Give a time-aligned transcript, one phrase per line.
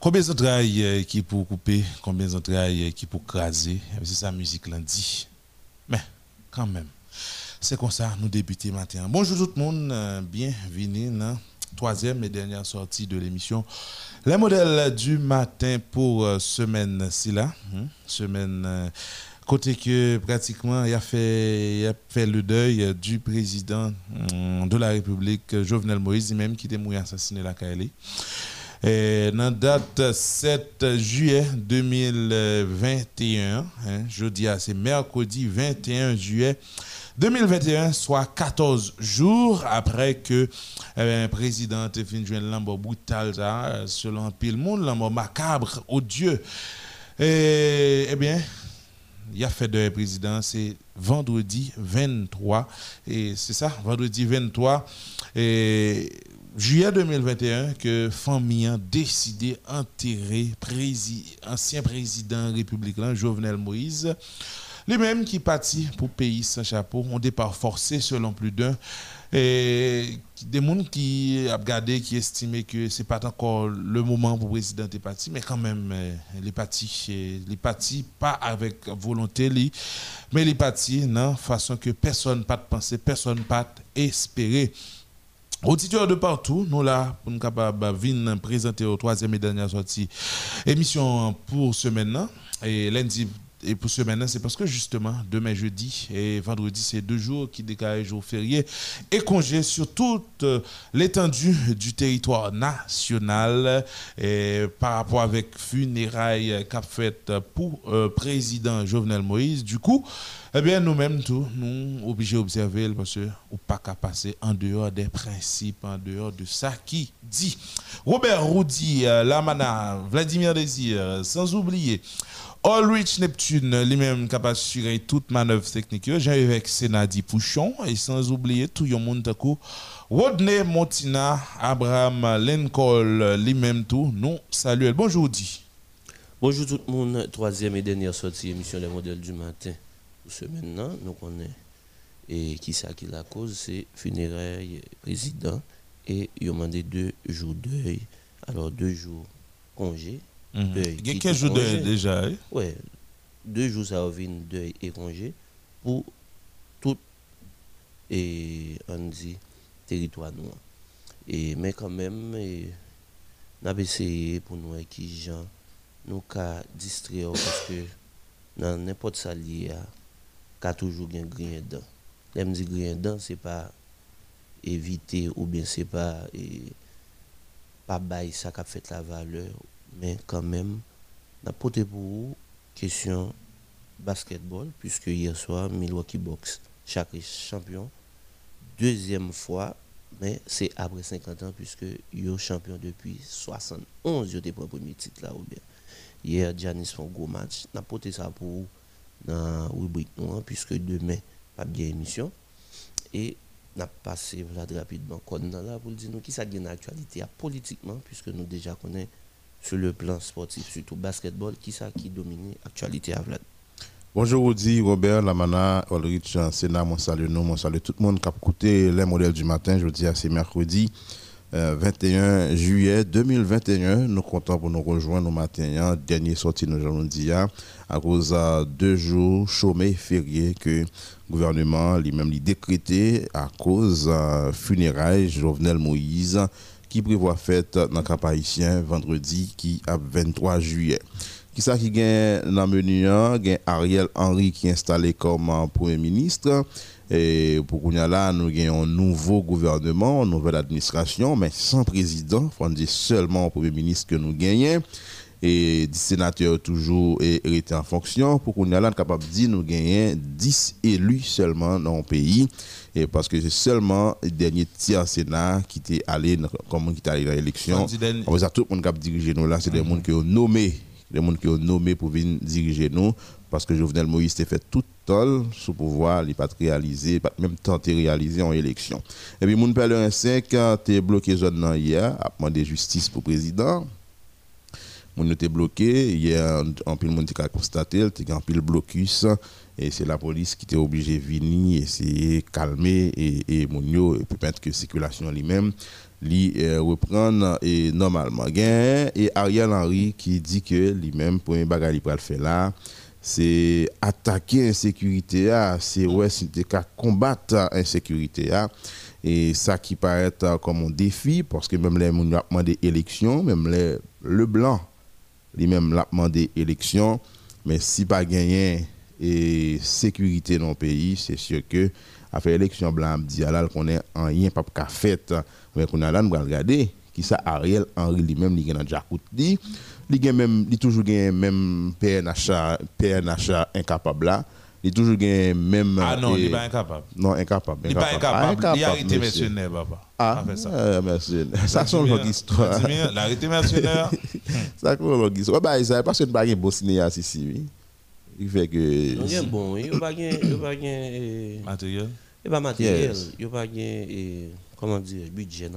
[0.00, 5.28] Combien d'entrailles qui pour couper, combien d'entrailles qui pour craser, c'est ça musique lundi.
[5.90, 6.00] Mais
[6.50, 6.86] quand même,
[7.60, 9.06] c'est comme ça nous débutons matin.
[9.10, 11.38] Bonjour tout le monde, bienvenue dans la
[11.76, 13.62] troisième et dernière sortie de l'émission.
[14.24, 18.90] Les modèles du matin pour semaine-ci là, hein, semaine
[19.46, 23.92] côté que pratiquement il a fait, a fait le deuil du président
[24.32, 27.92] hum, de la République, Jovenel Moïse, même qui était mort assassiné la Kaili.
[28.82, 33.64] Et dans date 7 juillet 2021, hein,
[34.08, 36.58] jeudi, c'est mercredi 21 juillet
[37.18, 40.48] 2021, soit 14 jours après que
[40.96, 43.34] eh président fait une lambeau brutal,
[43.86, 46.40] selon pile monde, lambeau macabre, odieux.
[47.18, 48.40] Et, eh bien,
[49.34, 52.66] il a fait de président, c'est vendredi 23.
[53.06, 54.86] Et c'est ça, vendredi 23.
[55.36, 56.10] Et
[56.56, 60.50] juillet 2021 que famille a décidé d'enterrer
[61.46, 64.14] ancien président républicain Jovenel Moïse.
[64.88, 68.76] Lui-même qui partit pour pays sans chapeau, on départ forcé selon plus d'un.
[69.32, 70.18] Des
[70.52, 74.54] gens qui ont regardé, qui estimaient que ce n'est pas encore le moment pour le
[74.54, 79.48] président de parti, mais quand même, euh, les partis, les partis pas avec volonté,
[80.32, 84.72] mais les partis, non, façon que personne pas penser, personne pas espérer.
[85.62, 87.38] Auditeurs de partout, nous là, pour nous
[87.94, 90.08] venir présenter au troisième et dernière sortie
[90.64, 92.30] émission pour ce maintenant.
[92.64, 93.28] Et lundi
[93.62, 97.50] et pour ce maintenant, c'est parce que justement, demain jeudi et vendredi, c'est deux jours
[97.50, 98.64] qui décalent jour férié
[99.10, 100.46] et congé sur toute
[100.94, 103.84] l'étendue du territoire national
[104.16, 109.62] et par rapport avec funérailles qu'a fait pour euh, président Jovenel Moïse.
[109.62, 110.06] Du coup,
[110.52, 114.90] eh bien, nous-mêmes, tout, nous obligés d'observer parce que ou pas qu'à passer en dehors
[114.90, 117.56] des principes, en dehors de ça qui dit.
[118.04, 122.02] Robert Roudy, euh, Lamana, Vladimir Désir, sans oublier.
[122.64, 126.10] Allrich Neptune, lui-même capable d'assurer toute manœuvre technique.
[126.18, 129.26] J'ai avec Sénadi Pouchon et sans oublier tout le monde
[130.10, 134.12] Rodney Montina, Abraham Lincoln, lui-même tout.
[134.14, 134.92] Nous saluons.
[134.94, 135.62] Bonjour, dit.
[136.42, 137.28] Bonjour tout le monde.
[137.30, 139.72] Troisième et dernière sortie émission Les modèles du matin.
[140.30, 141.52] Ce maintenant, nous connaissons.
[142.28, 145.60] Et qui ça qui la cause, c'est funérailles président.
[146.06, 148.00] Et il a demandé deux jours deuil.
[148.46, 149.26] Alors deux jours
[149.74, 150.20] congé.
[150.54, 152.24] Il y a 15 jours déjà.
[152.24, 152.34] Hein?
[152.52, 152.66] Oui,
[153.44, 155.32] deux jours ça revient deuil et congé
[155.82, 156.04] pour
[156.80, 156.96] tout
[158.08, 159.36] et on dit
[159.86, 160.56] territoire noir.
[161.26, 162.36] Et mais quand même
[163.62, 165.46] on a essayé pour nous qui gens
[166.06, 166.22] nous
[166.74, 167.84] distraire parce que
[168.56, 169.70] dans n'importe ça lié
[170.66, 171.84] a toujours un grain dedans.
[172.34, 173.72] L'aime dit grain dedans c'est pas
[174.62, 176.62] éviter ou bien c'est pas et
[177.86, 179.52] pas bail ça qui a fait la valeur
[179.98, 180.80] mais quand même,
[181.44, 182.36] on a porté pour vous
[182.74, 183.34] question
[183.98, 187.90] basketball, puisque hier soir, Milwaukee Box, chaque champion,
[188.78, 189.76] deuxième fois,
[190.20, 195.22] mais c'est après 50 ans, puisque est champion depuis 71, il pas le premier titre
[195.22, 195.58] là, ou bien.
[196.22, 197.66] Hier, Giannis fait un gros match.
[197.74, 198.66] On a porté ça pour vous
[199.24, 201.16] dans la rubrique noire, puisque demain,
[201.56, 202.30] pas bien émission.
[203.12, 203.36] Et
[203.76, 208.74] on a passé rapidement là pour dire qui ça gagne actualité politiquement, puisque nous déjà
[208.74, 209.08] connaissons
[209.62, 213.40] sur le plan sportif, surtout basketball, qui ça qui domine l'actualité à Vlad?
[214.12, 218.28] Bonjour Audi, Robert, Lamana, Ulrich, Sénat, mon salut nous, mon salut tout le monde qui
[218.28, 219.78] a écouté les modèles du matin.
[219.78, 220.90] Je dis à c'est mercredi
[221.52, 223.96] 21 euh, juillet 2021.
[224.06, 227.48] Nous comptons pour nous rejoindre au matin, hein, dernier sortie nous allons dire hein,
[227.88, 230.86] à cause de deux jours chômés fériés que le
[231.28, 236.40] gouvernement lui-même décrété à cause de funérailles Jovenel Moïse
[236.88, 241.00] qui prévoit fête dans le cap haïtien vendredi qui a 23 juillet.
[241.52, 243.02] Qui ça qui gagne dans le menu
[243.40, 246.64] gagne Ariel Henry qui est installé comme premier ministre
[247.10, 252.48] et pour qu'on là nous avons un nouveau gouvernement, une nouvelle administration mais sans président,
[252.56, 254.80] faut dire seulement un premier ministre que nous gagnons.
[255.42, 258.38] Et 10 sénateurs toujours été en fonction.
[258.38, 262.46] Pour qu'on là capable de dire nous gagnons 10 élus seulement dans le pays.
[262.94, 267.24] Et parce que c'est seulement le dernier tiers Sénat qui était allé comme qui allé
[267.24, 267.86] dans l'élection.
[268.26, 270.02] On tout le monde qui a dirigé nous là, c'est des gens mhm.
[270.02, 270.78] qui ont nommé,
[271.10, 273.14] des gens qui ont nommé pour venir diriger nous
[273.50, 277.56] parce que Jovenel Moïse s'est fait tout seul sous pouvoir, il pas réalisé, pas même
[277.56, 279.02] tenté réaliser en élection.
[279.40, 283.86] Et puis mon père 5 a bloqué zone hier, a demandé justice pour le président
[285.16, 286.14] on était bloqué.
[286.16, 289.26] Hier, en pile, monde a constaté, il y un pile blocus.
[289.76, 293.66] Et c'est la police qui était obligée de venir essayer de calmer et, et, et
[293.66, 295.72] peut-être que la circulation lui-même
[296.22, 296.82] lui euh,
[297.62, 298.46] et normalement.
[298.54, 302.72] Et Ariel Henry qui dit que lui-même, pour un bagage qu'il faire là,
[303.20, 306.48] c'est attaquer l'insécurité, c'est ouais, c'est
[306.96, 308.50] combattre l'insécurité.
[309.22, 310.32] Et ça qui paraît
[310.62, 314.80] comme un défi, parce que même les gens demandé élection, même les, le blanc,
[315.54, 317.20] lui-même l'a demandé élection,
[317.66, 318.86] mais si pas gagné
[319.20, 321.90] et sécurité dans le pays, c'est sûr que
[322.32, 325.34] après l'élection blanc, dit là qu'on est en rien pas qu'à fait,
[325.76, 329.58] mais qu'on a là nous regarder qui ça Ariel Henry lui-même il a déjà dit,
[330.10, 332.50] il même il toujours même PNH
[332.98, 334.44] PNH incapable là
[334.82, 336.00] il toujours gagné même.
[336.02, 337.04] Ah non, il n'est pas incapable.
[337.14, 337.80] Non, incapable.
[337.84, 338.76] Il n'est pas incapable.
[338.76, 340.00] Il a arrêté mercenaire, papa.
[340.18, 341.02] Ah, ça.
[341.02, 341.68] mercenaire.
[341.68, 342.80] Ça, c'est une longue histoire.
[343.12, 344.10] L'arrêté mercenaire.
[344.76, 345.60] Ça, c'est une longue histoire.
[345.60, 347.66] Bah, ça, parce que n'avons pas bon cinéaste ici, oui.
[348.38, 348.78] Il fait que.
[348.78, 352.08] Il est bon, il n'y a pas de matériel.
[352.42, 353.14] Il n'y a pas matériel.
[353.38, 354.48] Il n'y a pas de.
[354.76, 355.70] Comment dire, budget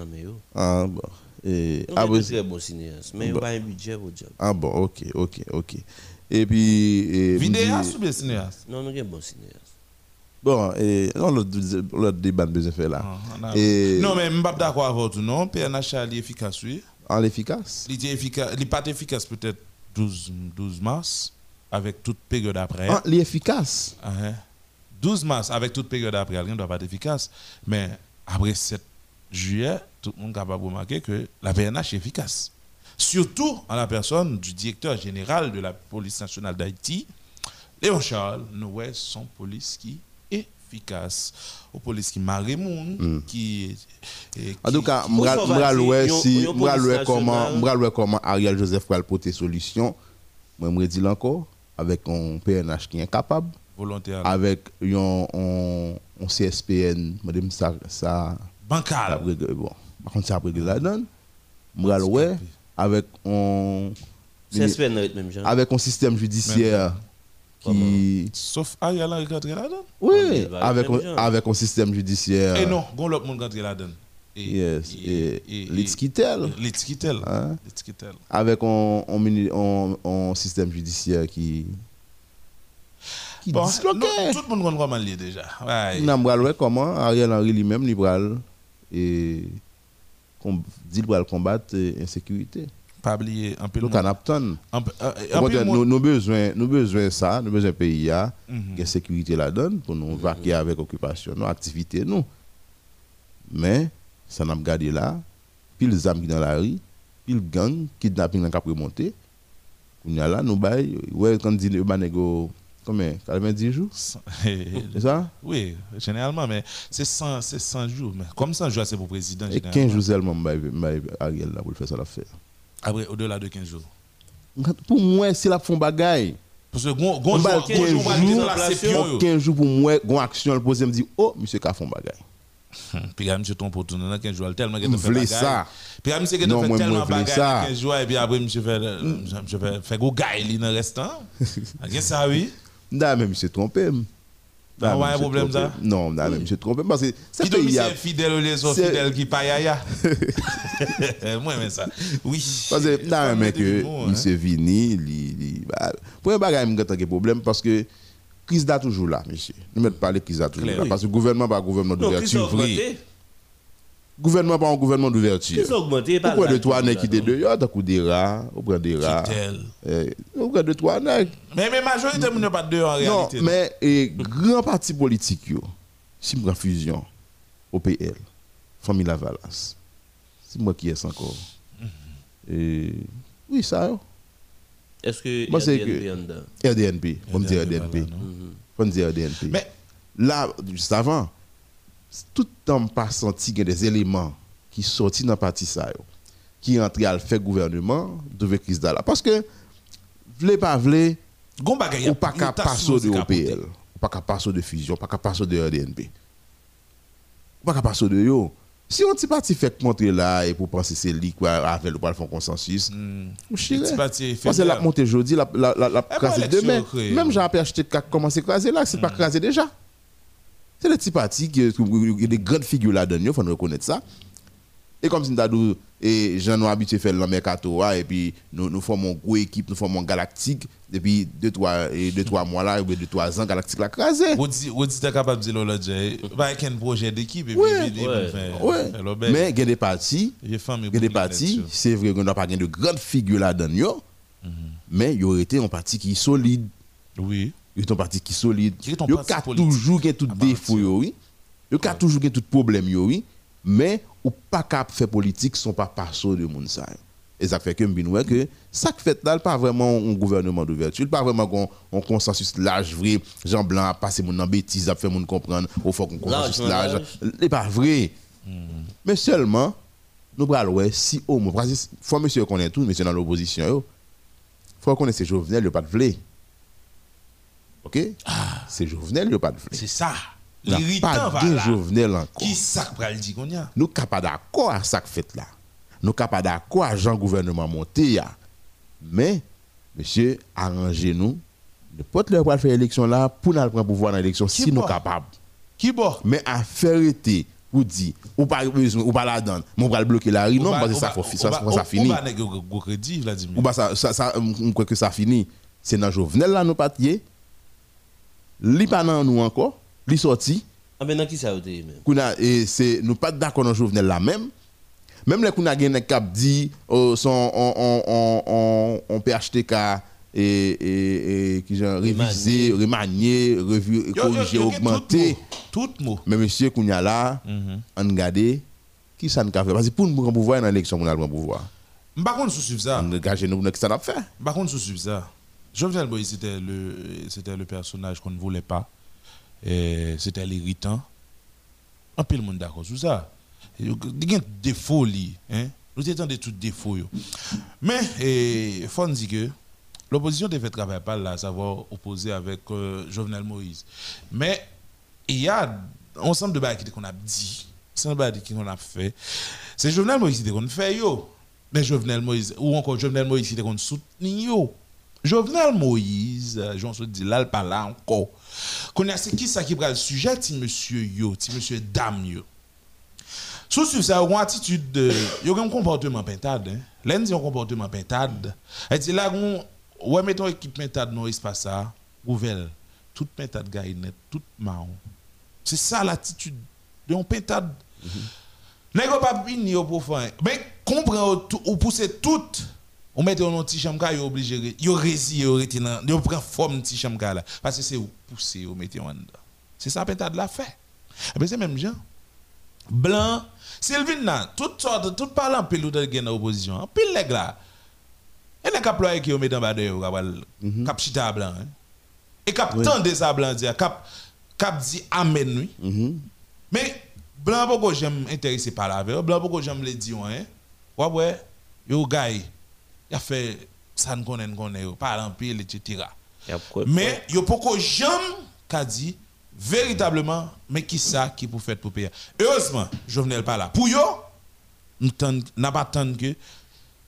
[0.56, 1.02] Ah, bon.
[1.46, 2.22] Et, ah, bon.
[2.22, 4.30] très bon cinéaste, mais il n'y a pas un budget pour job.
[4.40, 5.76] Ah, bon, ok, ok, ok.
[6.32, 7.38] Et puis.
[7.38, 8.66] Vidéaste ou bien cinéaste?
[8.70, 9.58] Non, nous avons bon cinéaste.
[10.42, 13.04] Bon, et on le débat de fait là.
[13.42, 14.00] Ah, et...
[14.02, 15.48] Non, mais je ne suis pas d'accord avec vous, non.
[15.48, 16.84] PNH est efficace, oui.
[17.10, 19.60] En efficace Il n'est pas efficace peut-être
[19.96, 21.34] 12, 12 mars,
[21.72, 22.88] avec toute période après.
[22.90, 23.96] Ah, il est efficace.
[24.02, 24.12] Ah,
[25.02, 27.30] 12 mars, avec toute période après, rien ne doit pas être efficace.
[27.68, 27.90] Mais
[28.26, 28.82] après 7
[29.34, 32.54] juillet, tout le monde est capable de remarquer que la PNH est efficace
[32.98, 37.08] surtout en la personne du directeur général de la police nationale d'Haïti,
[37.82, 40.00] Léon Charles, nous son police qui
[40.32, 41.34] est efficace.
[41.74, 43.24] Aux police qui marie mm.
[43.28, 43.76] qui,
[44.64, 46.46] En tout cas, je si
[47.06, 49.96] comment comment Ariel Joseph va porter solution.
[50.60, 51.48] Moi je dis encore
[51.78, 58.38] avec un PNH qui est incapable volontaire avec un, un, CSPN, madame ça ça
[58.74, 59.22] bancal.
[59.56, 59.72] Bon,
[60.04, 61.06] par contre ça après la donne.
[61.76, 61.98] Moi
[62.78, 63.92] avec un
[65.46, 66.96] avec un système judiciaire
[67.60, 69.86] qui sauf Ariel Henry rentré là-dedans.
[70.02, 72.56] Oui avec un, avec un système judiciaire.
[72.58, 73.92] Et non gon l'autre monde rentré là-dedans.
[74.36, 77.56] Yes et Litskitel Litskitel hein?
[78.32, 81.68] avec un, un, un, système judiciaire qui
[83.44, 85.44] qui bon, disloqué tout le monde comprend comment il est déjà.
[85.64, 86.00] Ouais.
[86.02, 86.24] non
[86.58, 87.96] comment Ariel Henry lui-même il
[88.94, 89.44] et
[90.92, 92.68] dit le combattre l'insécurité.
[93.02, 93.82] Pas oublier un peu.
[93.82, 94.56] Donc, en Apton.
[94.72, 98.86] Nous besoin, nous besoin ça, nous besoin pays a, mm -hmm.
[98.86, 102.24] sécurité la donne pour nous vaquer avec occupation, nos activités, nous.
[103.52, 103.90] Mais,
[104.28, 105.20] ça n'a pas gardé là,
[105.78, 106.78] pile qui dans la rue,
[107.26, 109.14] pile gang, kidnapping dans le remonter.
[110.06, 112.50] On y a là, nous bail, ouais, quand dit le banego
[112.86, 113.14] Combien?
[113.26, 113.90] 90 jours?
[113.94, 115.30] C'est ça?
[115.42, 118.12] Oui, généralement, mais c'est 100, 100 jours.
[118.16, 119.50] Mais comme 100 jours, c'est pour le président.
[119.50, 120.36] Et 15 jours seulement,
[121.20, 122.26] Ariel, là, pour faire ça l'affaire.
[122.82, 123.82] Après, au-delà de 15 jours
[124.88, 126.36] Pour moi, c'est la fond bagaille.
[126.72, 130.88] Parce que gon gon jour 15 jours 15 jours pour moi, gon action le poser
[130.88, 132.18] me dit "Oh, monsieur ka fond bagaille."
[133.16, 135.28] Puis là monsieur ton pour tourner dans 15 jours tellement que fait bagaille.
[135.28, 135.68] ça?
[136.02, 138.80] Puis là monsieur que fait tellement bagaille dans 15 jours et puis après monsieur fait
[139.44, 141.24] monsieur fait fait go gaille dans restant.
[141.40, 142.52] Qu'est-ce ça oui?
[142.94, 143.90] Non, mais monsieur trompé.
[143.92, 146.84] Non, pas un problème ça Non, non, mais monsieur trompé.
[146.88, 147.90] Parce que c'est pays a...
[147.90, 149.84] fidèle ou les autres fidèles qui paye ya.
[151.42, 151.88] Moi, mais ça.
[152.24, 152.44] Oui.
[152.70, 155.92] Parce que, non, mais que monsieur Vini, li, bah,
[156.22, 157.84] pour un bagage, il y a un problème parce que
[158.46, 159.56] crise là toujours là, monsieur.
[159.76, 160.86] Nous mettons pas les crise là toujours là.
[160.88, 162.98] Parce que le gouvernement, pas gouvernement d'ouverture vrai
[164.20, 165.64] gouvernement pas un gouvernement d'ouverture.
[165.68, 169.24] Pourquoi de trois nègres qui étaient dehors, t'as coup des rats, on prend des rats.
[170.36, 171.32] On prend de trois nègres.
[171.56, 173.38] Mais la majorité ne pas dehors en réalité.
[173.38, 175.54] Non, mais et grand parti politique,
[176.20, 177.04] si je fusion,
[177.72, 178.16] OPL,
[178.82, 179.76] famille Lavalas,
[180.48, 181.36] c'est moi qui est encore.
[181.82, 181.88] Mhm.
[182.56, 182.94] Et
[183.50, 183.92] oui, ça.
[185.04, 188.06] Est-ce que moi, c'est que RDNP, on dit RDNP.
[188.78, 189.48] On dit RDNP.
[189.50, 189.70] Mais
[190.18, 191.30] là, juste avant,
[192.34, 194.34] tout le temps pas senti qu'il y a des éléments
[194.70, 195.92] qui sortent dans le parti ça
[196.62, 199.46] qui entrent à faire gouvernement de crise là parce que
[200.40, 201.16] vle pas vle
[201.66, 203.60] ou pas qu'à passer de OPL
[203.96, 206.10] ou pas qu'à passer de fusion pas qu'à passer de RDNP
[207.66, 208.52] ou de yo
[208.90, 212.00] si on petit parti fait montrer là et pour penser c'est lui quoi avec le
[212.14, 213.30] faire consensus mm.
[213.98, 216.84] parce que la montée aujourd'hui la la la, la eh, demain.
[217.16, 219.14] même Jean Pierre a commencé à craser là c'est pas hmm.
[219.14, 219.68] craser déjà
[220.84, 224.04] c'est le petit parti qui a des grandes figures là-dedans, il faut reconnaître ça.
[225.02, 228.70] Et comme si nous et j'en ai habitué à faire le mercato et puis nous
[228.70, 232.64] nous formons une grosse équipe, nous formons galactique depuis 2 3 et deux trois mois
[232.64, 234.36] là ou 2 3 ans galactique l'a crasé.
[234.36, 234.46] Vous
[234.84, 237.62] êtes capable de dire là j'ai pas un projet d'équipe et puis.
[239.32, 241.62] Mais il y a des parties, il y a il y a des là-dessus.
[241.70, 244.02] c'est vrai qu'on n'a pas de grandes figures là-dedans,
[244.44, 244.52] Mhm.
[244.92, 246.68] mais il y aurait été un parti qui est solide.
[247.18, 247.54] Oui.
[247.76, 248.76] Il y a un parti qui est solide.
[248.86, 249.70] Il a politique?
[249.70, 251.14] toujours tout défaut, oui.
[251.72, 253.24] Il y a toujours tout problème, yo, oui.
[253.66, 256.82] Mais ou pas de faire politique sans pas passer de sa.
[256.82, 256.98] yo.
[257.44, 261.22] Et ça fait que ouais que ça fait là pas vraiment un gouvernement d'ouverture, pas
[261.22, 265.68] vraiment un, consensus large vrai, Jean Blanc a passé mon bêtise, a fait mon comprendre,
[265.84, 267.06] au faut qu'on consensus Large, large.
[267.40, 268.12] C'est pas vrai.
[269.04, 269.76] Mais seulement
[270.38, 271.66] nous ouais si au moins
[272.02, 273.84] faut monsieur connaît tout monsieur dans l'opposition.
[274.80, 275.88] Faut connaître ces Jovenel, il pas de
[277.84, 278.00] OK?
[278.68, 279.70] C'est Jovenel, il pas de vle.
[279.72, 280.14] C'est ça.
[280.64, 281.62] L'irritant pas va de là.
[281.64, 282.28] Jovenel encore.
[282.40, 283.70] Qui ça pral dit qu'on y a?
[283.76, 285.46] Nous sommes pas d'accord à ça que fait là.
[286.02, 288.20] Nous sommes pas d'accord à Jean gouvernement monté.
[289.02, 289.42] Mais
[289.98, 291.38] monsieur arrangez-nous
[291.98, 295.26] n'importe le pour faire élection là pour nous prendre pouvoir dans l'élection si nous capables.
[295.78, 299.84] Qui bon Mais à faire été dire ou pas besoin ou pas la donne, mais
[299.84, 301.12] on va le bloquer la rue non parce que ça
[301.72, 302.14] ça finit.
[303.56, 305.48] Ou bah ça ça ça on croit que ça finit.
[305.82, 307.22] C'est dans Jovenel là nous patier.
[308.64, 309.78] Li pas dans nous encore,
[310.08, 310.64] li sorti.
[311.00, 311.98] Ah, ben, dans qui ça a été même?
[312.06, 314.48] Qu'on a et c'est nous pas d'accord dans Jovenel là même.
[315.28, 319.74] Même les qu'on a gagné cap dit oh, son on on on on, on PHTK
[321.72, 325.38] genre révisé remanié revu Yo, yo, corrigé yo, augmenté
[325.72, 326.20] Tout mot.
[326.26, 327.82] mais monsieur qu'on a là Mhm.
[327.98, 328.60] on regarde
[329.18, 329.74] qui ça nous a fait?
[329.74, 331.68] Parce que pour nous prendre pouvoir dans l'élection on a le pouvoir.
[332.24, 333.02] Par contre, sous suivre ça.
[333.04, 334.16] on engage nous qui ça n'a fait.
[334.44, 334.54] Par
[335.74, 336.96] Jovenel Moïse, c'était le,
[337.30, 338.90] c'était le personnage qu'on ne voulait pas.
[339.64, 341.02] C'était l'irritant.
[342.18, 343.32] Un peu le monde d'accord sur ça.
[343.80, 345.08] Il y a des défauts,
[345.50, 345.68] hein.
[345.96, 346.98] Nous étions tous défauts.
[346.98, 347.10] yo.
[347.82, 348.00] Mais,
[348.82, 349.50] il faut dire que
[350.12, 353.86] l'opposition a fait travail pas là, savoir opposer avec euh, Jovenel Moïse.
[354.32, 354.68] Mais,
[355.28, 357.68] il y a un ensemble de bagages qu'on a dit,
[358.06, 359.14] un ensemble de qu'on a fait.
[359.78, 361.30] C'est Jovenel Moïse qui qu'on fait, yo.
[361.72, 364.50] Mais Jovenel Moïse, ou encore Jovenel Moïse qui qu'on soutenu.
[365.24, 368.30] Jovenel Moïse, euh, j'en se dit là, pas là encore.
[369.16, 372.44] C'est qui ça qui prend le sujet, ti monsieur yo, ti monsieur dame yo?
[373.70, 375.12] Sous sur ça, une attitude de.
[375.44, 376.68] Il y a un comportement pintade.
[376.68, 376.80] Hein.
[377.04, 378.54] L'un dit un comportement pintade.
[378.92, 379.66] Et dit là, on.
[380.06, 381.92] Ouais, mettons équipe pintade dans l'espace ça.
[382.26, 382.70] Ouvelle.
[383.14, 384.90] Toute pintade gagne net, toute marron.
[385.64, 386.56] C'est ça l'attitude
[387.08, 387.74] de un pintade.
[388.94, 390.20] N'est pas fini au profond.
[390.44, 392.52] Mais comprend ou pousser tout.
[393.16, 396.42] On met dans un petit chambre, yo obligé, yo rési, yo rete nan, yo prend
[396.42, 397.44] forme petit chambre là.
[397.62, 399.40] Parce que c'est ou pousser, ou mettez en dedans.
[399.78, 400.76] C'est ça pintade la fait.
[401.36, 401.94] Et bien c'est même gens.
[402.90, 403.44] Blanc,
[403.80, 406.76] Sylvine là, toutes sortes, tout parlant pile de gen dans l'opposition.
[406.76, 407.58] En Pile leg là.
[408.66, 410.02] Et les cap ployer qui yo met dans de yo,
[410.86, 411.54] cap chita blanc.
[411.60, 411.68] hein.
[412.46, 414.08] Et cap tande ça blanc cap
[414.58, 415.70] cap dit amen oui.
[415.80, 416.20] Mhm.
[416.72, 417.04] Mais
[417.38, 420.46] blanc pourquoi j'aime intéressé par la veille, blanc pourquoi j'aime les dire hein.
[420.98, 421.42] Ouais ouais,
[421.88, 422.30] yo gars,
[423.10, 423.58] il a fait
[423.96, 424.48] ça ne connaît
[425.20, 426.04] en pile etc.
[426.48, 428.10] Y a quoi- Mais yo pourquoi j'aime
[428.68, 429.16] qu'a dit
[429.58, 432.10] véritablement mais qui ça qui pour faire pour payer?
[432.42, 433.70] Heureusement, Jovenel pas là.
[433.74, 433.88] Pour
[435.12, 436.36] tend- n'a pas attendu que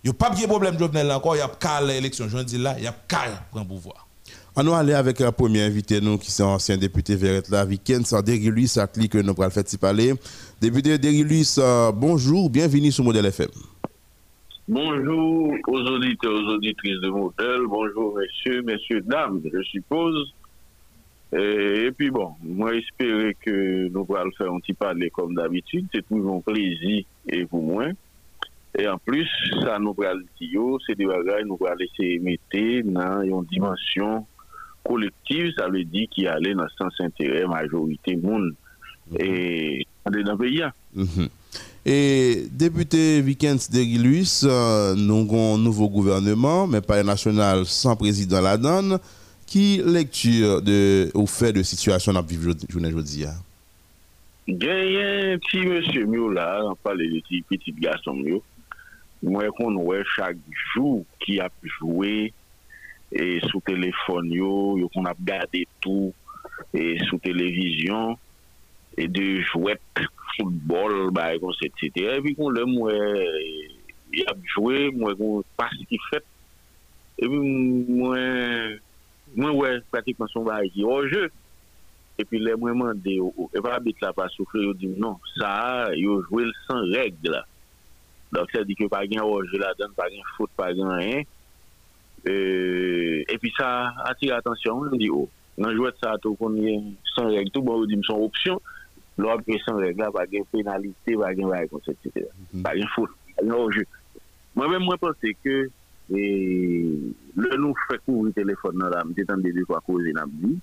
[0.03, 2.75] yo pas de problème Jovenel là encore, il y a qu'à l'élection, je dis là,
[2.77, 4.07] il y a qu'à prendre pouvoir.
[4.57, 7.99] On va aller avec la première invité, nous, qui sont ancien député Verrette la week-end,
[8.05, 8.21] sans
[8.69, 10.13] ça clique, nous pourrons le faire parler.
[10.61, 13.49] Député Deriluis, euh, bonjour, bienvenue sur Modèle FM.
[14.67, 20.33] Bonjour aux auditeurs, aux auditrices de Motel, bonjour messieurs, messieurs, dames, je suppose.
[21.31, 25.85] Et, et puis bon, moi espérer que nous pourrons faire un petit parler comme d'habitude,
[25.93, 27.89] c'est toujours un plaisir et pour moi.
[28.75, 29.29] Et en plus,
[29.61, 34.25] ça nous pourra le dire, c'est des bagages nous pourra laisser émettre dans une dimension
[34.83, 38.55] collective, ça veut dire qu'il y a dans le sens intérêt majorité monde
[39.19, 40.63] et dans le pays.
[40.95, 41.29] Mm -hmm.
[41.87, 48.41] Et député Weekend Deriluis, euh, nous avons un nouveau gouvernement, mais pas national sans président
[48.41, 48.97] la donne.
[49.45, 53.25] Qui lecture de, au fait de situation dans la aujourd'hui?
[53.25, 53.35] hein?
[54.47, 58.43] Genyen un petit monsieur myo la, on parle de petit petit garçon myo.
[59.21, 60.37] Moi qu'on ouais chaque
[60.73, 61.49] jour qui a
[61.79, 62.33] joué
[63.11, 66.13] et sous téléphone yo, yo qu'on a regardé tout
[66.73, 68.17] et sous télévision
[68.95, 69.81] e de jwet
[70.35, 71.99] foutbol, ba e kon se etc.
[72.15, 73.81] E pi kon lè mwen
[74.15, 76.27] yap jwè, mwen kon pasi ki fèt.
[77.19, 78.77] E pi mwen
[79.35, 81.27] mwen wè pratikman son ba e ki oje.
[82.15, 85.19] E pi lè mwen mande yo, e pa bit la pa soufre yo di, non,
[85.35, 87.43] sa yo jwè l san reg la.
[88.35, 91.27] Dok se di ki pa gen oje la den, pa gen fout, pa gen yen.
[92.25, 95.25] E pi sa atire atensyon, mwen di yo,
[95.59, 98.63] nan jwè sa to kon yon san reg, tout bon yo di m son opsyon.
[99.21, 102.27] lò apre san regla bagen penalite, bagen bagen konset, etc.
[102.53, 102.93] Bagen mhm.
[102.95, 103.85] fote, bagen orje.
[104.55, 105.55] Mwen mwen mwen pense ke
[106.09, 110.53] le nou fè kouvri telefon nan ram, detan de de kwa kouze nan bi.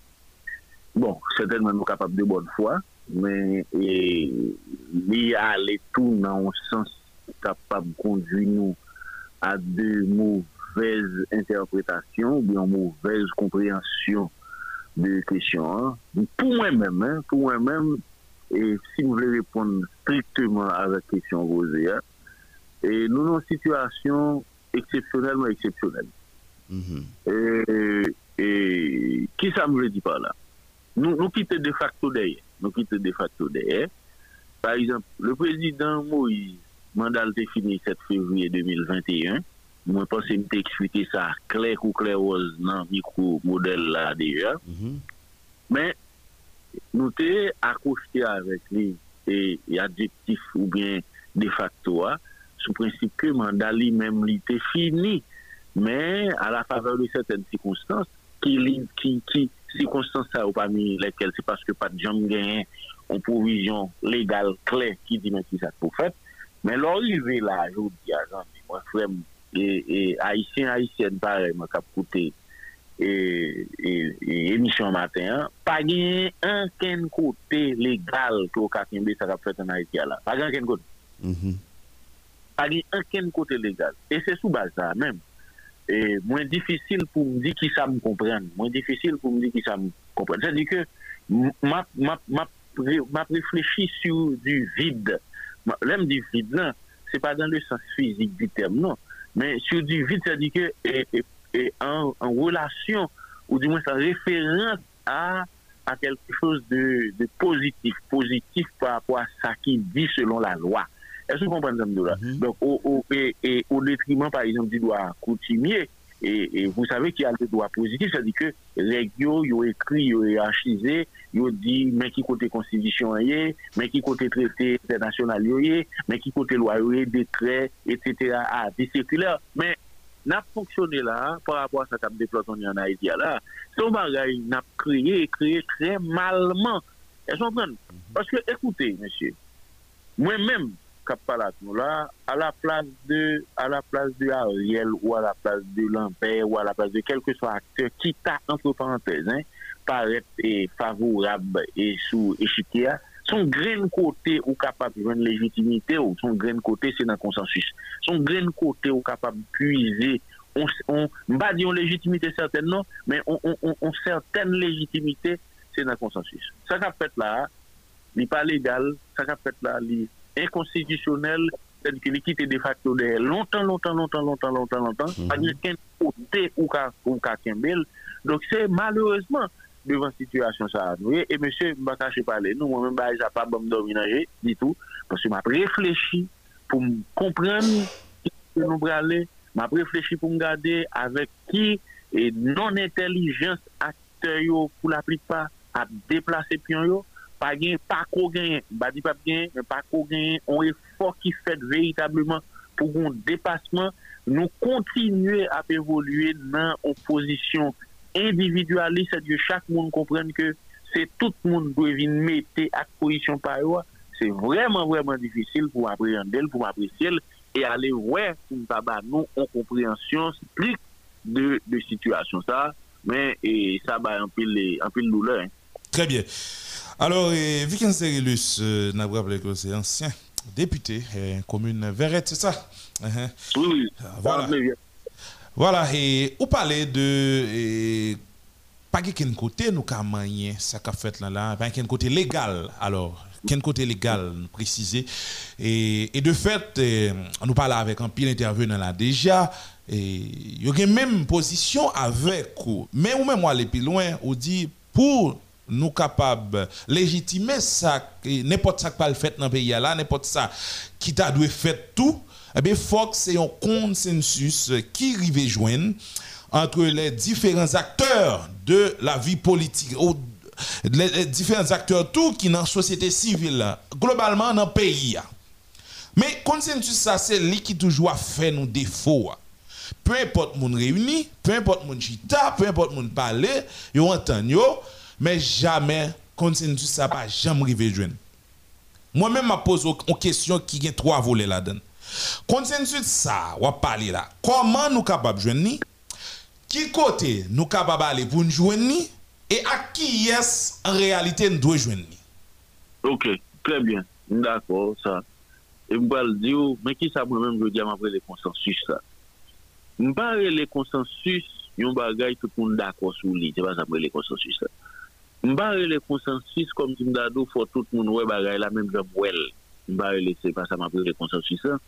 [0.92, 2.78] Bon, setenman nou kapap de bon fwa,
[3.08, 3.96] men e,
[5.08, 6.92] li ale tou nan ou sens
[7.44, 8.76] kapap kondwi nou
[9.42, 14.28] a de mouvez interpretasyon, bi an mouvez komprehansyon
[15.00, 16.00] de kresyon an.
[16.36, 17.92] Pou mwen men, pou mwen men,
[18.52, 22.00] et si vous voulez répondre strictement à la question posée, hein,
[22.82, 26.06] et nous sommes une situation exceptionnellement exceptionnelle.
[26.70, 28.12] Mm-hmm.
[28.38, 30.34] et, qui ça me dit pas là?
[30.96, 32.42] Nous, nous quittons de facto derrière.
[32.60, 33.88] Nous quittons de facto derrière.
[34.60, 36.56] Par exemple, le président Moïse
[36.94, 39.38] mandat était fini 7 février 2021.
[39.86, 44.54] Moi, pense que je expliqué ça clair ou clair rose dans le micro-modèle là déjà.
[44.66, 45.00] Mhm.
[45.70, 45.94] Mais
[46.94, 48.90] nou te akouche avèk li
[49.26, 51.00] e, e adjektif ou bien
[51.38, 52.16] de facto a,
[52.62, 55.20] sou prinsip ke mandat li mèm li te fini,
[55.78, 58.08] mè a la faveur de certaine sikonstans,
[58.42, 62.66] ki li, ki, ki, sikonstans sa ou pa mi lekel, se paske pat jom genyen,
[63.12, 66.16] an provision legal kler ki di men ki sa pou fèt,
[66.66, 69.18] men lor li ve la, joudi a jan, mwen fwem,
[69.52, 72.30] e, e, haisyen, haisyen, pare, mwen kap koute,
[73.00, 79.58] E, e, e, emisyon matin, pa gen anken kote legal to kakimbe sa kap fet
[79.64, 80.20] an Haiti ala.
[80.26, 80.84] Pa gen anken kote.
[81.24, 81.56] Mm -hmm.
[82.56, 83.96] Pa gen anken kote legal.
[84.12, 85.18] E se sou bal sa menm.
[85.88, 88.50] E, mwen difisil pou mdi ki sa m kompren.
[88.56, 90.44] Mwen difisil pou mdi ki sa m kompren.
[90.44, 90.84] Se di ke
[91.62, 92.50] map, map, map,
[93.10, 95.18] map reflechi sou du vide.
[95.80, 96.76] Lèm di vide nan,
[97.10, 99.00] se pa dan le sens fizik di tem nan.
[99.34, 100.70] Men sou du vide se di ke...
[100.84, 103.08] E, e, est, en, relation,
[103.48, 105.44] ou du moins ça référence à,
[105.86, 110.54] à quelque chose de, de positif, positif par rapport à ça qui dit selon la
[110.54, 110.86] loi.
[111.28, 114.80] Est-ce que vous comprenez ça, mm Donc, au, au, et, au détriment, par exemple, du
[114.80, 115.88] droit coutumier,
[116.24, 119.64] et, vous savez qu'il y a le droit positif, c'est-à-dire que les gens, ils ont
[119.64, 123.14] écrit, ils ont hiérarchisé, ils ont dit, mais qui côté constitution
[123.76, 125.42] mais qui côté traité international
[126.08, 126.76] mais qui côté loi
[127.06, 129.38] décret, etc., à des circulaires.
[129.56, 129.76] Mais,
[130.26, 133.40] n'a fonctionné là, par rapport à ça qu'a développé en Haïti là,
[133.78, 136.80] son bagage n'a créé, créé très malement.
[137.26, 137.52] Elles sont
[138.12, 139.32] Parce que, écoutez, monsieur,
[140.18, 140.72] moi-même,
[141.74, 145.82] là, à la place de, à la place de Ariel ou à la place de
[145.88, 149.40] Lambert ou à la place de quel que soit acteur qui t'a, entre parenthèses, hein,
[149.84, 150.24] paraît
[150.78, 152.92] favorable et sous échiquier,
[153.30, 157.68] Son gren kote ou kapab jwen legitimite ou son gren kote se nan konsensus.
[158.06, 160.16] Son gren kote ou kapab puize,
[160.58, 163.38] on, on, mba diyon legitimite certaine non, men on,
[163.72, 165.38] on certaine legitimite
[165.76, 166.50] se nan konsensus.
[166.68, 167.46] Sa kap fet la,
[168.18, 170.04] li pa legal, sa kap fet la, li
[170.42, 171.46] inkonstitutionel,
[171.82, 175.28] ten ki li kite de facto de lontan, lontan, lontan, lontan, lontan, lontan, mm -hmm.
[175.30, 177.84] pa nye ken kote ou ka, ou ka kembel.
[178.24, 179.50] Donk se malouzman,
[179.88, 184.24] devan situasyon sa anouye, e mèche mbakache pale, nou mwen mba e japa bom dominaje,
[184.44, 184.76] ditou,
[185.10, 186.24] pwese m ap reflechi
[186.70, 187.66] pou m kompren
[188.22, 189.24] ki nou brale,
[189.56, 191.66] m ap reflechi pou m gade avek ki
[192.12, 197.02] e non-intelijens akte yo pou la pripa ap deplase piyon yo,
[197.42, 201.18] pa gen, pa ko gen, ba di pa gen, pa ko gen, on e fok
[201.24, 202.44] ki fet veytableman
[202.78, 203.90] pou kon depasman,
[204.30, 207.72] nou kontinue ap evolue nan oposisyon
[208.14, 210.56] individualiste, c'est-à-dire chaque monde comprenne que
[210.94, 213.58] c'est tout le monde doit venir mettre à position par
[214.20, 217.10] c'est vraiment, vraiment difficile pour appréhender, pour apprécier
[217.54, 218.58] et aller voir pour
[219.04, 220.80] nous en compréhension stricte
[221.24, 224.42] de, de situation ça, mais et ça va un peu,
[224.80, 225.40] un peu douleur.
[225.40, 225.48] Hein.
[225.90, 226.22] Très bien.
[226.98, 228.92] Alors, Viken Serilus, euh,
[229.38, 230.08] que c'est ancien
[230.54, 232.68] député, euh, commune Verrette, c'est ça?
[233.02, 233.30] Uh-huh.
[233.56, 234.48] Oui, ah, Voilà.
[235.54, 238.16] Voilà, et vous parlez de.
[238.90, 242.68] pas quel côté nous avons ça qu'a fait là, là, pas quel côté légal.
[242.80, 245.04] Alors, quel côté légal, préciser.
[245.58, 247.12] Et, et de fait, euh,
[247.44, 249.52] nous parlons avec un pile intervenant là déjà.
[249.88, 252.88] Et il y a même position avec vous.
[252.92, 255.38] Mais ou même aller plus loin, on dit pour
[255.68, 260.50] nous capables légitimer ça n'importe ça qui pas le fait dans le pays n'importe ça
[260.98, 262.20] qui t'a dû faire tout
[262.54, 265.94] eh bien faut c'est un consensus qui rive joindre
[266.50, 269.96] entre les différents acteurs de la vie politique
[270.84, 275.16] les différents acteurs tout qui dans la société civile globalement dans le pays
[276.16, 279.30] Mais consensus, ça, c'est lui qui toujours fait nos défauts.
[280.04, 283.62] Peu importe mon réuni, peu importe mon chita, peu importe mon parler,
[283.94, 284.42] yo entend
[285.20, 288.14] mais jamais consensus ça pas jamais joindre.
[289.14, 291.78] Moi-même, je pose une question qui a trois volets là-dedans.
[292.50, 295.78] Konsensus sa wap pale la, koman nou kapab jwen ni,
[296.72, 299.00] ki kote nou kapab ale pou nou jwen ni,
[299.52, 302.20] e a ki yes en realite nou dwe jwen ni.
[303.08, 303.28] Ok,
[303.66, 305.20] tre bien, d'akor sa.
[305.92, 309.00] E mbal di ou, men ki sa mwen mwen jodi am apre le konsensus sa.
[310.02, 311.48] Mbare le konsensus,
[311.80, 314.70] yon bagay tout moun d'akor sou li, te pas apre le konsensus sa.
[315.42, 319.40] Mbare le konsensus, kom di mdado, fò tout moun wè bagay la, men mwen wèl.
[319.88, 321.78] Je parle c'est pas ça le consensus ça.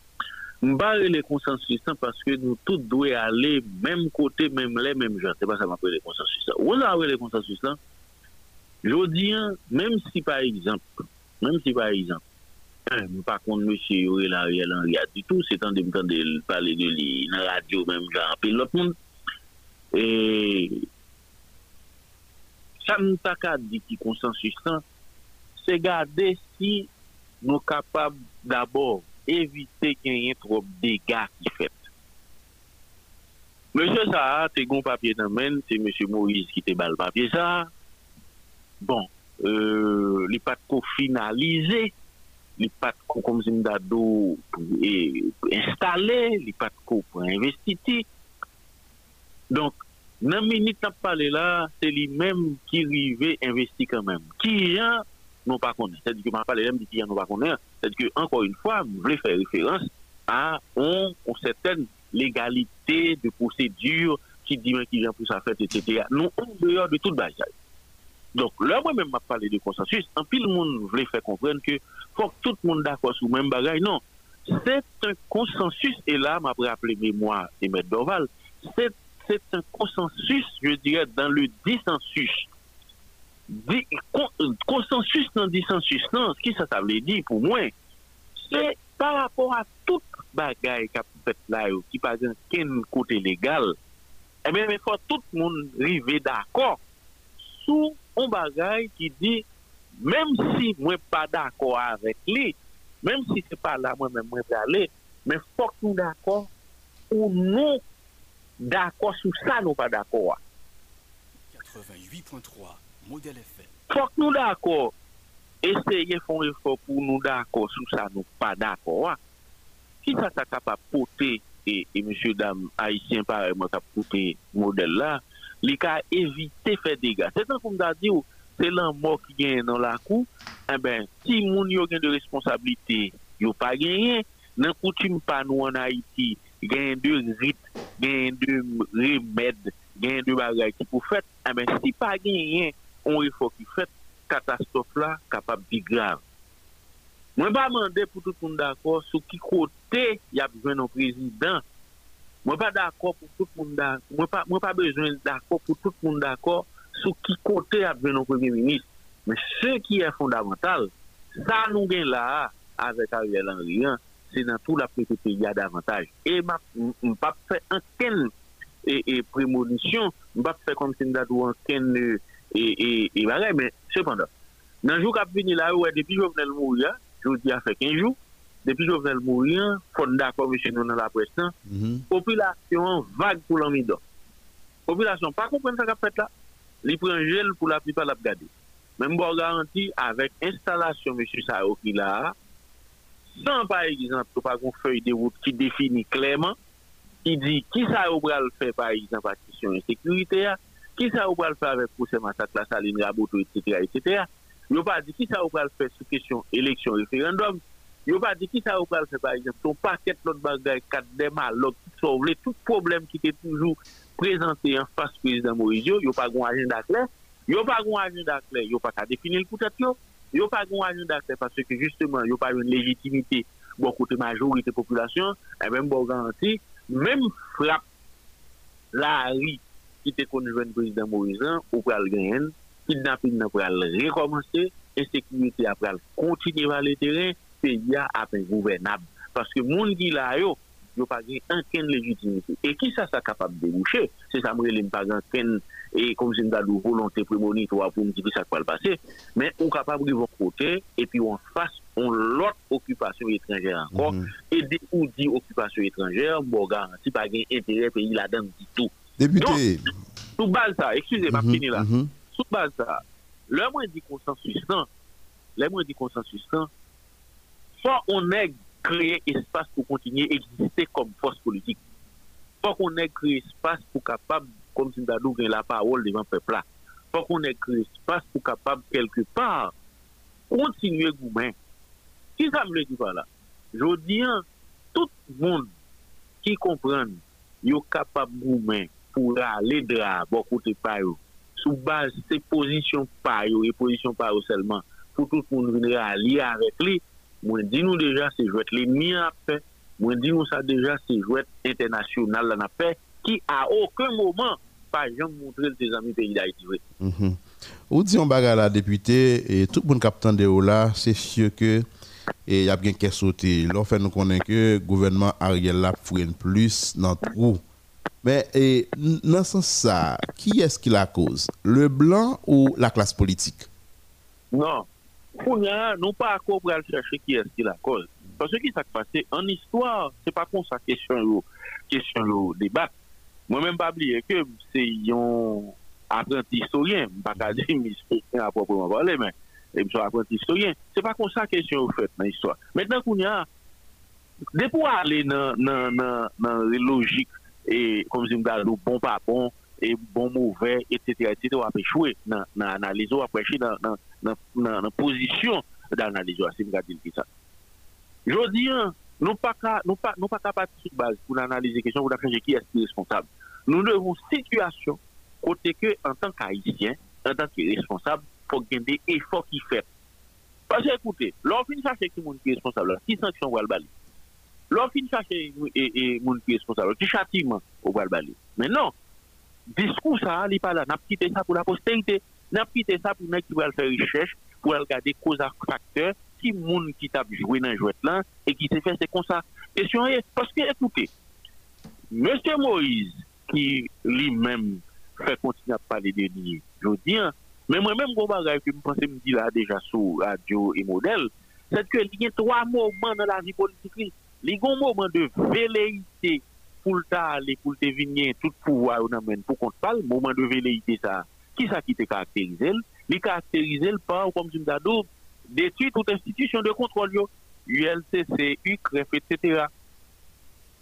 [0.63, 4.95] Je parle le consensus ça parce que nous tous devons aller même côté, même les
[4.95, 5.99] mêmes gens, c'est pas ça le.
[6.59, 7.75] Où est le consensus là
[8.83, 9.35] Je dis,
[9.71, 10.83] même si par exemple,
[11.41, 12.25] même si par exemple,
[13.25, 16.85] par contre, monsieur Yorel Ariel Henry a du tout, c'est en temps de parler de
[16.85, 18.95] lui, la radio, même genre, puis l'autre monde.
[19.97, 20.71] Et
[22.87, 24.55] ça ne pas qu'à dire qui consensus
[25.67, 26.89] c'est garder si
[27.47, 31.75] nou kapab d'abord evite genyen trop dega ki fet.
[33.75, 37.65] Monsye Saha te goun papye nan men, te monsye Moïse ki te bal papye Saha.
[38.85, 39.07] Bon,
[39.43, 41.81] euh, li pat ko finalize,
[42.61, 44.05] li pat ko komzim dado
[44.55, 44.93] pou e,
[45.51, 48.03] installe, li pat ko pou investiti.
[49.51, 49.83] Donk,
[50.23, 54.23] nan minit nap pale la, se li menm ki rive investi kanmen.
[54.45, 55.03] Ki yan
[55.49, 56.01] nou pa konen.
[56.05, 58.13] Se di ki man pale lem di ki jan nou pa konen, se di ki
[58.21, 59.89] anko yon fwa, mou vle fè referans
[60.31, 64.17] a on, on seten legalite de posedur
[64.49, 66.05] ki di men ki jan pou sa fèt, etc.
[66.13, 67.53] Nou, on deyo de tout bajaj.
[68.35, 70.05] Donc là, moi-même, m'a parlé de consensus.
[70.17, 71.79] En pile, le monde voulait faire comprendre que
[72.17, 73.81] faut que tout le monde d'accord sur le même bagage.
[73.81, 74.01] Non,
[74.47, 75.97] c'est un consensus.
[76.07, 77.75] Et là, m'a rappelé mémoire et M.
[77.89, 78.27] Dorval.
[78.77, 82.49] C'est un consensus, je dirais, dans le dissensus.
[83.51, 87.69] Euh, konsensus nan disensus nan, ki sa sa vle di pou mwen,
[88.47, 88.63] se
[88.97, 93.75] par rapport a tout bagay kap fet la yo, ki pa gen ken kote legal,
[93.75, 96.79] e eh men men fwa tout moun rive d'akor
[97.65, 99.35] sou on bagay ki di,
[100.01, 102.55] menm si mwen pa d'akor avek li,
[103.05, 104.87] menm si se pa la mwen mwen prale,
[105.29, 106.47] men fwa ki nou d'akor
[107.13, 107.77] ou nou
[108.57, 110.41] d'akor sou sa nou pa d'akor.
[111.75, 112.84] 88.3
[113.93, 114.93] Fok nou d'akor,
[115.64, 119.14] eseye fon refor pou nou d'akor sou sa nou pa d'akor wa.
[120.05, 124.25] Ki sa sa kap apote, e, e monsye dam Haitien pareman kap apote
[124.57, 125.12] model la,
[125.64, 127.31] li ka evite fe dega.
[127.37, 128.25] Se tan kon da di ou,
[128.59, 130.25] se lan mò ki gen nan la kou,
[130.71, 133.11] e ben, si moun yo gen de responsabilite,
[133.43, 134.25] yo pa genyen,
[134.57, 138.61] nan koutim pa nou an Haiti, gen de rit, gen de
[138.95, 142.73] remèd, gen de bagay ki pou fèt, e ben, si pa genyen,
[143.09, 143.93] on rifo ki fèt,
[144.33, 146.23] katastrof la, kapab di grav.
[147.38, 151.64] Mwen ba mande pou tout moun d'akor, sou ki kote, ya bwen nou prezident,
[152.45, 156.67] Mwen pa d'akor pou tout moun d'akor, mwen pa bezwen d'akor pou tout moun d'akor
[157.01, 158.88] sou ki kote ap ven nou premier ministre.
[159.25, 160.90] Men se ki e fondamental,
[161.47, 162.51] sa nou gen la
[162.85, 163.79] avek Ariel Henry,
[164.35, 166.12] se nan tout la PPP y a davantage.
[166.29, 168.29] E mwen pa fe anken
[168.85, 171.49] e premonisyon, mwen pa fe kom sen dadou
[172.55, 174.29] anken e bagay, men sepanda.
[174.83, 177.99] Nan jou kap veni la ou e depi Jovenel Mouya, jou di a fe 15
[177.99, 178.17] jou,
[178.64, 181.29] depuis Jovenel Mourien, faut d'accord monsieur nous dans la presse,
[181.67, 183.99] mm population vague pour l'amidon.
[184.87, 186.31] Population pas comprendre ce qu'a fait là.
[186.83, 188.47] Les prend gel pour la plupart la garder.
[188.99, 192.35] Même bon garantie avec installation monsieur Sao qui là
[193.45, 196.55] sans par exemple pas une feuille de route qui définit clairement
[197.25, 200.47] qui dit qui ça va le faire par exemple par question insécurité
[200.97, 204.25] qui ça le faire avec procès massacre la saline raboto etc etc.
[204.71, 207.61] Il pas dit qui ça le faire sur question élection référendum.
[208.05, 211.07] Yo pa di ki sa ou pral se par exemple, ton paket lot bagay kat
[211.17, 213.79] dema log ki sovle tout problem ki te toujou
[214.21, 217.09] prezante en fas prezident Morizio, yo pa goun agenda kler,
[217.49, 219.95] yo pa goun agenda kler, yo pa ka definil koutat yo,
[220.37, 223.47] yo pa goun agenda kler parce que justement yo pa yon legitimite
[223.81, 226.59] bon koute majorite populasyon, e men bo garanti,
[226.93, 227.25] men
[227.57, 227.89] frap
[228.93, 229.57] la ri
[230.05, 232.51] ki te konjwen prezident Moïse ou pral genyen,
[232.88, 234.69] kidnapping nan pral rekomansi,
[235.01, 239.03] ensekwite a pral kontine val le teren, pe ya apen gouvenab.
[239.35, 240.53] Paske moun ki la yo,
[240.95, 242.59] yo pa gen anken legitimite.
[242.62, 245.57] E ki sa sa kapab debouche, se sa mre li mpa gen anken
[245.95, 248.97] e kom se mda do volante premonit ou apoun ki pi sa kwa l'pase,
[249.38, 253.79] men ou kapab li von kote, e pi ou an fase on lot okupasyon etranjèr
[253.79, 254.59] ankon, mm -hmm.
[254.59, 258.67] e de ou di okupasyon etranjèr, bo garanti pa gen entere peyi la dan di
[258.75, 258.90] tou.
[259.18, 259.81] Député.
[260.38, 261.85] Sous base ça, excusez-moi, Mhm, fini là.
[261.85, 262.09] mhm.
[262.33, 263.00] Sous base ça,
[263.48, 264.85] le moins dit consensus, non.
[265.57, 266.66] Le moins dit consensus, non.
[267.83, 271.79] Faut on ait créé espace pour continuer à exister comme force politique.
[272.64, 276.53] Faut qu'on ait créé espace pour capable, comme si nous la parole devant le peuple
[276.53, 276.64] là.
[277.14, 279.72] Faut qu'on ait créé espace pour capable, quelque part,
[280.48, 281.53] continuer goumen.
[282.37, 283.24] Qui ça me le dit par là?
[283.72, 284.42] Je dis, hein,
[284.92, 285.66] tout le monde
[286.42, 287.05] qui comprend,
[287.62, 291.16] yo capable goumen pour aller de la bon côté par yo,
[291.57, 294.83] sous base de positions par yo et positions par yo seulement,
[295.14, 297.00] pour tout le monde venir allier avec lui,
[297.42, 299.62] moi dis nous déjà c'est jouet les miens à fait,
[300.00, 304.57] moi dis nous ça déjà c'est jouet international là n'a fait, qui à aucun moment
[304.90, 306.66] pas jamais montré tes amis pays d'Haïti.
[306.68, 306.81] oui.
[307.00, 307.37] Mhm.
[307.90, 311.50] Ou dit on bagarre la député et tout le monde captant de là, c'est sûr
[311.55, 311.83] que
[312.46, 313.62] et y a bien qu'à sauter.
[313.64, 317.55] L'on fait nous connaître que le gouvernement Ariel là freine plus dans le.
[318.25, 318.89] Mais et,
[319.23, 323.69] dans ce sens, qui est-ce qui la cause Le blanc ou la classe politique
[324.53, 324.87] Non.
[325.43, 328.07] Kounya, nou pa akou pou al chache ki eski la koz.
[328.39, 331.41] Paske ki sak pase, an istwa, se pa kon sa kesyon yo,
[331.91, 332.93] kesyon yo debat.
[333.51, 335.73] Mwen men pa bliye ke, se yon
[336.15, 339.35] apprenti historien, pa kade misyon apropoman pale, men,
[339.75, 342.55] misyon apprenti historien, se pa kon sa kesyon yo fet nan istwa.
[342.77, 343.37] Mwen nan kounya,
[344.55, 348.35] de pou ale nan, nan, nan, nan logik E, bon e bon et comme si
[348.35, 349.50] on regarde bon pas bon
[349.81, 353.77] et bon mauvais etc etc on va échouer dans l'analyse on va prêcher dans
[354.22, 355.62] la position
[355.96, 357.24] d'analyse si on regarde ça
[358.27, 358.68] je dis
[359.20, 362.55] nous pas nous pas nous pas capable de base pour analyser question pour changer qui
[362.55, 363.27] est responsable.
[363.66, 364.98] Nous devons situation
[365.42, 366.94] côté que en tant qu'haïtien
[367.27, 369.85] en tant que responsable faut gagner des efforts qui fait.
[370.68, 373.66] Parce que écoutez l'on finit chercher qui monde qui est responsable qui sanction va le
[373.66, 373.88] balayer
[374.75, 375.39] Lò fin chache
[375.75, 378.35] e, e, moun ki responsable, ki chatiman ou bal bali.
[378.59, 378.91] Men non,
[379.79, 382.19] diskou sa li pa la, nap kite sa pou la posterite,
[382.55, 386.51] nap kite sa pou nek ki wèl fè richèche, pou wèl gade koza fakteur, ki
[386.57, 389.45] moun ki tab jwè nan jwèt lan, e ki se fè se konsa.
[389.79, 391.07] Kesyon e, paske ekoute,
[392.11, 392.59] Mr.
[392.59, 393.15] Moïse,
[393.53, 393.65] ki
[394.11, 394.67] li mèm
[395.21, 397.31] fè kontina pale de li jodi an,
[397.71, 401.31] men mwen mèm goba gare ki mwen pense mdi la deja sou radio e model,
[401.71, 404.11] sed ke li gen 3 mouman nan la vi politik li.
[404.51, 406.43] A un moment de velléité
[406.83, 410.43] pour le aller, pour le venir, tout pouvoir, on amène pour qu'on parle, moment de
[410.43, 411.25] velléité, ça,
[411.57, 412.59] qui ça qui te caractérise?
[413.09, 415.09] Il caractérise par, comme me dis,
[415.49, 417.29] détruire toute institution de contrôle, yo.
[417.67, 419.65] ULCC, UCREF, etc.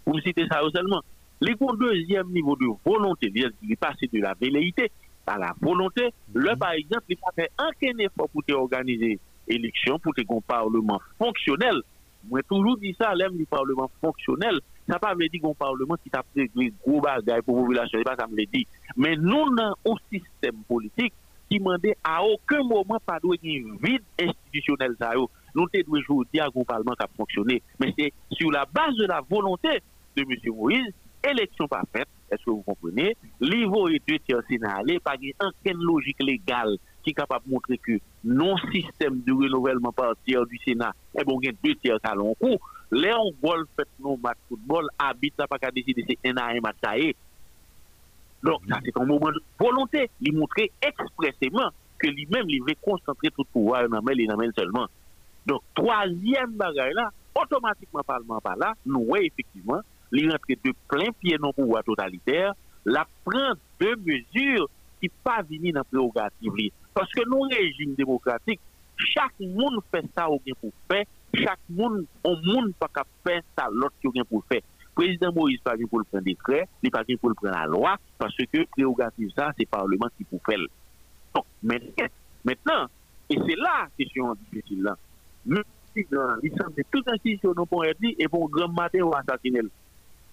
[0.05, 1.01] Pour citer ça seulement.
[1.41, 4.91] Les un deuxième niveau de volonté, il passé de la velléité
[5.27, 6.11] à la volonté.
[6.35, 10.41] Là, par exemple, il n'a fait aucun effort pour te organiser élection, pour te un
[10.47, 11.83] parlement fonctionnel.
[12.31, 16.13] Mwen toujou di sa, lem li parlement fonksyonel, sa pa mwen di kon parlement ki
[16.13, 18.65] tap de gro bagay pou populasyon, sa pa mwen di.
[18.97, 21.15] Men nou nan ou sistem politik
[21.51, 25.29] ki mande a okun mouman pa dwe gen vide institusyonel sa yo.
[25.53, 27.61] Nou te dwe joudi a kon parlement kap fonksyonel.
[27.83, 29.81] Men se sou la base de la volonté
[30.17, 30.37] de M.
[30.55, 30.95] Moïse,
[31.27, 35.83] eleksyon pa fèt, eske vous comprenez, li vo et de tiers sénalé pa gen anken
[35.83, 36.77] logik legal.
[37.03, 41.25] Qui est capable de montrer que non système de renouvellement par tiers du Sénat, eh
[41.25, 42.61] bon, il y a deux tiers à long cours.
[42.91, 46.61] Léon Golf fait nos matchs football, habite n'a pas qu'à décider c'est un à un
[46.61, 46.77] match.
[48.43, 50.11] Donc, ça, c'est un moment de volonté.
[50.21, 54.87] Il montrer expressément que lui-même, il veut concentrer tout le pouvoir dans les mains seulement.
[55.47, 61.11] Donc, troisième bagage là, automatiquement, parlement par là, nous, ouais, effectivement, il rentre de plein
[61.21, 62.53] pied dans le pouvoir totalitaire,
[62.85, 64.69] la prend deux mesures
[65.01, 66.73] qui pas venir dans la prérogative.
[66.95, 68.61] Parce que nos régimes démocratiques,
[68.97, 73.43] chaque monde fait ça au bien pour faire, chaque monde, on monde pas qu'à faire
[73.57, 74.61] ça l'autre qui bien pour faire.
[74.95, 78.37] Président Moïse pas pour le prendre décret, il pas pour le prendre la loi, parce
[78.37, 80.59] que prérogative ça, c'est le Parlement qui pour faire.
[81.35, 82.87] Donc, maintenant,
[83.31, 84.97] et c'est là la question difficile là.
[85.47, 89.15] Même si dans l'ensemble de toute institution non pour dit, et pour grand matin ou
[89.15, 89.63] assassiner.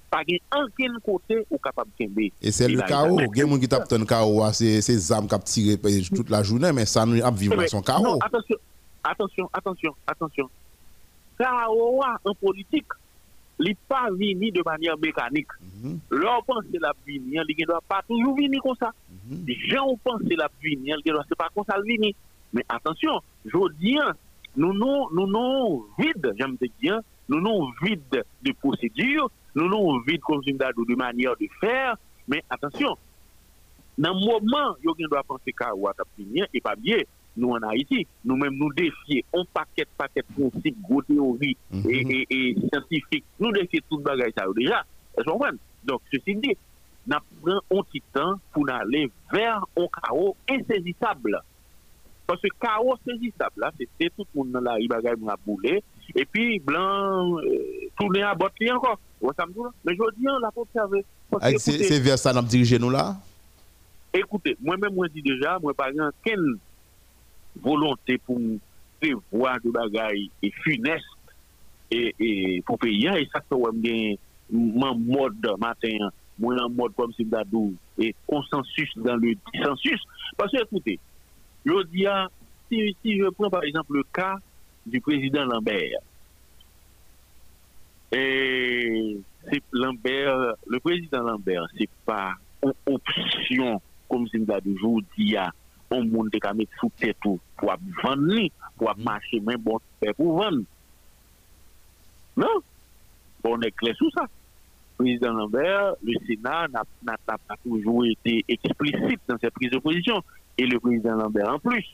[0.09, 0.21] Pas
[0.55, 2.31] aucun côté ou capable de.
[2.41, 3.19] Et c'est le chaos.
[3.19, 5.35] il a- Il y a des gens qui tapent le chaos, c'est c'est âmes qui
[5.35, 5.77] ont tiré
[6.15, 8.19] toute la journée, mais ça nous a vivre son non, chaos.
[8.23, 8.55] attention,
[9.03, 10.49] attention, attention, attention.
[11.37, 12.85] Chaos en politique,
[13.59, 15.47] il n'est pas venu de manière mécanique.
[15.83, 15.99] Mhm.
[16.11, 18.91] Leur pensée la venir, il ne doit pas toujours venir comme ça.
[19.29, 19.43] Mhm.
[19.47, 22.13] Les gens pensent la venir, il ne pas comme ça venir.
[22.51, 23.97] Mais attention, je dis,
[24.57, 24.73] nous
[25.27, 30.51] nous vide, j'aime te dire, nous non vide de procédure, nous non vide comme je
[30.51, 31.95] dis, de manière de faire.
[32.27, 32.95] Mais attention,
[33.97, 35.71] dans le moment, il doit penser qu'à
[36.17, 36.97] venir, et pas bien,
[37.35, 38.05] nous en Haïti.
[38.25, 41.89] Nous-mêmes, nous défions un paquet, paquet de principes, gros théories Mhm.
[41.89, 43.25] et, et, et scientifiques.
[43.39, 44.83] Nous défions tout le bagage ça déjà.
[45.25, 45.41] Vous?
[45.83, 46.55] Donc, ceci dit,
[47.07, 51.41] nous prenons un petit temps pour aller vers un chaos insaisissable.
[52.27, 55.83] Parce que chaos saisissable, là, c'était tout le monde dans la rue, bagage m'a boulé.
[56.15, 58.99] Et puis, blanc, euh, tourner à botte encore.
[59.19, 59.73] Ou samdou la.
[59.85, 61.03] Men jodi an la pou observe.
[61.61, 63.11] Se vers sa nan dirije nou la?
[64.15, 66.45] Ekoute, mwen men mwen di deja, mwen pa gen ken
[67.61, 68.57] volonté pou
[69.03, 71.35] te vwa de bagay e funeste
[71.93, 73.19] e pou peyan.
[73.19, 74.17] E sa se wèm gen
[74.49, 80.05] mwen mod matin, mwen an mod kom si mdadou e konsensus dan le disensus.
[80.39, 80.97] Pasè ekoute,
[81.67, 82.31] jodi an,
[82.69, 84.37] si je pren par exemple le ka
[84.89, 85.99] du prezident Lambert,
[88.11, 89.19] et
[89.49, 95.51] c'est Lambert, le président Lambert, c'est pas une option comme si nous jour dia
[95.91, 97.39] on monde qui mettre sous tête pour
[98.03, 99.79] vendre pour marcher même bon
[100.17, 100.63] pour vendre.
[102.37, 102.61] Non?
[103.43, 104.25] On est clair sur ça.
[104.97, 110.21] Président Lambert, le Sénat n'a pas toujours été explicite dans ses prises de position.
[110.57, 111.85] Et le président Lambert en plus.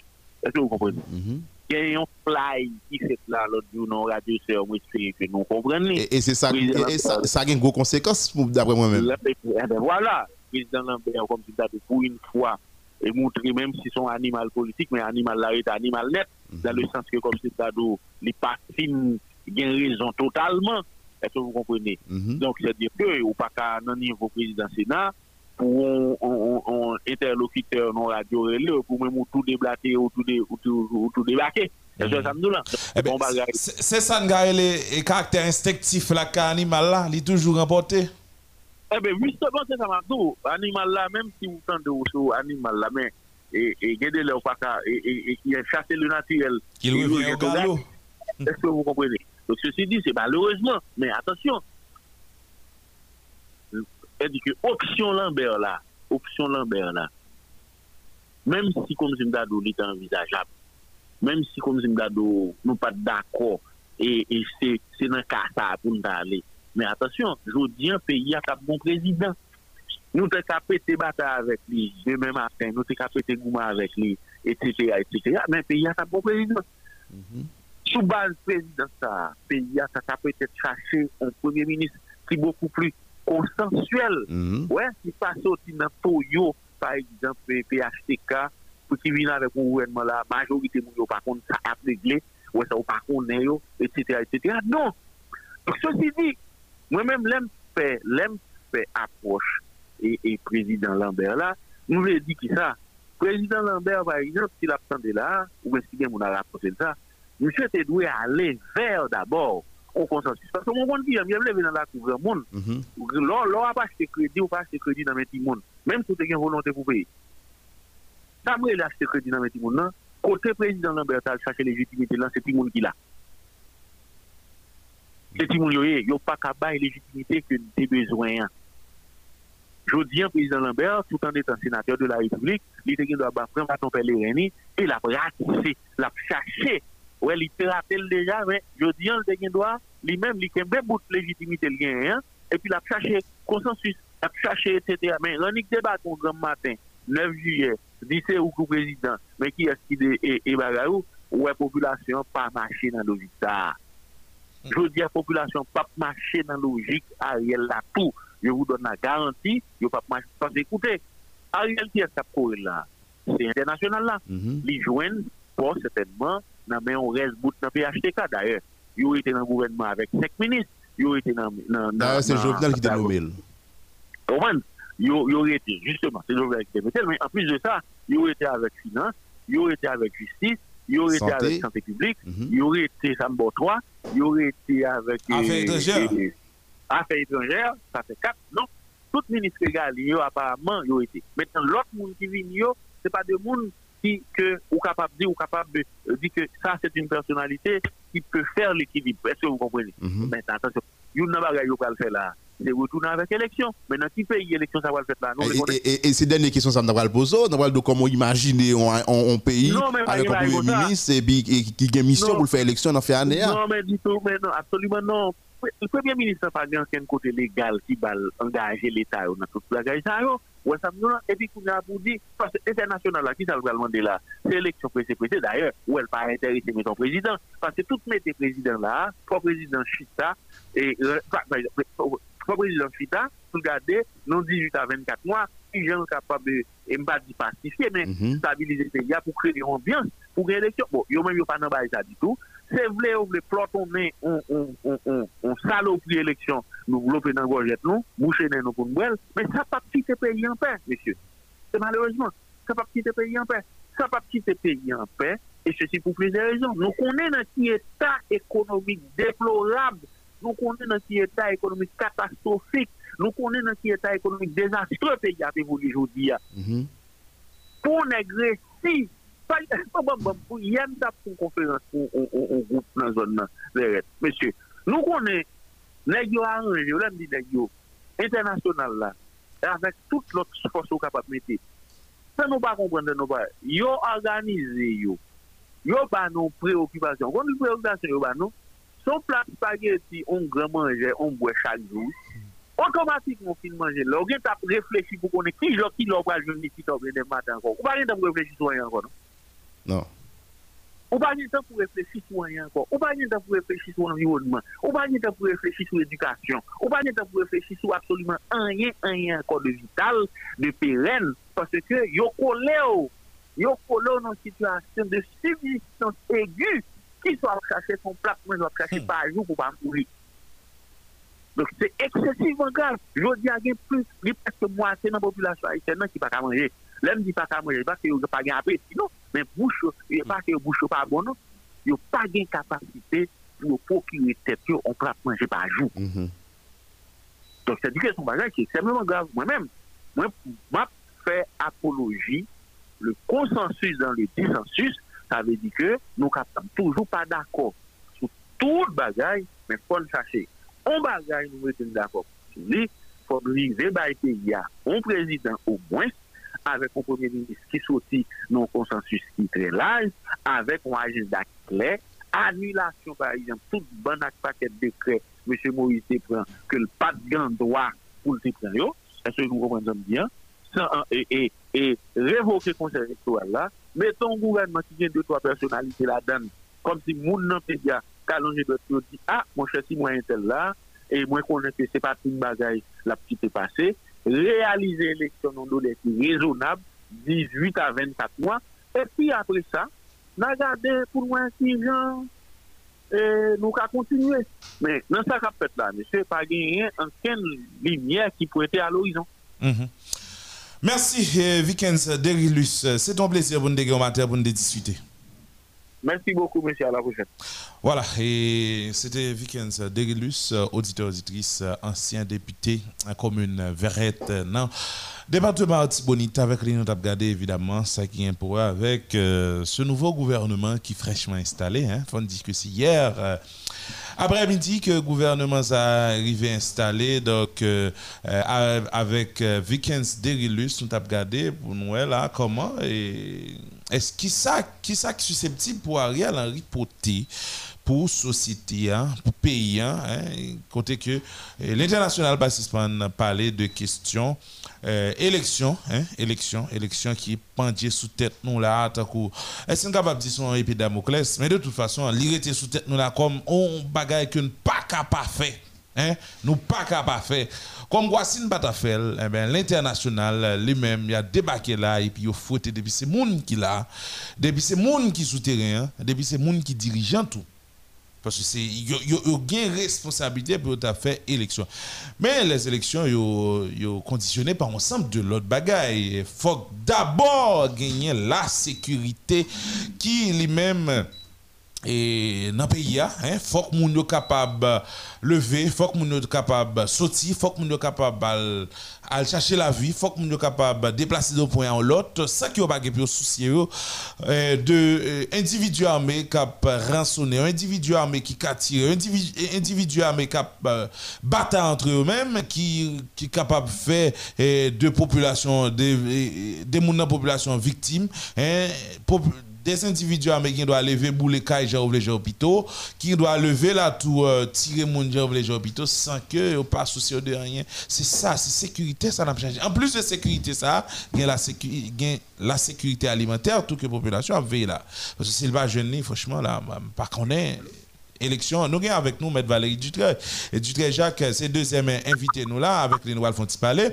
[0.43, 0.99] Est-ce que vous comprenez?
[1.11, 1.41] Mhm.
[1.41, 4.77] Il y a un fly qui fait là l'autre jour dans la radio, c'est moi
[4.77, 5.91] espérer que nous comprenions.
[5.95, 8.75] Et, et c'est ça, Oui, et, et ça, ça a une grosse conséquence pour- d'après
[8.75, 9.05] moi-même.
[9.05, 9.33] Là, eh
[9.67, 12.59] ben voilà, le président Lambert, comme tu dis, pour une fois,
[13.01, 16.27] et montrer même si son animal politique, mais animal là est animal net,
[16.63, 20.81] dans le sens que, comme c'est dit, les partis ont raison totalement.
[21.21, 21.97] Est-ce que vous comprenez?
[22.07, 22.39] Mhm.
[22.39, 25.11] Donc, c'est-à-dire que, ou pas qu'à un niveau président Sénat,
[25.57, 30.57] pour un, interlocuteur non radio relais, pour même ou tout déblater ou tout, dé, ou
[30.61, 31.71] tout, ou tout débarquer.
[31.97, 32.61] Dit là?
[32.95, 33.11] Eh ben,
[33.53, 38.09] c'est ça, nga, les caractères instinctifs là, qu'a animal là, il est toujours remporté.
[38.95, 40.51] Eh bien, justement, c'est ça.
[40.51, 43.11] Animal là, même si vous tentez sur animal là, mais,
[43.53, 46.53] et, gardez le qu'à- et, qui a chassé le naturel.
[46.83, 47.79] Revient il au galop.
[48.39, 49.17] Est-ce que vous comprenez?
[49.47, 51.61] Donc, ceci dit, c'est malheureusement, mais attention.
[54.17, 57.07] C'est-à-dire que option Lambert là, option Lambert là,
[58.45, 60.49] même si comme Zimdado est envisageable,
[61.21, 63.59] même si comme Zimdado nous pas d'accord,
[63.99, 64.25] et,
[64.61, 65.43] c'est dans le cas
[65.81, 66.43] pour nous aller.
[66.75, 69.33] Mais attention, je dis un pays a un bon président.
[70.13, 74.91] Nous qu'à péter bataille avec lui, demain matin, nous qu'à péter gouma avec lui, etc.,
[74.99, 75.41] etc.
[75.49, 76.61] Mais le pays a un bon président
[77.85, 81.97] sous base président ça, pays a ça peut être chercher un premier ministre
[82.27, 82.93] qui est beaucoup plus
[83.25, 84.25] consensuel.
[84.27, 84.67] Mhm.
[84.69, 88.35] Ouais, qui passe aussi dans Toyo, par exemple, PHTK,
[88.87, 92.21] pour qui vient avec un gouvernement là, majorité yo par contre ça a réglé,
[92.53, 93.33] ouais ça par contre
[93.79, 94.55] etc., etc.
[94.65, 94.91] Non.
[95.65, 96.37] Donc ceci dit,
[96.91, 98.37] moi-même l'aime fait, l'aime
[98.71, 99.59] fait approche
[100.01, 101.55] et, et président Lambert là,
[101.89, 102.75] nous lui dit qui ça?
[103.17, 104.77] Président Lambert, par exemple, s'il a
[105.13, 106.93] là, ou est-ce qu'il a rapporté ça,
[107.39, 109.63] monsieur était doué aller vers d'abord
[109.95, 110.49] au consensus.
[110.51, 112.81] Parce que mon monde qui a bien levé dans la couvre monde, Mhm.
[113.25, 115.61] Lò lò a pa achete kredi ou pa achete kredi nan men ti moun.
[115.85, 117.05] Menm sou te gen volonté pou paye.
[118.45, 121.63] Sa mwen el achete kredi nan men ti moun nan, kote prezident Lambert al chache
[121.63, 122.91] legitimite lan, se ti moun ki la.
[125.37, 128.47] Se ti moun yo ye, yo pa ka bay legitimite ke te bezwen.
[129.85, 133.27] Jodi an, prezident Lambert, tout en étant sénateur de la République, li te gen do
[133.27, 136.81] a ba pren baton pe le reni, e la pratise, la chache.
[137.25, 140.77] Ouais, te rappelle déjà, mais jodi an, te gen do a, li même li kembe
[140.85, 142.19] bout légitimité le gen, hein,
[142.51, 145.15] et puis la chercher consensus, la chercher, etc.
[145.23, 146.75] Mais Renik débat ton grand matin,
[147.07, 147.73] 9 juillet,
[148.27, 152.91] c'est ou le président, mais qui est-ce qui est et, bagarou, ouais, population pas marcher
[152.91, 153.73] dans la logique ça.
[154.63, 158.13] Je dis à la population pas marcher dans la logique, Ariel là tout.
[158.43, 160.27] Je vous donne la garantie, il pas marcher.
[160.37, 161.01] Parce que écoutez,
[161.51, 162.85] Ariel qui est pour là,
[163.25, 164.19] c'est international là.
[164.83, 165.23] Joignent
[165.55, 166.39] pas certainement,
[166.97, 168.61] on reste bout PHTK d'ailleurs.
[168.97, 171.51] Ils ont été dans le gouvernement avec cinq ministres, ils ont été dans
[171.91, 173.21] D'ailleurs, c'est Jovenel qui t'a dans- nommé.
[174.27, 174.59] Comment
[174.97, 178.17] Ils ont été, justement, c'est Jovenel qui t'a nommé, mais en plus de ça, ils
[178.17, 179.13] ont été avec finance,
[179.49, 181.33] ils ont été avec justice, ils ont été Santé.
[181.45, 182.17] avec santé publique,
[182.51, 183.77] ils ont été Sambo 3,
[184.15, 186.09] ils ont été avec Affaires étrangères.
[186.87, 188.63] Affaires étrangères, ça fait quatre, non?
[189.11, 191.23] Tout ministre égal, apparemment, ils ont été.
[191.37, 193.69] Maintenant, l'autre monde qui vient, yo, c'est pas de monde
[194.05, 195.83] qui, que, ou capable de dire, ou capable de
[196.15, 197.81] dire que ça, c'est une personnalité
[198.13, 199.19] qui peut faire l'équilibre.
[199.27, 199.93] Est-ce que vous comprenez?
[199.99, 200.29] Mhm.
[200.29, 200.81] Maintenant, attention,
[201.15, 203.71] yon nan bagay yo pral faire là, c'est retourner avec élection.
[203.89, 205.33] Maintenant, qui pays élection ça va le faire là?
[205.37, 207.37] Nous, Et, et, ces dernières questions, ça me va le poser.
[207.51, 210.83] On va comment imaginer un, pays Non, mais avec un premier ça.
[210.83, 212.33] ministre et, et qui a une mission Non.
[212.35, 213.41] pour le faire élection dans faire année.
[213.45, 215.31] Non, mais du tout, mais non, absolument non.
[215.81, 219.83] le premier ministre n'a pas un côté légal qui va engager l'État dans toute la
[219.83, 220.01] guerre.
[220.65, 223.55] Ouais, ça me et puis, qu'on a pour dire, parce que l'international, là, qui ça
[223.55, 227.75] va demander là, c'est l'élection précédente, d'ailleurs, où elle pas intéressée, mais ton président, parce
[227.75, 230.33] que tout mettre président là, pour président Chita,
[230.73, 230.97] et,
[231.99, 236.97] pour président Chita, pour garder, non 18 à 24 mois, si gens capables de, et
[236.97, 238.05] pas de pacifier, mais
[238.37, 240.85] stabiliser le pays pour créer une ambiance, pour une élection.
[240.91, 242.37] Bon, yo même yo pas dans ça du tout.
[242.69, 246.17] C'est vrai, on veut on, on, on, on, on saloperie
[246.87, 248.95] nous voulons dans gorgette, nous, boucher nous pour nous,
[249.35, 251.15] mais ça pas quitter le pays en paix, monsieur.
[251.71, 252.29] C'est malheureusement,
[252.67, 253.61] ça pas quitter le pays en paix.
[253.97, 256.73] Ça pas quitter le pays en paix, et ceci pour plusieurs raisons.
[256.75, 259.99] Nous connaissons dans un état économique déplorable,
[260.41, 265.43] nous connaissons dans un état économique catastrophique, nous connaissons dans un état économique désastreux pays
[265.43, 266.31] a évolué aujourd'hui.
[267.81, 269.09] Pour négrer si
[270.57, 273.47] il y a une conférence pour un groupe dans la zone
[274.21, 274.51] Monsieur,
[274.87, 275.47] nous connaissons
[276.07, 277.69] Nèg e yo arrangé, on dit nèg yo
[278.19, 279.13] international là
[279.61, 281.61] avec toute l'autre force qu'on capable mettre.
[282.37, 283.45] Ça nous pas comprendre nous pas.
[283.63, 285.17] Yo organisé yo.
[285.83, 287.31] Yo pas nos préoccupations.
[287.31, 288.53] Quand nous préoccupation yo ba nous
[289.03, 292.09] son plat spaghetti on grand manger, on boit chaque jour.
[292.77, 294.03] Automatiquement, on manger.
[294.03, 296.97] Là, on t'a réfléchi pour qu'on ait qui l'autre qui l'autre va jouer qui t'en
[297.29, 297.75] matin encore.
[297.79, 299.03] On va rien réfléchir sur rien encore.
[299.85, 299.95] Non.
[299.95, 300.03] non.
[301.15, 302.87] On pas temps pour réfléchir sur rien encore.
[302.91, 304.59] On pas temps pour réfléchir sur l'environnement.
[304.83, 306.61] On pas temps pour réfléchir sur l'éducation.
[306.81, 310.15] On pas temps pour réfléchir sur absolument rien, rien encore de vital,
[310.59, 313.07] de pérenne, parce que yo collé,
[313.55, 316.83] yo collé dans une situation de subsistance aiguë
[317.23, 320.05] qui soit chercher son plat, mais doit chercher par jour pour pas mourir.
[321.55, 322.97] Donc c'est excessivement grave.
[323.15, 323.57] Je dis à
[323.87, 326.69] plus, il y a presque moitié de la population haïtienne qui ne peut pas manger.
[327.01, 329.07] L'homme dit pas qu'à manger, parce qu'il n'y a pas de appétit, non?
[329.35, 331.21] Mais bouche, il n'y a pas que bouche pas bon.
[331.85, 333.29] Il n'y a pas de capacité
[333.59, 335.91] pour procurer tête, on peut manger par jour.
[337.65, 339.27] Donc c'est une bagage qui est extrêmement grave.
[339.33, 339.67] Moi-même,
[340.15, 340.27] moi,
[340.71, 340.89] moi,
[341.25, 342.45] fais apologie,
[342.99, 344.95] le consensus dans le dissensus,
[345.29, 347.73] ça veut dire que nous ne sommes toujours pas d'accord
[348.17, 350.47] sur tout le bagage, mais il faut le chercher.
[350.85, 352.25] On bagage, nous sommes d'accord
[352.55, 352.87] il
[353.27, 356.05] faut arriver à pays, un président au moins,
[356.65, 360.09] avec un premier ministre qui sortit un consensus qui est très large,
[360.43, 361.99] avec un agenda clair,
[362.31, 365.55] annulation par exemple, tout bon paquet de décret, M.
[365.73, 367.89] Moïse prend, que le pas de droit
[368.23, 368.95] pour le prendre,
[369.25, 370.27] est-ce que vous comprenez bien?
[371.09, 376.05] Et, et, révoquer le conseil électoral là, mettons un gouvernement qui vient de trois personnalités
[376.05, 376.45] là-dedans,
[376.83, 378.77] comme si mon nom peut dire, qu'allongé de
[379.11, 380.73] dit, ah, mon cher, si moi tel là,
[381.09, 383.95] et moi connais que c'est pas une bagaille la petite passée,
[384.25, 388.59] réaliser l'élection dans des raisonnable, 18 à 24 mois,
[388.95, 389.85] et puis après ça,
[390.37, 392.25] nous regardé pour moi si gens,
[393.11, 394.45] nous allons continuer.
[394.81, 398.89] Mais dans ça qu'a fait là, monsieur, pas gagné aucune lumière qui pourrait être à
[398.89, 399.25] l'horizon.
[400.81, 402.97] Merci, Vikens Derilus.
[402.97, 404.97] C'est un plaisir pour nous déguster, pour nous discuter.
[406.05, 406.87] Merci beaucoup, monsieur.
[406.87, 407.25] À la prochaine.
[407.81, 414.69] Voilà, et c'était Vikens Derilus, auditeur, auditrice, ancien député à commune Verrette, non
[415.27, 420.77] département Artibonite, avec les nous regardé évidemment ça qui est pour avec ce nouveau gouvernement
[420.77, 421.85] qui est fraîchement installé.
[421.85, 422.03] Hein.
[422.07, 423.39] Faut dire que c'est hier.
[424.17, 427.63] après-midi que le gouvernement a arrivé installé donc
[428.23, 433.57] avec Vikens Derilus nous avons regardé pour nous là comment et
[433.91, 437.27] est-ce qui ça qui ça susceptible pour Ariel Henry Poté
[437.85, 440.01] pour société, hein, pour pays, hein,
[440.71, 441.21] côté que
[441.59, 442.35] l'international
[443.01, 444.35] a parlé de questions
[444.83, 446.67] euh, élection, hein, élection,
[447.13, 448.91] qui est sous tête nous là,
[449.67, 450.73] est-ce qu'on capable de son épée
[451.39, 454.81] mais de toute façon, l'irrité sous tête nous là comme on bagaille que nous pas
[454.89, 455.53] capable faire,
[455.95, 457.47] hein, nous pas capable faire.
[457.89, 462.33] Comme Guassine Batafel, eh ben, l'international lui-même, il a débarqué là et puis il a
[462.33, 463.87] fouetté depuis ces monde qui là,
[464.37, 467.43] depuis ces monde qui souterrain, depuis ces monde qui dirigeant tout.
[468.25, 471.67] Parce que c'est une responsabilité pour faire élection.
[472.19, 476.17] Mais les élections sont conditionnées par ensemble de l'autre bagaille.
[476.17, 479.45] Il faut d'abord gagner la sécurité
[479.99, 481.05] qui lui-même
[481.85, 484.79] et dans le pays, il hein, faut que nous soit capable de
[485.21, 488.67] lever, faut que nous soit capable de sortir, faut que nous soit capable
[489.09, 492.25] à chercher la vie, faut que nous soyons capables de déplacer d'un point à l'autre,
[492.27, 496.37] sans qu'il n'y ait pas de souci euh, de euh, individus armés qui
[496.91, 500.87] rançonné, un individu armé qui a tiré, un individu, armé qui euh,
[501.21, 508.07] battu entre eux-mêmes, qui, qui capable de faire de population, des, des population victimes,
[508.37, 508.67] hein,
[509.65, 512.67] des individus américains doivent lever bouler caille les hôpitaux,
[512.99, 517.33] qui doivent lever la tour, euh, tirer mon les hôpitaux sans que pas souci de
[517.33, 517.63] rien.
[517.87, 519.59] C'est ça, c'est sécurité, ça n'a changé.
[519.61, 524.41] En plus de sécurité, ça, a la, sécurité, la sécurité alimentaire, toute la population a
[524.41, 524.85] veillé là.
[525.17, 526.61] Parce que s'il va jeûner, franchement, là,
[526.95, 527.59] pas qu'on est
[528.19, 528.67] élection.
[528.67, 529.45] Nous avons avec nous M.
[529.45, 530.15] Valérie Dutré.
[530.53, 533.89] Et Dutré Jacques, c'est deuxième invité nous là, avec les nouvelles font parler.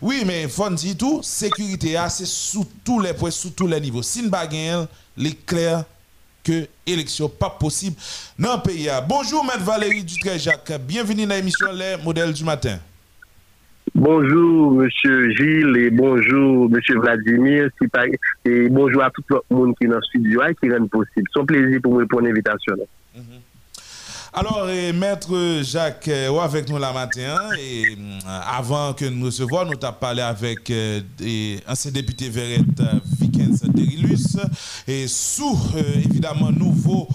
[0.00, 4.02] Oui, mais dire tout, sécurité, c'est sous tous les points, sous tous les niveaux.
[4.02, 4.30] Si nous
[5.16, 5.84] l'éclair
[6.44, 7.96] que élection pas possible
[8.38, 8.88] dans le pays.
[9.08, 9.62] Bonjour, M.
[9.62, 10.72] Valérie Dutré Jacques.
[10.86, 12.78] Bienvenue dans l'émission Les modèles du matin.
[13.94, 17.68] Bonjour, Monsieur Gilles, et bonjour, Monsieur Vladimir,
[18.44, 21.28] et bonjour à tout le monde qui est dans le studio et qui rend possible.
[21.32, 22.74] C'est un plaisir pour moi pour l'invitation.
[22.74, 23.40] Mm-hmm.
[24.34, 29.72] Alors, Maître Jacques, euh, avec nous la matin, et euh, avant que nous recevions, nous
[29.72, 31.00] avons parlé avec euh,
[31.68, 32.64] ancien député Verret
[34.88, 35.58] Et sous,
[35.96, 37.08] évidemment, nouveau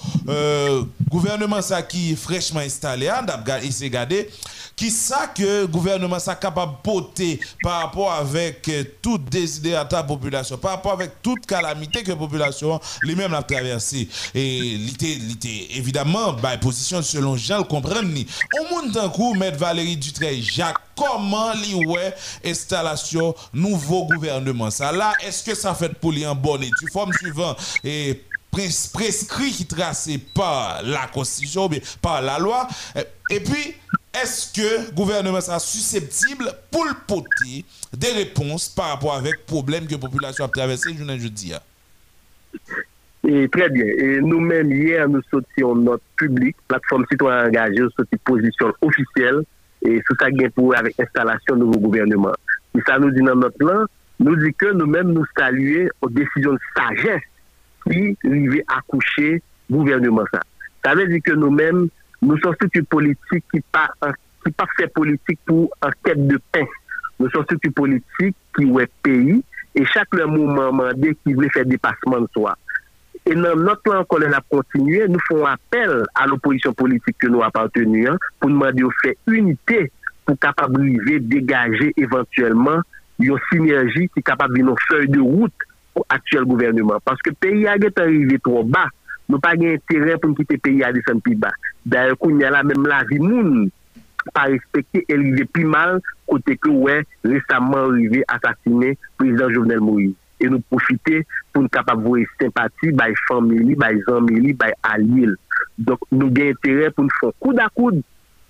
[1.10, 3.26] gouvernement ça qui est fraîchement installé, hein,
[3.64, 4.30] il s'est gardé,
[4.76, 8.70] qui ça que gouvernement est capable de porter par rapport avec
[9.02, 13.42] toute décidé à ta population, par rapport avec toute calamité que la population lui-même a
[13.42, 14.08] traversée.
[14.36, 18.08] Et l'été, évidemment, bah, position selon Jean le comprendre.
[18.60, 19.56] Au monde d'un coup, M.
[19.56, 24.72] Valérie Dutrey, Jacques, comment li ouais installation nouveau gouvernement?
[24.72, 28.24] Ça là est-ce que ça fait pour lui en bonne et tu forme suivant et
[28.92, 31.70] prescrit qui tracé par la constitution
[32.02, 32.68] par la loi?
[33.30, 33.76] Et puis
[34.14, 36.94] est-ce que le gouvernement est susceptible pour le
[37.94, 41.54] des réponses par rapport avec problème que la population a traversé je ne dis
[43.50, 43.86] très bien.
[43.86, 49.44] Et nous-mêmes, hier, nous sortions notre public, plateforme citoyen engagée, sorti position officielle,
[49.88, 52.34] et sous ça, pour avec l'installation de nouveau gouvernement.
[52.76, 53.86] Et ça nous dit dans notre plan,
[54.20, 57.22] nous dit que nous-mêmes nous saluons aux décisions de sagesse
[57.86, 60.42] qui arrivaient à coucher gouvernement ça.
[60.84, 61.88] Ça veut dire que nous-mêmes,
[62.22, 63.90] nous sommes une politique qui pas
[64.46, 66.68] qui pas fait politique pour un quête de paix.
[67.20, 69.44] Nous sommes une politique qui est pays
[69.76, 72.58] et chaque moment demandé qui voulait faire dépassement de soi.
[73.28, 77.28] E nan not plan kon lè la kontinuè, nou fon apel a l'oposisyon politik ke
[77.32, 79.82] nou apantenu an pou nou mande yo fè unitè
[80.24, 82.86] pou kapabrive degaje evantuellement
[83.20, 87.04] yon sinerji ki kapabri nou fèy de route pou aktuel gouvernement.
[87.04, 88.86] Paske peyi a get arrive tro ba,
[89.28, 91.52] nou pa gen terè pou mkite peyi a desen pi ba.
[91.84, 93.68] Darè koun yala mèm la vi moun
[94.32, 96.00] pa respekte el rive pi mal
[96.30, 100.16] kote ke wè resamman rive asasine prezident Jovenel Moïse.
[100.42, 105.36] e nou profite pou nou kapap vwe sempati bay famili, bay zanmili, bay alil.
[105.78, 108.02] Donk nou gen entere pou nou fon koud a koud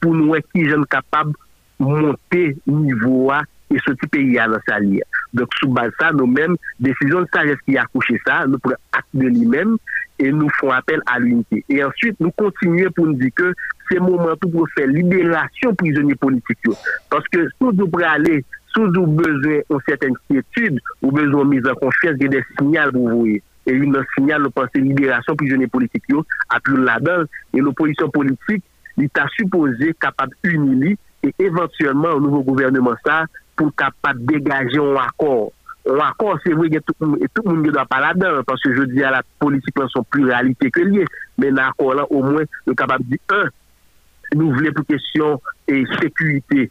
[0.04, 1.34] pou nou wè ki jen kapab
[1.80, 5.06] monte nivou a e soti peyi a nan sa liye.
[5.36, 9.08] Donk sou bal sa nou men, desisyon sa jes ki akouche sa, nou pou ak
[9.16, 9.76] de li men
[10.18, 11.64] e nou fon apel a l'unite.
[11.70, 13.52] E answit nou kontinye pou nou di ke
[13.88, 16.76] se mouman tou pou fè liberasyon prizonye politik yo.
[17.12, 18.42] Paske sou nou pou ale
[18.78, 23.10] sou dou bezwen ou seten kietude, ou bezwen miz an konfiyans gen de sinyal pou
[23.16, 23.42] vouye.
[23.68, 26.22] E yon nan sinyal nou panse liberasyon prijonen politik yo,
[26.54, 28.64] apil ladan, e l'oposisyon politik
[28.98, 33.24] li ta supose kapab unili e eventuellement ou nouvo gouvernement sa
[33.58, 35.50] pou kapab degaje an akor.
[35.88, 39.18] An akor se vwe gen tout moun gen da pa ladan, panse je di a
[39.18, 41.10] la politik lan son pluralite ke liye,
[41.42, 43.50] men an akor lan ou mwen nou kapab di an,
[44.38, 46.70] nou vle pou kesyon e sekurite.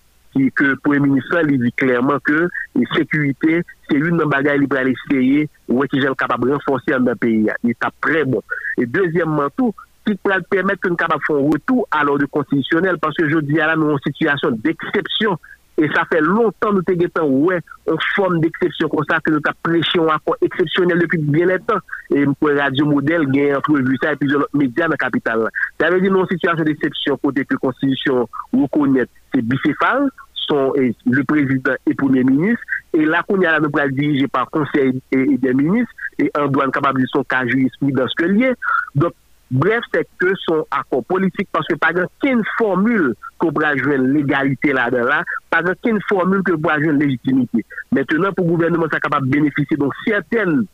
[0.55, 4.83] Que le Premier ministre lui dit clairement que la sécurité, c'est une bagaille qui va
[4.85, 7.49] essayer, ou qui est capable de renforcer dans le pays?
[7.65, 8.43] Il est très bon.
[8.79, 9.75] Et deuxièmement, tout,
[10.07, 13.55] qui peut permettre nous capable faire un retour à l'ordre constitutionnel, parce que je dis
[13.55, 15.39] là, nous sommes en situation d'exception.
[15.79, 19.41] Et ça fait longtemps que nous avons ouais, une forme d'exception comme ça, que nous
[19.45, 21.81] avons un accord exceptionnel depuis bien longtemps.
[22.15, 25.49] Et pour Radio Modèle, nous avons entrevu ça et plusieurs médias dans la capitale.
[25.79, 30.09] Ça veut dire nous en situation d'exception côté que la Constitution reconnaît c'est bicéphale,
[30.49, 32.63] sont le président et premier ministre.
[32.93, 36.71] Et là, qu'on y a la dirigé par conseil et, des ministres, et un douane
[36.71, 38.53] capable de son cas dans ce lié.
[38.95, 39.13] Donc,
[39.51, 44.73] bref, c'est que son accord politique, parce que pas aucune formule qu'on pourra jouer l'égalité
[44.73, 47.65] là-dedans, là, pas aucune formule que pourra jouer légitimité.
[47.93, 50.67] Maintenant, pour le gouvernement, ça capable de bénéficier de certaines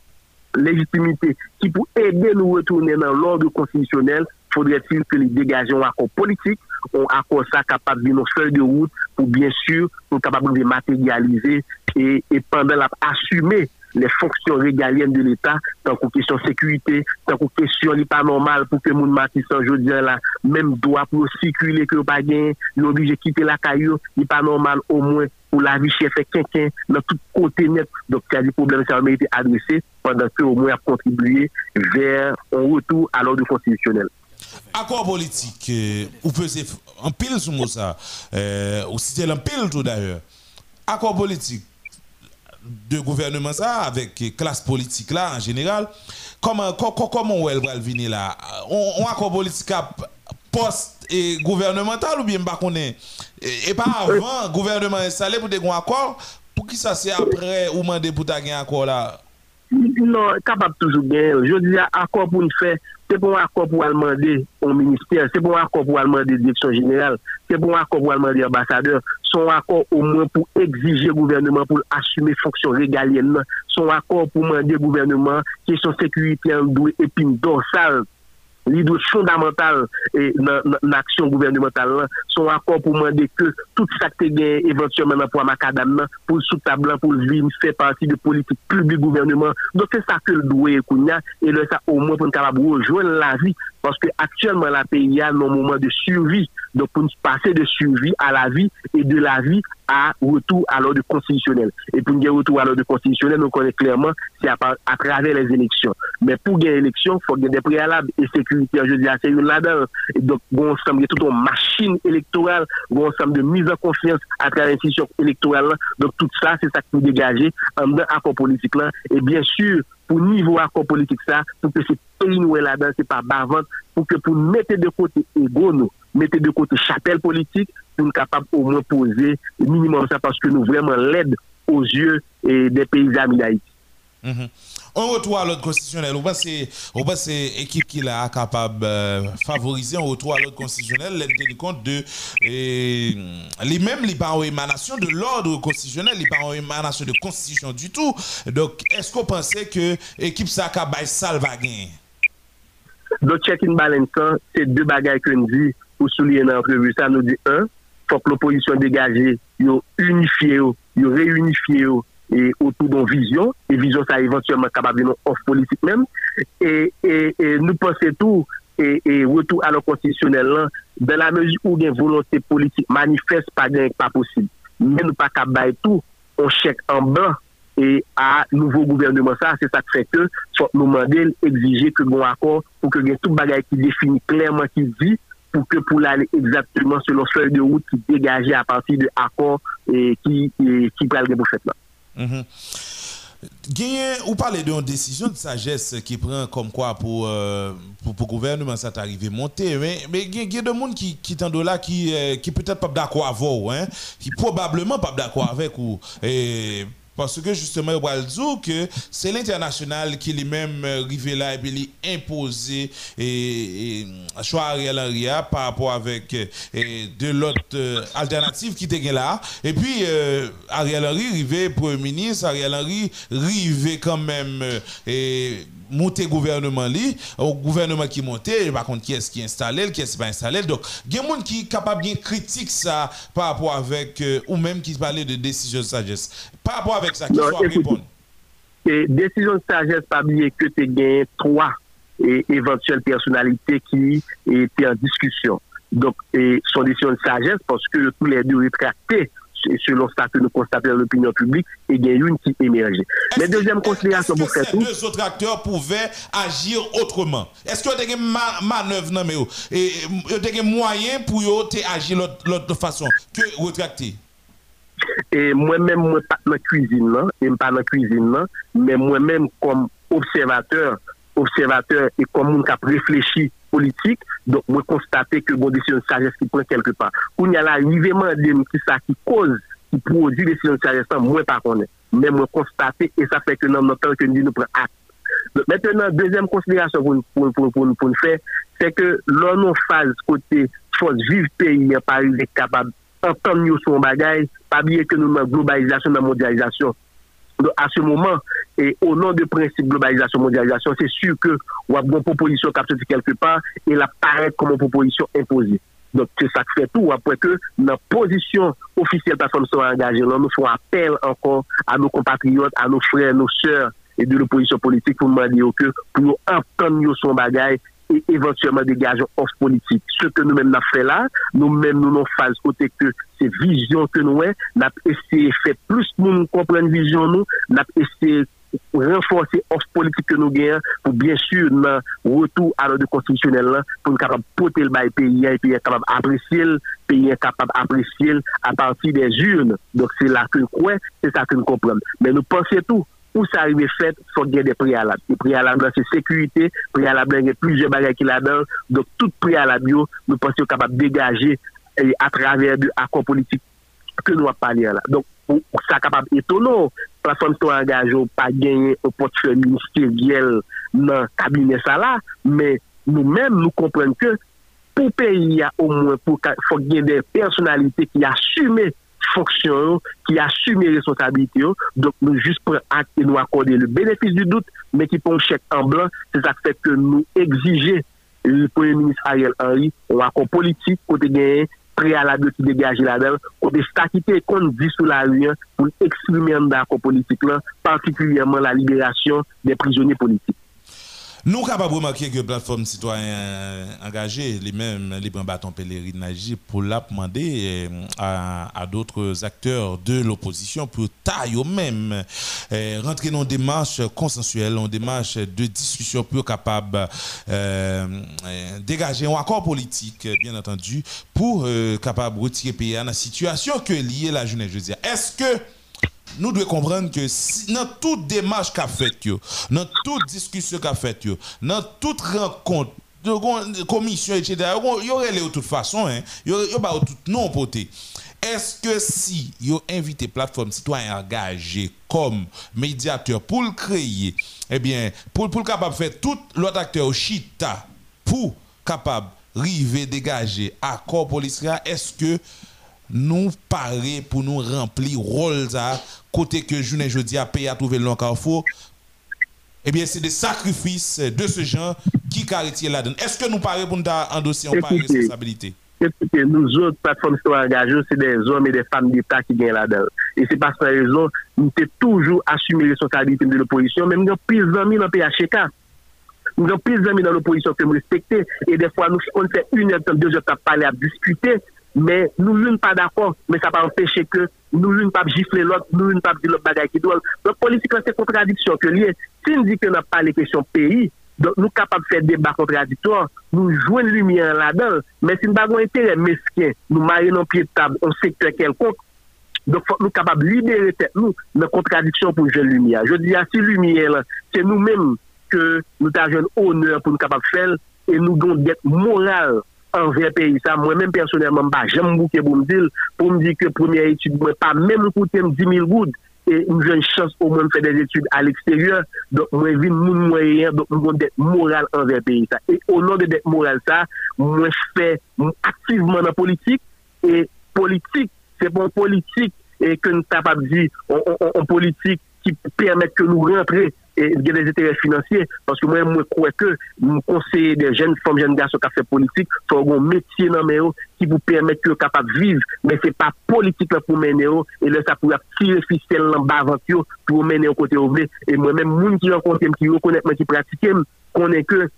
[0.56, 6.08] légitimités qui pour aider nous retourner dans l'ordre constitutionnel faudrait-il que les dégageons un accord
[6.10, 6.60] politique,
[6.94, 10.64] un accord ça capable de nos feuilles de route pour bien sûr, pour capable de
[10.64, 11.64] matérialiser
[11.96, 17.36] et, et pendant la assumer les fonctions régaliennes de l'État, tant qu'aux questions sécurité, tant
[17.36, 21.86] qu'aux questions n'est pas normal pour que moun Matis aujourd'hui là, même droit pour circuler
[21.86, 25.60] que pas gain, il obligé de quitter la caillou, n'est pas normal au moins pour
[25.60, 27.88] la vie chef et quelqu'un dans tout côté net.
[28.08, 30.78] Donc, il y a des problèmes qui ont été adressés pendant que au moins a
[30.78, 31.50] contribué
[31.94, 34.08] vers un retour à l'ordre constitutionnel.
[34.72, 36.46] Accord politique, euh, ou peut
[36.98, 37.96] en pile sur moi ça,
[38.34, 40.20] euh, ou c'était en pile tout d'ailleurs.
[40.86, 41.62] Accord politique,
[42.64, 45.88] de gouvernement ça avec classe politique là en général
[46.40, 48.36] comment comment elle va venir là?
[48.68, 49.72] On, accord politique
[50.50, 52.96] post et gouvernemental ou bien pas qu'on est
[53.40, 56.18] et, pas avant gouvernement installé pour des accord
[56.54, 59.20] pour qui ça c'est après ou demander pour ta un accord là?
[59.70, 61.32] Non capable toujours bien.
[61.44, 62.76] Je dis accord pour nous faire
[63.12, 67.16] c'est un accord pour demander au ministère, c'est un accord pour demander direction générale,
[67.48, 72.32] c'est un accord pour demander ambassadeur, son accord au moins pour exiger gouvernement pour assumer
[72.42, 73.36] fonction régalienne,
[73.68, 76.50] son accord pour demander gouvernement question sécurité
[76.98, 78.02] et puis dorsale
[78.66, 85.26] l'idée fondamentale dans l'action gouvernementale, son accord pour demander que tout ça qui est éventuellement
[85.30, 89.52] pour Macadam, pour le sous-table, pour le vivre, fait partie de politique publique gouvernement.
[89.74, 93.36] Donc c'est ça que le doit et là, ça au moins pour nous rejoindre la
[93.42, 96.48] vie, parce que actuellement la pays a un moment de survie.
[96.74, 100.64] Donc pour nous passer de survie à la vie et de la vie à retour
[100.68, 101.70] à l'ordre constitutionnel.
[101.94, 105.94] Et pour gagner retour à l'ordre constitutionnel, nous connaissons clairement, c'est à, travers les élections.
[106.22, 108.80] Mais pour gagner l'élection, il faut gagner des préalables et sécurité.
[108.84, 109.84] Je dis, c'est une là-dedans.
[110.20, 114.50] Donc, bon ensemble de toute une machine électorale, bon ensemble de mise en confiance à
[114.50, 115.66] travers l'institution électorale.
[115.98, 117.40] Donc, tout ça, c'est ça qui nous dégage
[117.76, 118.90] en accord politique là.
[119.10, 122.90] Et bien sûr, pour niveau accord politique ça, pour que ce pays nous est là-dedans,
[122.96, 127.20] c'est pas bavante, pour que pour mettre de côté ego nous, mettre de côté chapelle
[127.20, 131.34] politique, pour nous capable au moins poser minimum ça parce que nous vraiment l'aide
[131.66, 133.71] aux yeux des pays amis d'Haïti.
[134.24, 134.48] Mhm.
[134.94, 136.14] On retourne à l'ordre constitutionnel.
[136.14, 136.38] On que
[137.18, 141.82] c'est l'équipe qui est capable de euh, favoriser un retour à l'ordre constitutionnel, tenir compte
[141.82, 142.04] de
[142.40, 144.36] les mêmes, les pas
[144.98, 148.14] de l'ordre constitutionnel, les pas émanation de constitution du tout.
[148.46, 150.70] Donc, est-ce qu'on pensait que l'équipe ça
[151.04, 151.88] ça va gagner?
[153.22, 154.08] Donc, check in balance,
[154.54, 157.66] c'est deux bagages que nous dit pour souligner dans le ça nous dit un,
[158.08, 161.86] faut que l'opposition dégagée, yo unifié, yo réunifié
[162.32, 166.04] et autour d'une vision, et vision ça éventuellement capable de nous off politique même,
[166.60, 168.46] et, et, et nous pensons tout,
[168.78, 170.68] et, et retour à l'ordre constitutionnel là,
[171.00, 174.48] dans la mesure où il y a une volonté politique manifeste, pas gain, pas possible.
[174.80, 176.02] Mais nous pas capable tout,
[176.38, 177.34] on chèque en blanc,
[177.76, 180.26] et à nouveau gouvernement ça, c'est ça qui fait que,
[180.56, 184.20] faut nous demander, exiger que bon accord pour que y ait tout bagage qui définit
[184.26, 185.18] clairement, qui dit,
[185.52, 189.08] pour que pour aller exactement sur le feuille de route qui dégageait à partir de
[189.14, 189.60] accords
[189.92, 191.72] et qui, et, qui pour le là.
[192.16, 192.42] Mm
[194.26, 197.72] ou parler d'une décision de sagesse qui prend comme quoi pour euh,
[198.04, 201.78] pour, le gouvernement ça t'arrive monter mais il y a des gens qui qui là
[201.78, 203.86] qui euh, qui peut-être pas d'accord avec vous hein
[204.20, 205.98] qui probablement pas d'accord avec vous
[207.16, 207.92] parce que justement,
[208.62, 214.06] que c'est l'international qui lui-même euh, arrivé là et puis imposé et,
[214.42, 216.46] choix Ariel Henry par rapport avec euh,
[217.18, 219.40] de l'autre euh, alternative qui était là.
[219.62, 220.04] Et puis,
[220.68, 224.64] Ariel Henry, arrivé Premier ministre, Ariel Henry, arrivé quand même
[225.06, 229.92] et monter gouvernement li, au gouvernement qui monte, par contre qui est-ce qui est installé,
[229.92, 230.62] qui est-ce qui pas installé.
[230.62, 234.20] Donc, il y a des gens qui sont capables de critiquer ça par rapport avec,
[234.20, 236.30] euh, ou même qui parlait de décision de sagesse.
[236.64, 238.04] Par rapport avec ça, qui soit répondre.
[238.86, 241.72] Et décision de sagesse, pas oublier que tu gagné trois
[242.24, 245.60] et éventuelles personnalités qui étaient en discussion.
[245.90, 249.30] Donc, et son décision de sagesse, parce que tous les deux rétractés
[249.86, 252.96] selon ça que nous constatons dans l'opinion publique, et il y a une qui émerge.
[253.38, 254.78] Mais deuxième considération pour faire tout.
[254.78, 257.48] deux autres acteurs pouvaient agir autrement?
[257.64, 259.34] Est-ce qu'il y a des manœuvres non, mais
[259.70, 259.92] et
[260.30, 261.42] y a des moyens pour
[261.94, 264.14] agir de l'autre façon que retracter?
[265.32, 268.36] Et moi-même, moi, pas dans la cuisine, et pas dans la cuisine,
[268.74, 270.98] mais moi-même, comme observateur,
[271.36, 276.34] observateur et comme on a réfléchi politique, donc moi constater que bon décision de sagesse
[276.40, 277.10] qui prend quelque part.
[277.36, 279.58] Quand il y a l'arrivement de qui ça qui cause,
[279.90, 281.90] qui produit des décisions de sagesse, moi pas connaître.
[282.12, 284.92] Mais moi constater et ça fait que dans notre temps que nous nous prenons acte.
[285.54, 288.38] Donc, maintenant, deuxième considération pour, pour, nous faire,
[288.78, 292.20] c'est que l'on phase côté force vive pays, pas
[292.54, 292.92] capable
[293.22, 296.94] d'entendre nous son bagage, pas bien que nous globalisation, la mondialisation.
[297.76, 298.38] à ce moment,
[298.76, 301.56] et au nom du principe globalisation, mondialisation, c'est sûr que
[301.88, 305.80] on a une proposition qui quelque part et la paraît comme une proposition imposée.
[306.14, 307.10] Donc, c'est ça qui fait tout.
[307.10, 312.72] Après que notre position officielle plateforme soit engagée, nous faisons appel encore à nos compatriotes,
[312.76, 316.36] à nos frères, nos sœurs et de l'opposition politique pour nous demander que pour nous
[316.46, 317.78] entendre son bagage
[318.12, 320.02] et éventuellement dégageons off politique.
[320.20, 323.06] Ce que nous-mêmes nous fait là, nous-mêmes nous nous phase côté que
[323.38, 327.44] c'est vision que nous avons, nous essayé de faire plus nous, nous comprendre vision nous,
[327.68, 328.44] nous essayé
[328.92, 333.82] renforcer off politique que nous gagnons pour bien sûr un retour à l'ordre constitutionnel là,
[334.02, 338.34] pour nous capable porter le bail pays et pays capable apprécier le pays capable apprécier
[338.62, 339.76] à partir des urnes.
[339.94, 342.00] Donc c'est là que nous croyons c'est ça que nous comprenons.
[342.20, 345.20] Mais nous pensons tout où ça arrive fait, il faut gagner des préalables.
[345.28, 348.62] Les préalables, c'est sécurité, préalables, il y a plusieurs bagages qui là-dedans.
[348.90, 349.90] Donc, tout préalable,
[350.28, 351.58] nous pensons capable de dégager
[352.18, 353.62] à travers de accords politiques
[354.24, 355.00] que nous avons parlé là.
[355.08, 355.24] Donc,
[355.88, 356.90] ça capable étonnant.
[357.22, 360.60] Plateforme soit engagée pas gagner un portefeuille ministériel
[360.92, 364.36] dans le cabinet ça là, mais nous-mêmes, nous comprenons que
[364.94, 368.90] pour pays, y au moins, pour, faut gagner des personnalités qui assument
[369.34, 371.62] fonction, qui assume les responsabilités.
[371.96, 372.60] Donc, nous juste
[372.90, 376.08] acte et nous accorder le bénéfice du doute, mais qui prend un chèque en blanc.
[376.34, 378.00] C'est ça fait que nous exigeons
[378.44, 383.82] le Premier ministre Ariel Henry, un accord politique, côté gagné, préalable qui dégage là-dedans, côté
[383.90, 387.40] statité qu'on dit sous la rue pour exprimer un accord politique
[387.82, 390.56] particulièrement la libération des prisonniers politiques.
[391.44, 396.84] Nous capables de remarquer que la plateforme citoyen engagée, les mêmes, les bâton pèlerinage, pour
[396.84, 402.22] la demander euh, à, d'autres acteurs de l'opposition pour taille eux même
[402.70, 407.08] euh, rentrer dans une démarche consensuelle, une démarche de discussion pour capable
[407.48, 408.22] euh,
[408.86, 411.02] dégager un accord politique, bien entendu,
[411.34, 411.66] pour
[412.00, 414.68] capable retirer pays à la situation que liée la jeunesse.
[414.68, 415.60] Je veux dire, est-ce que
[416.38, 419.10] nous devons comprendre que si, dans toute démarche qu'a fait,
[419.70, 421.26] dans toute discussion qu'a fait,
[421.60, 422.92] dans toute rencontre,
[423.24, 424.56] de commission, etc.,
[425.00, 427.88] il y aurait de toute façon, hein, il y aurait tout non poté.
[428.42, 434.34] Est-ce que si vous invité plateforme citoyen engagée comme médiateur pour le créer,
[434.68, 437.86] eh bien, pour, pour capable faire tout l'autre acteur chita
[438.24, 442.38] pour capable river dégager accord policier, est-ce que
[443.12, 446.00] nous paraît pour nous remplir rôle ça
[446.32, 448.64] côté que je jeudi à payer à trouver le carrefour
[449.84, 451.96] eh bien, c'est des sacrifices de ce genre
[452.30, 453.16] qui carrétient là-dedans.
[453.18, 455.74] Est-ce que nous paraît pour nous endosser en part responsabilité?
[456.00, 459.54] Écoutez, nous autres plateformes qui sont engagées, c'est des hommes et des femmes d'État qui
[459.54, 460.06] gagnent là-dedans.
[460.36, 464.32] Et c'est parce que raison, nous avons toujours assumé les responsabilités de l'opposition, même nous
[464.32, 465.56] avons plus d'amis dans le PHK.
[466.58, 468.42] Nous avons plus d'amis dans l'opposition que nous respectons.
[468.68, 471.56] Et des fois, nous, on fait une heure, deux heures, à parler, à discuter.
[471.94, 475.62] Mais nous ne sommes pas d'accord, mais ça va empêcher que nous ne pas gifler
[475.62, 477.20] l'autre, nous ne pas dire l'autre bagaille qui doit.
[477.44, 478.78] Donc, politique, c'est contradiction.
[478.82, 482.20] Si nous dit que n'a pas les questions pays, donc nous sommes capables de faire
[482.22, 486.72] des débats contradictoires, nous jouons une lumière là-dedans, mais si nous n'avons pas intérêt mesquin,
[486.88, 488.96] nous marions nos pieds de table, on secteur quelconque,
[489.66, 493.02] donc nous sommes capables de libérer nous de contradiction pour jouer lumière.
[493.06, 494.22] Je dis à si lumière,
[494.54, 495.16] c'est nous-mêmes
[495.50, 497.74] que nous avons un honneur pour nous capables de faire
[498.08, 499.60] et nous donnons d'être moral
[499.94, 504.06] envers pays ça moi-même personnellement pas j'aime beaucoup pour me pour me dire que première
[504.06, 506.14] étude moi pas même coûter 10 000 gouttes.
[506.48, 509.04] Et une chance au moins de faire des études à l'extérieur.
[509.30, 512.58] Donc moi je mon moyen donc moi d'être moral envers pays ça.
[512.68, 514.04] Et au nom de d'être moral ça
[514.38, 515.20] moi fais
[515.62, 516.82] activement dans politique.
[517.22, 518.30] Et politique
[518.60, 523.40] c'est bon politique et que nous capable de dire en politique qui permet que nous
[523.40, 528.40] rentrions gen des etere finansye, paske mwen mwen kwe ke mwen konseye de jen fom
[528.40, 531.92] jen gaso ka fe politik, fò yon metye nan mè yo ki pou pèmè ki
[531.92, 535.32] yo kapap viv men se pa politik la pou mè yo e lè sa pou
[535.36, 538.88] ap tire fistel lan bavant yo pou mè yo kote yo vle e mwen mè
[538.88, 541.04] moun ki yo kontem ki yo konet mè ki pratikem
[541.36, 541.88] konen ke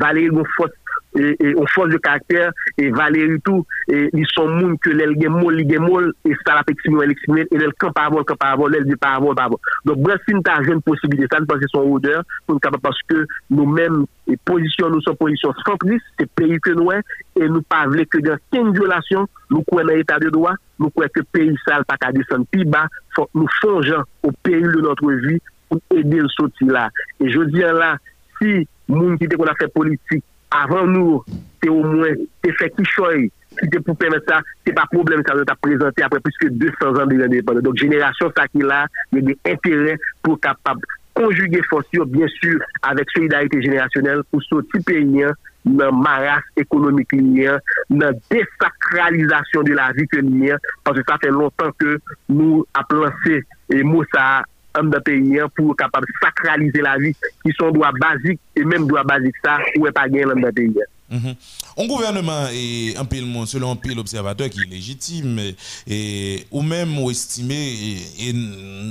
[0.00, 0.76] valè yon fòs
[1.18, 2.52] E, e, on fos de karakter,
[2.94, 6.64] valeri tou, li son moun ke lèl gen mol, li gen mol, e sa la
[6.66, 9.58] pek simyon, lèl simyon, lèl kan paravol, kan paravol, lèl di paravol, paravol.
[9.88, 12.84] Donk bref, si nou ta jen posibili, sa nou panse son odeur, pou nou kapap
[12.86, 17.00] paske nou men, e pozisyon nou son pozisyon samplis, se peyi ke nou e,
[17.40, 20.94] e nou pa vle ke gen ken violasyon, nou kwen nan etat de doa, nou
[20.94, 22.86] kwen ke peyi sal pa ka desen pi ba,
[23.18, 25.40] nou fonjan ou peyi de notre vi,
[25.70, 26.88] pou ede l soti la.
[27.18, 27.94] E je diyan la,
[28.38, 30.22] si moun ki te kon a fe politik,
[30.54, 31.20] avan nou,
[31.60, 33.28] te ou mwen, te fè ki choy,
[33.58, 37.02] ki te pou pèmè sa, te pa problem sa, yo ta prezante apre pwiske 200
[37.02, 37.66] an de l'indépendance.
[37.66, 38.84] Donk jenerasyon sa ki la,
[39.14, 40.82] yo de interè pou kapab
[41.18, 45.34] konjuge fosyo, bien sur, avèk solidarite jenerasyonel pou sou ti peyen
[45.68, 47.60] nan maras ekonomik liyen,
[47.92, 51.98] nan desakralizasyon de la vi ke liyen, panse sa fè lontan ke
[52.32, 53.42] nou ap lansè
[53.84, 58.38] mou sa an da peyi an pou kapab sakralize la vi ki son doa bazik
[58.56, 60.90] e menm doa bazik sa ou e pa gen an da peyi an.
[61.10, 61.34] Mhm.
[61.76, 65.40] Un gouvernement est un pile monde, selon un pile observateur qui est légitime,
[65.86, 68.32] et, ou même ou estimé, et,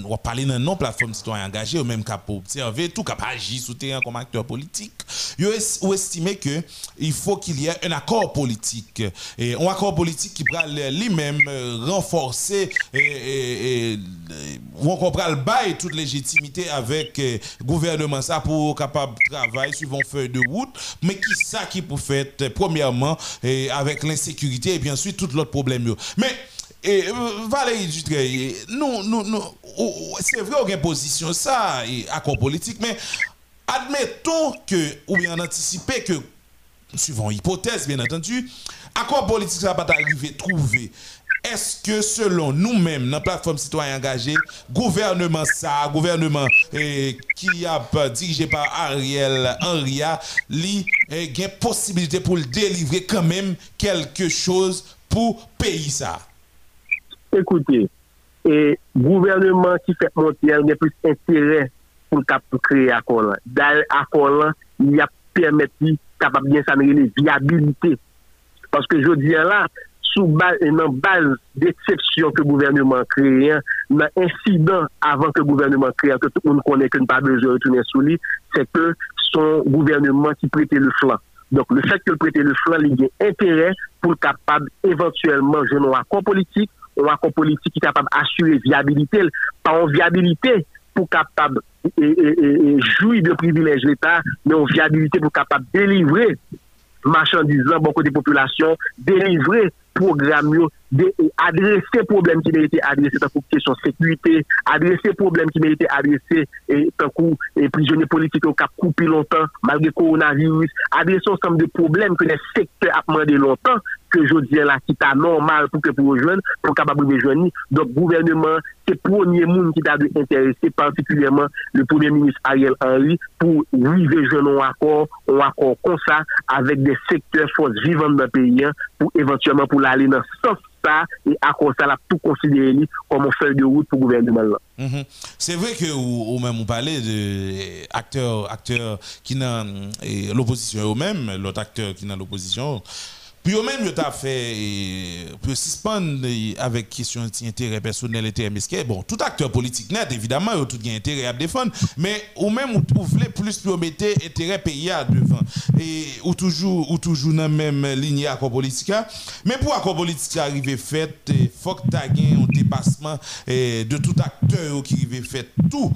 [0.03, 3.73] on va parler d'un non-plateforme citoyen engagé, ou même cap observer, tout cap agir sous
[3.73, 4.91] terrain comme acteur politique,
[5.81, 6.61] ou estimé que
[6.97, 9.01] il faut qu'il y ait un accord politique,
[9.37, 13.97] et un accord politique qui pourra lui-même euh, renforcer, et,
[14.81, 19.99] ou on le bail toute légitimité avec le euh, gouvernement ça pour capable travailler suivant
[20.07, 20.69] feuille de route,
[21.01, 25.51] mais qui ça qui pour euh, premièrement, et avec l'insécurité et puis ensuite tout l'autre
[25.51, 25.95] problème.
[26.17, 26.35] Mais,
[26.83, 27.13] et, euh,
[27.49, 29.43] Valérie nous, nous, nous
[30.21, 32.97] c'est vrai, on a une position, ça, et accord politique, mais
[33.67, 36.13] admettons que, ou bien anticiper que,
[36.95, 38.49] suivant hypothèse, bien entendu,
[38.95, 40.91] accord politique, ça va arriver trouver
[41.43, 44.33] est-ce que selon nous-mêmes, dans la plateforme citoyen engagé,
[44.71, 50.01] gouvernement ça, gouvernement eh, qui a dirigé par Ariel Henry,
[50.49, 56.19] il eh, y a possibilité pour le délivrer quand même quelque chose pour payer ça
[57.31, 57.87] Écoutez,
[58.45, 61.71] et gouvernement qui fait monter, il y a plus intérêt
[62.09, 62.23] pour
[62.61, 63.35] créer accord là.
[63.45, 67.97] Dans l'accord là, il y a permis capable bien s'améliorer viabilité.
[68.71, 69.67] Parce que je dis là,
[70.13, 73.53] sous base, dans base d'exception que le gouvernement crée,
[73.89, 77.21] dans incident avant que le gouvernement crée, que tout le monde connaît que nous pas
[77.21, 78.19] besoin de retourner sous lui,
[78.53, 78.93] c'est que
[79.31, 81.17] son gouvernement qui prêtait le flanc.
[81.51, 85.79] Donc, le fait que le prêtait le flanc, il a intérêt pour capable éventuellement jouer
[85.79, 86.69] un accord politique,
[87.01, 89.21] un accord politique qui est capable d'assurer viabilité,
[89.63, 91.61] pas en viabilité pour capable
[91.97, 96.37] et, jouir de privilèges l'État, mais en viabilité pour capable délivrer
[97.05, 98.75] machandiz lan bon kote populasyon,
[99.07, 99.69] delivre
[99.99, 101.05] program yo, de,
[101.43, 104.39] adrese problem ki merite adrese tan kou kesyon sekwite,
[104.71, 109.49] adrese problem ki merite adrese e, tan kou e, prijonye politik yo kap koupi lontan
[109.67, 114.79] malge koronavirus, adrese ansam de problem ke ne sekte apman de lontan ke jodi la
[114.85, 119.73] ki ta normal pou ke pou rejwen, pou kapab rejweni, dok gouvernement c'est premier monde
[119.73, 125.39] qui t'a intéressé particulièrement le premier ministre Ariel Henry pour arriver joindre un accord un
[125.39, 129.85] accord comme ça avec des secteurs forces vivantes dans le pays hein, pour éventuellement pour
[129.85, 132.73] aller dans ce sens ça et à cause ça, tout considéré
[133.09, 134.57] comme un feuille de route pour le gouvernement.
[134.77, 135.03] Mhm.
[135.37, 136.99] C'est vrai que ou, même on parlait
[137.91, 139.67] d'acteurs acteurs qui dans
[140.33, 142.81] l'opposition eux-mêmes, l'autre acteur qui dans l'opposition.
[143.43, 146.27] Puis eux-mêmes, ils ont fait, pour suspendre
[146.57, 148.83] avec question d'intérêt personnel, intérêt mesquin.
[148.85, 152.73] Bon, tout acteur politique net, évidemment, ils ont tout intérêt à défendre, mais ou même,
[152.73, 155.39] vous voulez plus pour mettre intérêt pays à devant.
[155.79, 158.91] Et, ou toujours, ou toujours dans la même ligne accord politique.
[159.45, 163.17] Mais pour accord politique arriver fait, il faut que tu aies un dépassement
[163.47, 165.91] de tout acteur qui arrive fait tout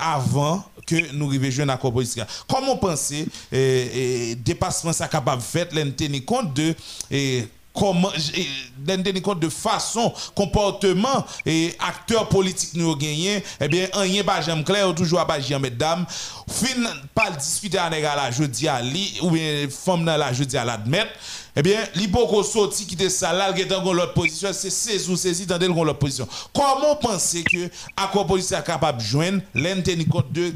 [0.00, 2.22] avant que nous arrivions à accord politique.
[2.48, 6.74] Comment penser et, dépassement ça capable de faire, tenir compte de
[7.10, 8.10] et, comment
[8.86, 14.62] tenir compte de façon comportement et acteurs politiques nous gagné eh bien rien pas j'aime
[14.62, 16.06] clair toujours pas j'aime mesdames.
[16.48, 16.66] Fin
[17.14, 21.10] pas discuter avec la jeudi à li ou bien femme dans la jeudi à l'admettre
[21.56, 25.16] eh bien, l'hypoko sorti qui était ça, là, qui dans l'autre position, c'est saisi ou
[25.16, 26.26] saisi dans l'autre position.
[26.52, 29.40] Comment penser que à quoi police est capable de joindre
[30.10, 30.52] compte de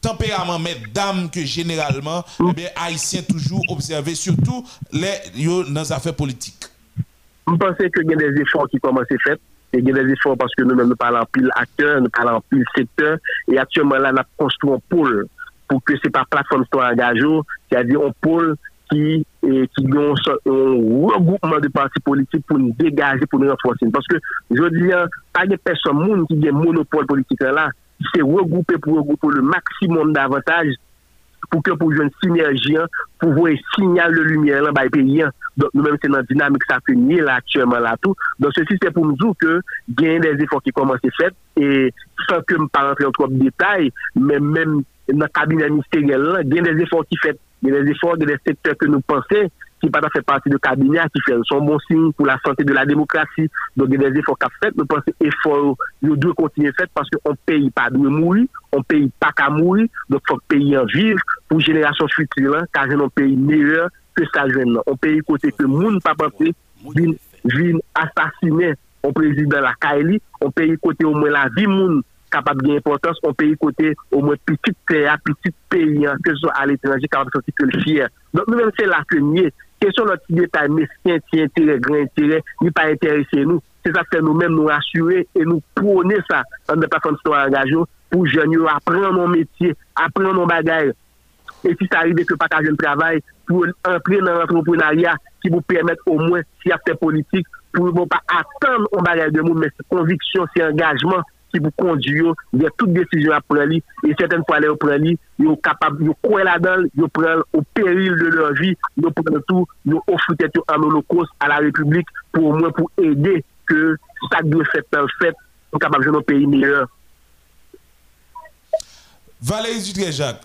[0.00, 6.66] tempérament mesdames que généralement, eh bien, haïtiens toujours observé, surtout les dans les affaires politiques?
[7.48, 9.40] Je pense qu'il y a des efforts qui commencent à être faits.
[9.72, 12.36] Il y a des efforts parce que nous-mêmes, nous parlons en pile acteur, nous parlons
[12.36, 13.18] en pile secteur.
[13.50, 15.26] Et actuellement, là, nous construit un pôle
[15.68, 17.22] pour que ce n'est pas plateforme soit engagée,
[17.70, 18.56] c'est-à-dire un pôle
[18.90, 20.14] parti eh, ki yon
[21.10, 23.90] regroupman de parti politik pou nou degaje, pou nou renforsin.
[23.94, 24.20] Paske,
[24.50, 27.66] jodi an, pa gen person moun ki gen monopole politik an la,
[28.12, 30.76] se regroupe pou regroupe le maksimum davantage
[31.50, 32.86] pou ke pou joun sinerjian,
[33.18, 35.34] pou voye sinyal le lumiè lan bay peyi an.
[35.58, 38.14] Donk nou menm se nan dinamik sa fe nye la atyèman la tou.
[38.38, 39.58] Donk se si se pou mdou ke
[39.98, 41.90] genye des efor ki koman se fet, e
[42.28, 46.76] san ke m pa rentre an trop detay, men menm nan kabine ministerial lan, genye
[46.76, 49.50] des efor ki fet de les efforts de les secteurs que nous pensons
[49.80, 52.64] qui ne pas fait partie de cabinet, qui fait son bon signe pour la santé
[52.64, 53.48] de la démocratie.
[53.76, 54.76] Donc, il y a des efforts qu'a fait.
[54.76, 58.82] Nous pensons efforts, nous devons continuer à faire parce qu'on paye pas de mourir, on
[58.82, 59.86] paye pas qu'à mourir.
[60.10, 64.24] Donc, il faut payer en vivre pour génération future, car c'est un pays meilleur que
[64.34, 64.78] ça jeune.
[64.86, 66.54] On paye côté que le monde n'a pas pensé,
[67.44, 72.02] vient assassiner un président de la Kaili, on paye côté au moins la vie monde
[72.30, 76.52] capable d'importance, on paye côté au moins petit pays, petit pays, hein, que ce soit
[76.52, 78.08] à l'étranger, capable de sortir le fier.
[78.32, 79.50] Donc, nous-mêmes, c'est la première.
[79.80, 83.62] Question notre détail, mais si intérêt, grand intérêt, n'est pas intéressé nous.
[83.84, 87.34] c'est ça que nous-mêmes nous rassurer et nous prôner ça dans des personnes qui sont
[87.34, 87.76] engagées
[88.10, 90.92] pour jeunes apprendre mon métier, apprendre mon bagage.
[91.64, 95.98] Et si ça arrive que pas un travail, pour entrer dans l'entrepreneuriat qui vous permette
[96.06, 99.60] au moins, si y a fait politique, pour ne pas attendre un bagage de monde,
[99.60, 101.22] mais c'est conviction, c'est engagement
[101.52, 102.22] qui vous conduit
[102.52, 103.72] vers toute décision à prendre.
[103.72, 108.14] Et certaines fois, les prendre, ils sont capables, ils croient là-dedans, ils prennent au péril
[108.16, 110.34] de leur vie, ils prennent tout, ils offrent
[110.68, 113.96] en holocauste à la République pour au moins pour aider que
[114.32, 115.34] ça doit faire en fait
[115.70, 116.88] pour capable de un pays meilleur.
[119.42, 120.42] Valérie Dutré-Jacques,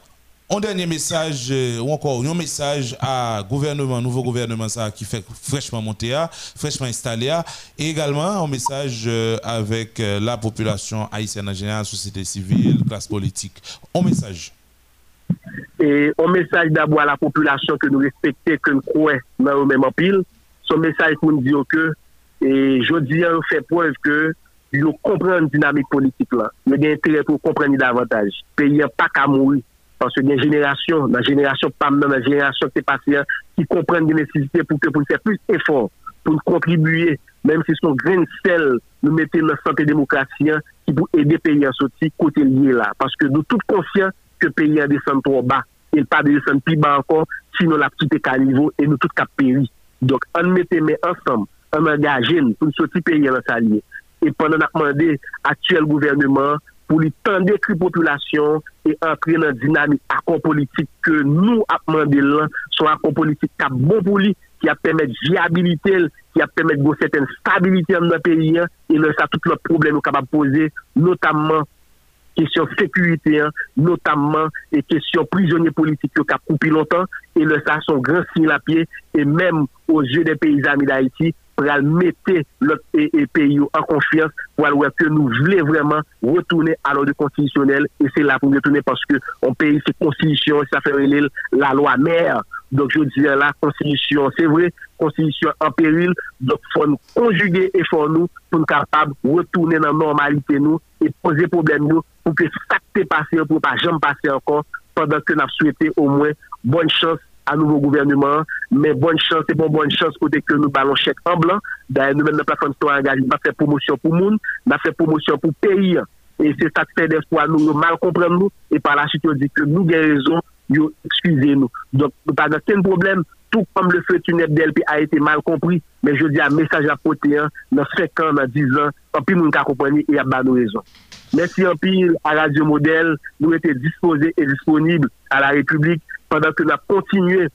[0.50, 5.24] un dernier message, euh, ou encore un message à gouvernement, nouveau gouvernement ça, qui fait
[5.42, 6.16] fraîchement monter,
[6.56, 7.36] fraîchement installé,
[7.80, 13.08] et également un message euh, avec euh, la population haïtienne en général, société civile, classe
[13.08, 13.54] politique.
[13.96, 14.54] Un message.
[15.80, 19.66] Et un message d'abord à la population que nous respectons, que nous croyons dans le
[19.66, 20.22] même pile.
[20.64, 21.94] Son message pour nous dire que,
[22.42, 24.34] et je dis, on fait preuve que
[24.74, 26.52] nous comprenons la dynamique politique là.
[26.68, 28.32] Nous avons intérêt pour comprendre davantage.
[28.58, 29.62] Le pays n'a pas qu'à mourir.
[30.06, 33.18] Parce que des générations, la génération pas même, la génération qui est passée,
[33.58, 35.90] qui comprennent les nécessités pour que faire plus d'efforts,
[36.24, 40.52] pour contribuer, même si son grain de sel, nous mettons dans la santé démocratie,
[40.86, 42.92] qui pour aider le pays à sortir côté lié là.
[43.00, 45.64] Parce que nous tous conscients que le pays a descendu trop bas.
[45.92, 47.26] Il pas descendre plus bas encore,
[47.58, 49.72] sinon la petite qu'à niveau et nous tous qu'à péri.
[50.04, 53.82] Donc, on mettait mais ensemble, on engage pour sortir pays dans sa ligne.
[54.22, 56.58] Et pendant qu'on a demandé actuel gouvernement
[56.90, 61.86] pou li tan de kri populasyon e antre nan dinamik akon politik ke nou ap
[61.92, 66.54] mande lan son akon politik kap bon pou li ki ap pemet viabilitel, ki ap
[66.58, 70.30] pemet go seten stabilitel nan periyan e nan sa tout le problem ou kap ap
[70.32, 71.66] pose notamman
[72.36, 73.48] kesyon sekurite,
[73.80, 78.50] notamman e kesyon prisonye politik yo kap koupi lontan e nan sa son gran sin
[78.52, 82.18] la pie e menm ou je de peyizami da iti pour mettre
[82.60, 87.86] le pays en confiance pour que nous voulons vraiment retourner à l'ordre constitutionnel.
[88.04, 90.92] Et c'est là pour retourner parce que on pays c'est constitution ça fait
[91.52, 92.42] la loi mère.
[92.72, 96.14] Donc je dis la constitution c'est vrai constitution en péril.
[96.42, 100.60] Donc faut nous conjuguer et faut nous pour nous capables de retourner dans la normalité
[100.60, 104.66] nous et poser problème nous pour que ça t'est passé pour pas jamais passer encore
[104.94, 106.32] pendant que nous souhaité au moins
[106.64, 110.70] bonne chance à nouveau gouvernement, mais bonne chance et bon bonne chance côté que nous
[110.70, 111.60] ballons chèque en blanc.
[111.90, 115.38] D'ailleurs, nous-mêmes, la plateforme citoyen engagée, nous fait promotion pour le monde, nous fait promotion
[115.38, 115.98] pour pays.
[116.40, 119.24] Et c'est ça qui fait d'espoir, nous, nous mal comprendre nous, et par la suite,
[119.26, 121.70] on dit que nous avons raison, nous excusez-nous.
[121.94, 125.82] Donc, nous pas aucun problème, tout comme le feu tunnel DLP a été mal compris,
[126.04, 127.40] mais je dis un message à porter,
[127.72, 130.82] dans 5 ans, dans 10 ans, en plus, nous compris et pas de raison.
[131.34, 136.02] Merci en pile à Radio Modèle, nous étions disposés et disponibles à la République
[136.36, 137.48] pendant que nous avons continué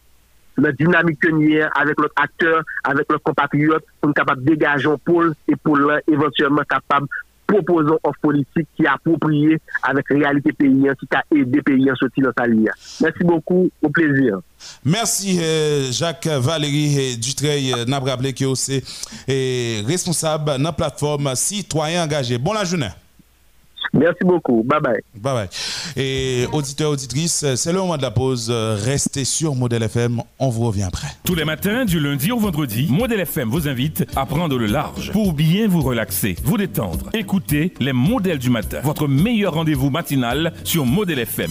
[0.56, 4.96] la dynamique pionnière avec notre acteur, avec notre compatriote, pour nous capables de dégager un
[4.96, 10.16] pôle et pour l'un éventuellement capable de proposer une politique qui est appropriée avec la
[10.18, 12.70] réalité paysan, qui a aidé pays paysanne sortir dans sa ligne.
[13.02, 14.38] Merci beaucoup, au plaisir.
[14.84, 18.82] Merci eh, Jacques Valérie euh, Dutreil, euh, n'a rappelé que c'est
[19.28, 22.38] euh, responsable de la plateforme Citoyen Engagé.
[22.38, 22.88] Bon la journée.
[23.92, 24.62] Merci beaucoup.
[24.64, 25.00] Bye bye.
[25.14, 25.48] Bye bye.
[25.96, 28.50] Et auditeurs, auditrices, c'est le moment de la pause.
[28.50, 30.22] Restez sur Modèle FM.
[30.38, 31.08] On vous revient après.
[31.24, 35.12] Tous les matins, du lundi au vendredi, Modèle FM vous invite à prendre le large
[35.12, 37.10] pour bien vous relaxer, vous détendre.
[37.14, 41.50] Écoutez les modèles du matin, votre meilleur rendez-vous matinal sur Modèle FM.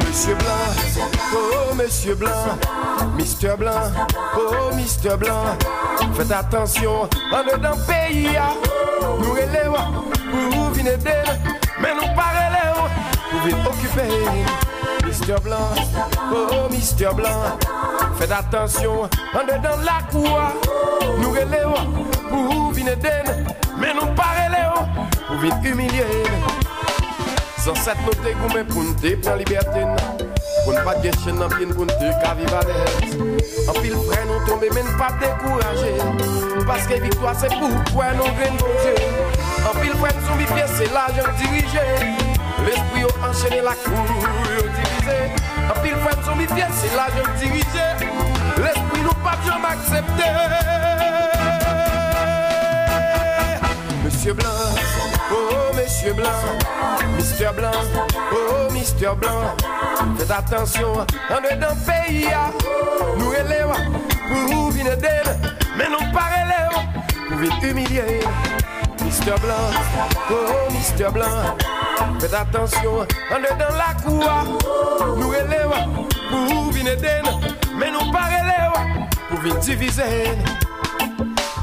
[0.00, 2.58] Monsieur Blanc, oh Monsieur Blanc,
[3.16, 3.90] Mister Blanc,
[4.36, 5.56] oh Mister Blanc,
[6.14, 8.52] faites attention, en dedans pays, ah.
[9.20, 9.72] nous relève,
[10.52, 11.40] vous venez d'elle,
[11.80, 12.90] mais nous pas relève,
[13.32, 15.06] vous venez occuper.
[15.06, 15.70] Mister Blanc,
[16.32, 17.58] oh Mister Blanc,
[18.18, 20.52] faites attention, en dedans la cour, ah.
[21.18, 21.74] nous relève,
[22.30, 23.46] vous venez d'elle,
[23.78, 24.88] mais nous pas relève,
[25.30, 26.06] vous venez humilier.
[27.62, 30.22] Zanset nou te goumen pou nou te pran liberté nan.
[30.64, 33.12] Pou nou pa geshen nan pin pou nou te kaviva des
[33.70, 35.92] An pil pre nou tombe men pa dekouraje
[36.66, 38.96] Paske viktwa se pou kwen nou gren bonje.
[39.62, 41.86] An pil pre nou soumi pye se la jen dirije.
[42.66, 44.18] L'esprit yo enchene la kou
[44.56, 45.18] yo divize
[45.62, 47.86] An pil pre nou soumi pye se la jen dirije.
[48.58, 50.32] L'esprit nou pa jen m'aksepte
[54.02, 54.50] Monsieur Blanc,
[55.30, 55.52] oh oh.
[55.52, 55.71] oh.
[55.92, 56.30] Monsieur Blanc,
[57.18, 57.70] Mister Blanc,
[58.32, 59.54] oh Mister Blanc,
[60.16, 62.28] faites attention, en dedans pays,
[63.18, 63.76] nous élèves
[64.26, 65.38] pour venir d'elle,
[65.76, 68.20] mais non pas élèves pour venir humilier.
[69.04, 69.52] Mister Blanc,
[70.30, 71.56] oh Mister Blanc,
[72.18, 74.44] faites attention, en dedans la cour, ah.
[75.14, 75.74] nous élèves
[76.30, 77.22] pour venir d'elle,
[77.76, 79.40] mais non pas élèves pour oh, oh, ah.
[79.42, 80.24] venir diviser.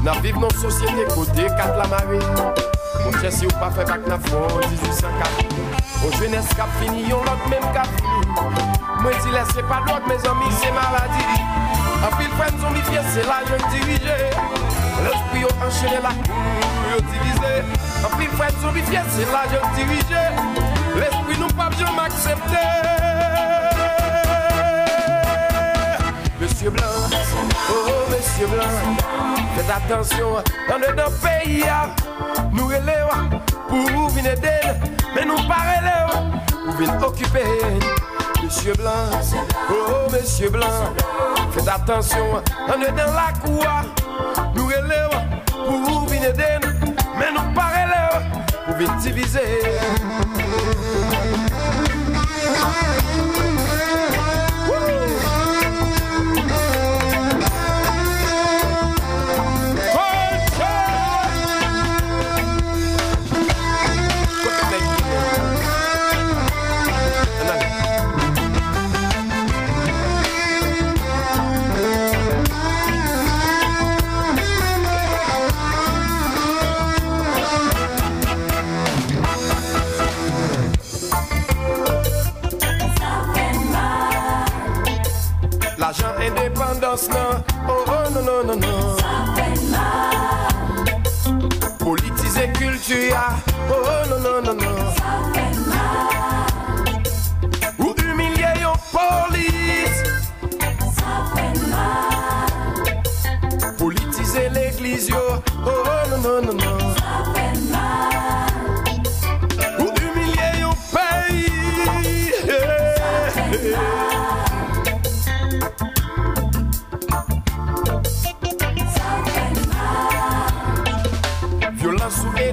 [0.02, 2.69] Nous vivons dans une société côté 4 la marée.
[3.18, 4.38] Jè si ou pa fè bak na fò,
[4.70, 8.20] 1804 O jwè nes kap fini, yon lot mèm kap fini.
[9.02, 11.26] Mwen ti lè se pa drog, mè zami se maladi
[12.06, 14.16] Anpil fèm zon mi fye, se la jèm dirije
[15.04, 17.52] L'esprit yo enchaîné, la cour yo divisé
[18.08, 20.24] Anpil fèm zon mi fye, se la jèm dirije
[20.96, 22.64] L'esprit nou pa jèm aksepte
[26.40, 27.12] Monsieur Blanc,
[27.70, 29.39] oh, oh Monsieur Blanc.
[29.60, 30.38] Fèt atensyon,
[30.70, 31.88] nan de dan peyi ya ah.
[32.54, 33.18] Nou relewa,
[33.68, 37.42] pou vin eden Men nou parelewa, pou vin okipe
[38.40, 39.12] Monsieur Blanc,
[39.68, 40.96] oh, oh Monsieur Blanc.
[41.52, 42.40] Fèt atensyon,
[42.70, 44.48] nan de dan la kouwa ah.
[44.56, 45.20] Nou relewa,
[45.52, 46.64] pou vin eden
[47.20, 48.24] Men nou parelewa,
[48.64, 49.44] pou vin divize
[87.00, 88.96] Mars nan, oh oh nan nan nan nan
[91.78, 93.24] Politize kultuya,
[93.70, 94.99] oh oh nan nan nan nan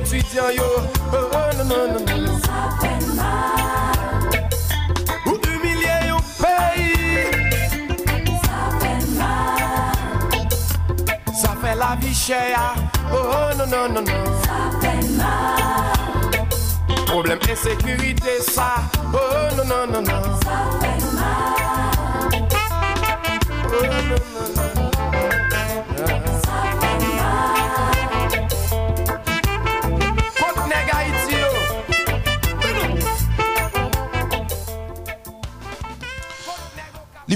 [0.08, 0.64] Étudiants yo,
[1.12, 2.40] oh oh non non non non.
[5.26, 7.28] Ou humilier yon pays.
[11.36, 12.74] Ça fait la vie chère,
[13.12, 14.20] oh oh non non non non.
[17.06, 18.70] Problème insécurité ça,
[19.14, 20.22] oh oh non non non non.
[23.70, 24.18] Oh, non, non,
[24.56, 24.57] non.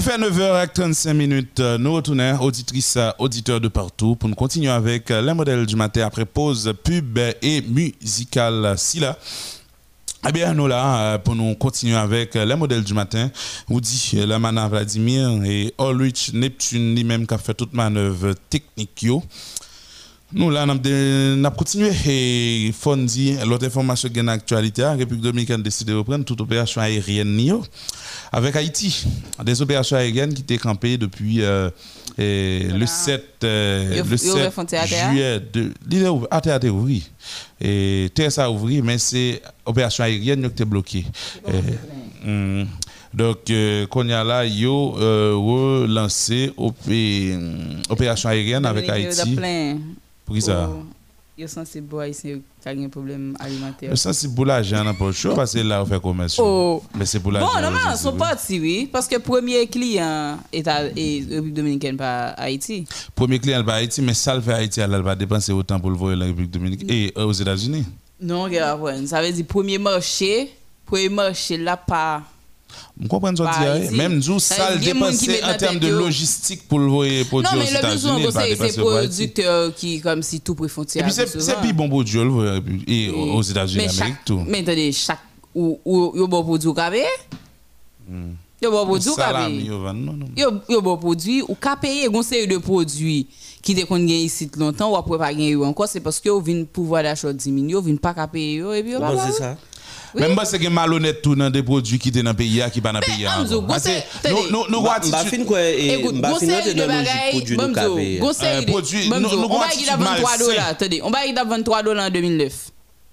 [0.04, 1.60] Il fait 9h35 minutes.
[1.60, 6.04] Euh, Nous retournons, auditrices, auditeurs de partout, pour nous continuer avec les modèles du matin
[6.04, 8.74] après pause pub et musicale.
[8.76, 9.16] Si là,
[10.28, 13.30] eh bien, nous là, euh, pour nous continuer avec les modèles du matin,
[13.68, 18.34] vous dit euh, la manœuvre Vladimir et Ulrich Neptune lui-même qui a fait toute manœuvre
[18.50, 19.06] technique.
[20.34, 22.72] Nous là, nous avons continué et
[23.06, 26.40] dire l'autre information qui est en actualité, la République dominicaine a décidé de reprendre toute
[26.40, 27.58] opération aérienne
[28.32, 29.04] avec Haïti.
[29.44, 31.68] Des opérations aériennes qui étaient campées depuis euh,
[32.16, 35.10] eh, le 7, euh, Yo- le yo 7 refont théâtre, hein?
[35.10, 35.40] juillet.
[35.52, 35.72] De,
[36.30, 37.02] ah, théâtre ouvert.
[37.60, 41.04] Et TSA ouvert, mais c'est opération aérienne qui était bloquée.
[42.26, 42.66] Hum.
[43.12, 49.36] Donc, euh, qu'on y a là, yo euh, relancé opé- hum, opération aérienne avec Haïti.
[50.32, 50.70] Pour qui ça?
[50.72, 50.84] Oh,
[51.36, 53.96] Yo a un problème alimentaire.
[53.98, 56.38] Ça, c'est pour l'argent, n'a pas le choix, parce que là, on fait commerce.
[56.38, 56.82] Oh.
[56.94, 57.48] Mais c'est pour l'argent.
[57.54, 58.88] Bon, normalement, je ils sont sais, partis, oui.
[58.90, 62.86] Parce que premier client est à est République Dominicaine, pas Haïti.
[63.14, 63.40] Premier
[64.02, 66.90] mais ça, le fait Haïti, elle va dépenser autant pour le voyer la République dominicaine
[66.90, 67.84] et euh, aux États-Unis.
[68.20, 68.48] Non,
[69.06, 70.50] ça veut dire premier marché,
[70.86, 72.22] premier marché là, pas.
[73.00, 73.88] Vous comprenez ce que Pas je Haïti.
[73.88, 73.96] dire?
[73.98, 77.56] Même nous, Ça ça, le dépenser en termes de logistique pour le voyer produit Non,
[77.60, 81.02] aux mais le États-Unis, besoin, il va c'est producteur qui, comme si tout préfrontière.
[81.02, 84.42] Et puis, c'est c'est plus bon produit le aux États-Unis, mais Amérique, chaque, tout.
[84.46, 85.18] Mais attendez, chaque.
[85.54, 85.78] Ou,
[86.28, 87.02] bon produit ou kabé?
[88.62, 90.26] Yo bon produit ou yo van, non, non.
[90.36, 93.26] Yo, yo bon produit ou ka paye gon série de produits
[93.62, 96.40] qui te kon gen ici longtemps ou après pas yo encore c'est parce que yo
[96.40, 99.30] vinn pouvoir d'achat diminue, yo vinn pas ka paye yo et puis yo Comment pas
[99.32, 99.56] c'est ba-
[100.14, 102.92] Même c'est que malhonnête tout dans des produits qui étaient dans le pays qui pas
[102.92, 103.24] dans le pays.
[103.68, 104.04] Parce tenez.
[104.32, 104.86] nous- nous-
[109.28, 110.44] attitude- on va y a 23 malsain.
[110.46, 112.70] dollars, attendez, on va y a 23 dollars en 2009.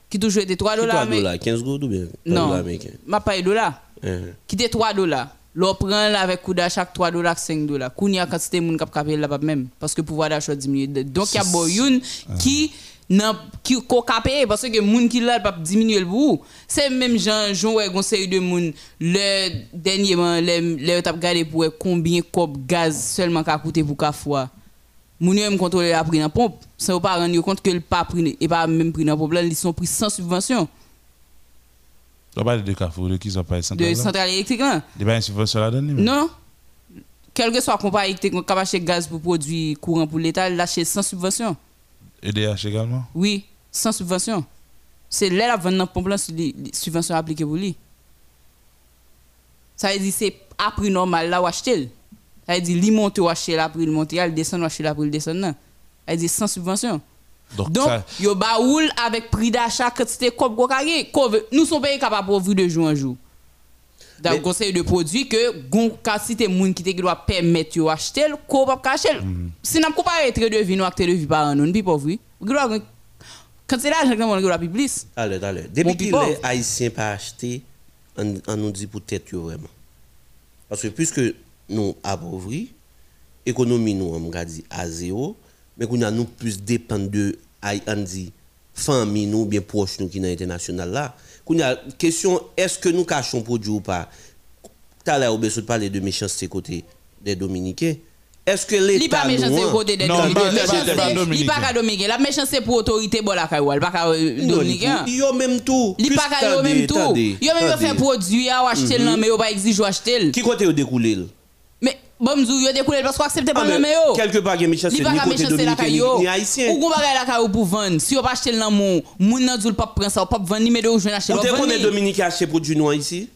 [0.09, 2.05] Qui toujours était 3 Ki dollars, 3 mais dollars, 15 goud ou bien?
[2.25, 2.63] non,
[3.05, 3.73] ma paye dollars.
[4.03, 4.19] Hein.
[4.47, 5.27] Qui était 3 dollars?
[5.55, 7.93] L'on prend avec coup d'achat 3 dollars 5 dollars.
[7.93, 11.03] Kounya quantité moun kap kapé là pas même parce que pouvoir d'achat diminue.
[11.03, 11.99] Donc il y a boyoun
[12.39, 12.71] qui
[13.09, 16.41] nan qui ko kapé parce que moun qui là pas diminuer le bout.
[16.67, 21.65] C'est même gens ouais gon série de moun le dernièrement les les t'a regardé pour
[21.79, 24.49] combien cop gaz seulement qu'a coûté pour ka fois.
[25.19, 26.63] Moun yo contrôler la prix dans pompe.
[26.77, 29.55] Ça pas rendre compte que le pas pris et pas même pris dans pompe ils
[29.55, 30.67] sont pris sans subvention
[32.37, 34.83] On parle de Carrefour, de qui ça parle de centrale électrique là.
[34.97, 35.81] Il n'y a pas une subvention là-dedans.
[35.81, 36.29] Non.
[37.33, 40.49] Quel que soit la compagnie qui est capable d'acheter gaz pour produire courant pour l'État,
[40.49, 41.57] il l'achète sans subvention.
[42.21, 43.03] EDH également.
[43.15, 44.45] Oui, sans subvention.
[45.09, 46.09] C'est là la vente dans pompe
[46.73, 47.75] subventions appliquées pour lui.
[49.75, 51.89] Ça veut dire c'est à prix normal là où acheter.
[52.45, 54.83] Ça veut dire li monte ou acheter là prix le monte, il descend ou acheter
[54.83, 55.41] là prix le descend.
[55.41, 55.55] Ça
[56.07, 57.01] veut dire sans subvention.
[57.55, 60.55] Donc, Donc, ça, yo baoul avec prix d'achat quantité comme
[61.51, 63.15] Nous sommes pays capables de vivre de jour en jour.
[64.21, 67.87] Dans le Mais- conseil de produits que gon quantité moun qui te doit permettre yo
[67.87, 69.17] acheter ko pas cacher.
[69.63, 72.09] Si n'a de vie nous acte de vie par an, nous pas pauvre.
[73.69, 75.05] Quand c'est l'argent que on doit plus plus.
[75.15, 75.61] Ale, ale.
[75.61, 76.25] Mon Depi ki people.
[76.25, 77.59] le Haitien pa achete,
[78.17, 79.69] an, an nou di pou tèt yo vreman.
[80.71, 81.27] Paske pwiske
[81.69, 82.63] nou apovri,
[83.45, 85.35] ekonomi nou an mga di a zero,
[85.77, 86.79] men kou nan nou plus de
[87.61, 88.31] ay an di
[88.73, 91.13] fami nou, bien proche nou ki nan internasyonal
[91.57, 91.75] la.
[91.75, 94.03] Kou nan, kesyon, eske nou kachon produit ou pa?
[95.07, 96.83] Talè ou besot pale de méchanceté kote
[97.25, 97.35] de
[98.79, 99.27] l'État pas
[99.67, 99.71] an?
[99.71, 100.33] côté des Dominicains.
[100.33, 101.41] pas- pas- pas Méchanceté, Dominicain.
[101.41, 102.07] Li pas ka dominicain.
[102.07, 105.05] La méchanceté pour autorité bon la kayoual, pas euh, dominicain.
[105.07, 105.95] Yo menm tou.
[105.99, 107.15] Li pas yo même tout.
[107.41, 109.05] Yo même fait produit acheter Mhm.
[109.05, 110.31] là mais yo pas exige ou acheter.
[110.31, 110.71] Ki kote yo?
[110.73, 111.25] Mais
[112.19, 114.13] bon mzou yo découlé parce qu'on accepte pas Ah, le yo.
[114.15, 115.87] quelque part, il y a méchanceté Li pa ni côté dominicain,
[116.19, 116.69] ni- haïtien.
[116.71, 117.99] Ou gon bagay la kayo pour vendre?
[118.01, 120.81] Si yo pas acheter nan mon, moun nan djoul pas prendre ça, pas vendre ni
[120.81, 121.81] de ou jwen acheter konen ni.
[121.83, 123.29] Dominique acheté produit noir ici?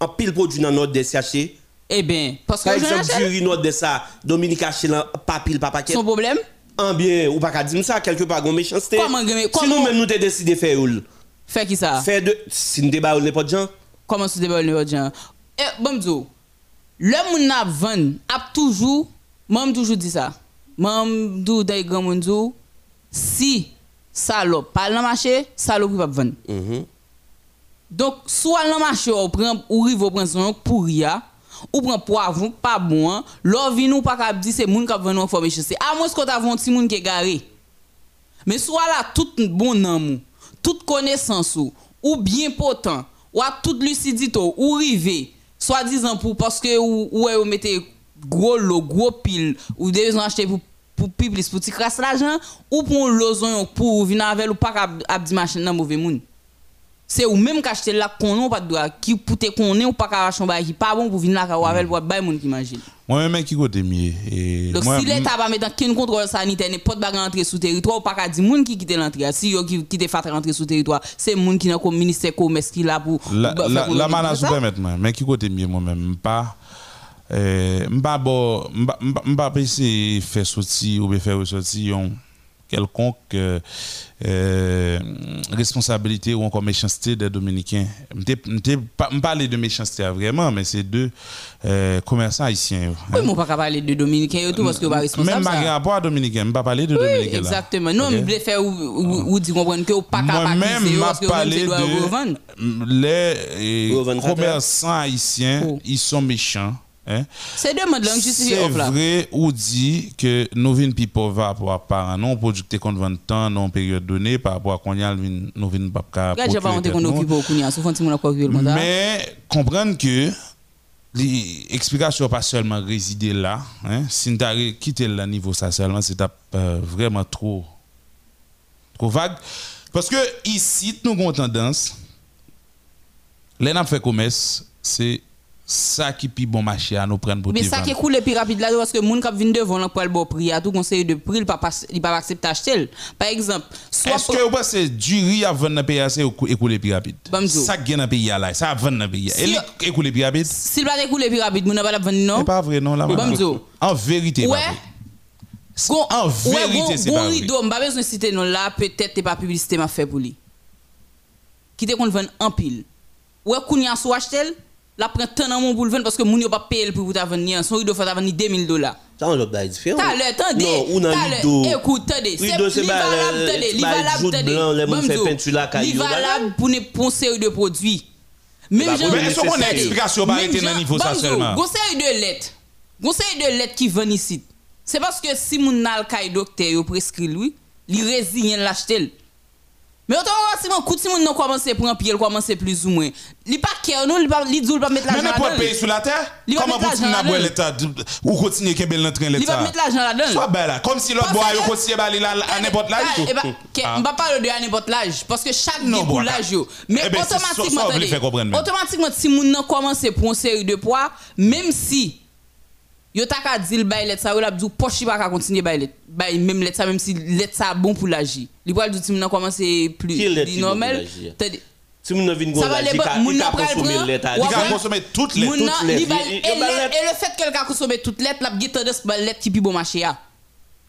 [0.00, 1.58] En pile produit dans notre des acheté.
[1.88, 3.18] Eh ben, parce que Par exemple, acheter.
[3.18, 5.92] jury note de ça, Dominique acheté là, pas pile, pas paquet.
[5.92, 6.38] Son problème?
[6.78, 8.96] En bien, ou pas qu'à dire ça, quelque part, gon méchanceté.
[8.96, 10.88] Comment, Si comment- nous même nous te décidé faire ou
[11.46, 12.00] Fait qui ça?
[12.00, 13.68] faire de, si nous débat ou n'importe gens,
[14.06, 15.10] Comment se débat le gens?
[15.58, 16.26] Eh, bon.
[17.02, 19.08] Le moun ap ven, ap toujou,
[19.50, 20.28] mam toujou di sa.
[20.78, 22.52] Mam dou day gran moun dou,
[23.10, 23.72] si
[24.14, 26.30] salop pal nan mache, salop pou ap ven.
[26.46, 26.84] Mm -hmm.
[27.90, 31.18] Donk sou al nan mache ou pren, ou rive ou pren son yon pou ria,
[31.72, 35.02] ou pren poavon, pa bon an, lor vin ou pa kap di se moun kap
[35.02, 35.74] ven ou fò beche se.
[35.82, 37.40] A mwen skot avon ti moun ke gare.
[38.46, 40.20] Men sou al la tout bon nan moun,
[40.62, 46.34] tout konesans ou, ou bien potan, ou a tout lucidito, ou rive, Swa dizan pou
[46.38, 47.70] paske ou, ou e ou mette
[48.26, 50.58] gro lo, gro pil, ou devizan achete pou,
[50.98, 54.58] pou pi plis pou ti kras la jan, ou pou lozon yon pou vinavel ou
[54.58, 56.18] pak ap, ap di machin nan mouve moun.
[57.06, 59.94] Se ou menm ka achete lak konon pat do a, ki pou te konen ou
[59.94, 62.24] pak a rachon bay ki pa bon pou vin lak a wavel pou ap bay
[62.24, 62.82] moun ki manjil.
[63.44, 64.12] Qui côté mieux.
[64.30, 67.98] Et Donc moi, si l'État va mettre aucun contrôle sanitaire n'importe bagage entrer sous territoire
[67.98, 69.30] ou pas qu'à dire moun qui quitte l'entrée.
[69.32, 73.00] Si yo qui quitte fait rentrer sous territoire, c'est moun comme ministère commerce qui là
[73.00, 76.16] pour La, pour la, la pour- mana pour sou permet mais qui côté mieux moi-même,
[76.16, 76.56] pas
[77.30, 79.50] euh, m'pa bon m'pa- m'pa m'pa
[80.44, 81.14] sortir ou
[82.72, 83.60] quelconque euh,
[84.24, 84.98] euh,
[85.52, 87.86] responsabilité ou encore méchanceté des Dominicains.
[88.14, 91.10] M'te m'te pas parler de méchanceté vraiment, mais c'est deux
[91.64, 92.82] euh, commerçants haïtiens.
[92.84, 93.22] yo, Oui, hein.
[93.22, 95.34] moi pas parler de Dominicain et tout parce que pas responsable.
[95.36, 97.32] Même malgré rapport à Dominicain, m'pa parler de Oui, Dominicain.
[97.32, 97.38] là.
[97.38, 97.92] exactement.
[97.92, 100.82] Non, je faire ou, ou, ou dire comprendre que pas capable Moi-même,
[101.28, 101.66] parlé
[102.04, 102.38] revendre.
[102.58, 103.92] de les
[104.22, 105.78] commerçants haïtiens, Oh.
[105.84, 106.74] ils sont méchants.
[107.04, 107.24] Hein?
[107.56, 111.46] C'est deux modes langue justifié C'est vrai ou dit que nous venons plus pauvres par
[111.48, 114.78] rapport à parents, non producté qu'on vend temps dans une période donnée par rapport à
[114.78, 118.18] qu'on y a nous venons pas Regarde, j'ai pas honte qu'on occupe au souvent mon
[118.18, 120.30] quoi mais comprendre que
[121.14, 126.16] l'explication pas seulement résider là, hein, si nous avons quitté le niveau ça seulement, c'est
[126.54, 127.64] euh, vraiment trop,
[128.96, 129.36] trop vague.
[129.92, 131.96] Parce que ici, nous avons tendance,
[133.58, 135.20] les n'a fait commerce, c'est
[135.72, 138.16] Bon ça qui est bon marché à nous prendre pour Mais ça qui est cool
[138.16, 140.26] et plus rapide là, parce que les gens qui viennent devant nous pour le bon
[140.26, 142.90] prix, à tout conseil de prix, ils ne peuvent pas accepter acheter.
[143.18, 144.12] Par exemple, soit.
[144.16, 146.92] Est-ce que vous pensez que du riz à vendre dans le pays, c'est écoulé plus
[146.92, 147.16] rapide
[147.48, 149.32] Ça qui est dans le pays là, ça vendre dans le pays.
[149.38, 152.44] Et écoulé plus rapide S'il pas écoulé plus rapide, vous n'avez pas vendre non C'est
[152.44, 153.06] pas vrai, non, là.
[153.06, 153.66] Bamzo.
[153.80, 154.58] En vérité, ouais.
[155.88, 157.30] Gon, En vérité, c'est pas vrai.
[157.30, 160.36] rideau, pas besoin de citer non là, peut-être pas publicité m'a fait pour lui.
[161.78, 162.84] Qui te qu'on vend en pile.
[163.44, 164.36] Ouais, qu'on y a acheté
[164.98, 167.04] la prend tant dans mon pour le vendre parce que moun yo pas payer pour
[167.04, 168.96] vous ta vendre, son rideau faut ta vendre 2000 dollars.
[169.18, 169.98] Ça, on différent.
[169.98, 170.64] T'as le, attendez.
[170.64, 171.78] Non, ou rideau.
[171.78, 172.36] Écoute, attendez.
[172.40, 174.42] Rideau, c'est pas valable, attendez, pas attendez.
[174.42, 177.38] blanc, les moun fait Bamzo, peinture la caillou, Li valable pour ne pour une série
[177.38, 178.06] de produits.
[178.70, 181.54] Même mais Mais est-ce qu'on a une explication Même arrêter dans niveau ça Bamzo, seulement?
[181.54, 182.52] Gon série de lettres.
[183.00, 184.42] Gon série de lettres qui viennent ici.
[184.84, 185.86] C'est parce que si moun
[186.34, 187.54] docteur yo prescrit lui,
[187.88, 189.14] li résigne l'acheter.
[190.12, 193.08] Mais automatiquement, coup si commence pour un pied, commence plus ou moins.
[193.46, 195.64] Li pas care non, li pas li dou li pas mettre Mais l'argent n'importe là-dedans.
[195.64, 197.42] pays sur la terre, comment mettre l'argent à boire là-dedans.
[197.42, 197.74] l'état
[198.22, 199.60] ou continuer à bel train Li va l'état?
[199.62, 200.30] mettre l'argent là-dedans.
[200.32, 201.32] Soit belle là, comme si l'autre
[201.66, 203.06] continue à là à n'importe l'âge.
[203.26, 203.40] Eh ben,
[203.74, 203.94] que- Ah.
[203.98, 206.68] On pas parler de à n'importe l'âge parce que chaque pour l'âge yo.
[206.90, 207.88] Mais eh automatiquement,
[209.16, 209.28] si
[209.66, 212.20] commence pour une série de poids, même si
[213.14, 215.28] yo ta ka di l bay let ça ou la dou poche li pa ka
[215.28, 218.38] continuer bay let bay même let même si let ça bon pour l'âge.
[218.64, 219.58] Li pral dou ti moun nan commence
[219.98, 220.96] plus Qui let li bon pour normal.
[221.02, 221.34] l'âge?
[221.36, 221.60] T'as dit-
[222.02, 223.62] Si moun nan vin Ça gon va la, les il bon- ka ka Il après-
[223.62, 227.98] a Moun nan, li et il ba le- let- et le fait qu'elle a consommé
[227.98, 230.18] toute lettre, la gite de ce lettre qui pi bon marché a.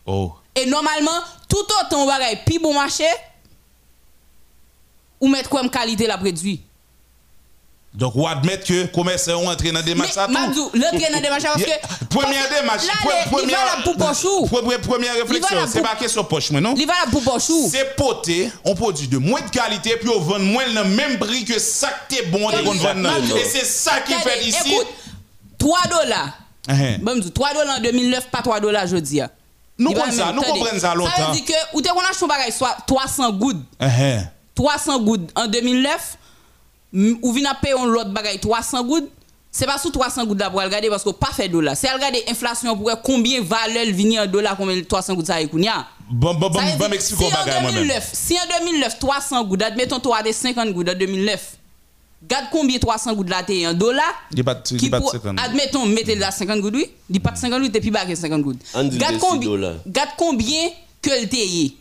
[0.05, 0.33] Oh.
[0.55, 1.11] Et normalement,
[1.47, 3.05] tout autant bagay pi bon marché,
[5.19, 6.61] ou mettre comme qualité la produit?
[7.95, 10.33] Donc, on admet que commerçants ont entré dans des matchs à tout.
[10.33, 12.05] Mabdou, l'entrée dans des marchés parce que.
[12.07, 14.45] Première démarche, il première, pour pochou.
[14.47, 16.73] pre- première réflexion, c'est pas question poche, non?
[16.75, 17.69] Il valable pour pochou.
[17.71, 21.45] C'est poté, on produit de moins de qualité, puis on vend moins le même prix
[21.45, 22.49] que ça que t'es bon.
[22.49, 23.37] Mabdou.
[23.37, 24.73] Et c'est ça qui fait ici.
[24.73, 24.87] Écoute,
[25.59, 26.37] 3 dollars.
[26.69, 26.97] Hein.
[27.01, 29.21] Mabdou, 3 dollars en 2009, pas 3 dollars aujourd'hui.
[29.77, 31.11] Nous Il va comprenons ça, nous comprenons ça Ça longtemps.
[31.29, 33.63] veut dire que, ou t'es qu'on a acheté un bagage soit 300 gouttes.
[33.79, 34.23] Hein.
[34.55, 35.99] 300 gouttes en 2009, m-
[37.21, 39.09] ou vient payer un lot bagay 300 gouttes,
[39.51, 41.75] c'est pas sous 300 gouttes là pour regarder parce que pas fait dollar.
[41.77, 45.85] C'est regarder inflation pour combien valeur venir en dollars combien 300 gouttes ça y kounya.
[46.09, 47.81] Bon, bon, bon, bon, m'expliquer si en moi-même.
[47.83, 51.57] 2009, si en 2009 300 gouttes, admettons toi des 50 gouttes en 2009.
[52.23, 53.73] Regarde combien 300 gouttes là t'es en
[54.39, 55.45] est de- il qui est de pour- 50 gouttes.
[55.45, 56.87] Admettons, mettez là 50 gouttes, oui.
[57.09, 58.59] Il pas de 50 gouttes et puis baguette 50 gouttes.
[58.83, 59.49] Dit six combien,
[59.85, 60.69] regarde combien
[61.01, 61.25] que le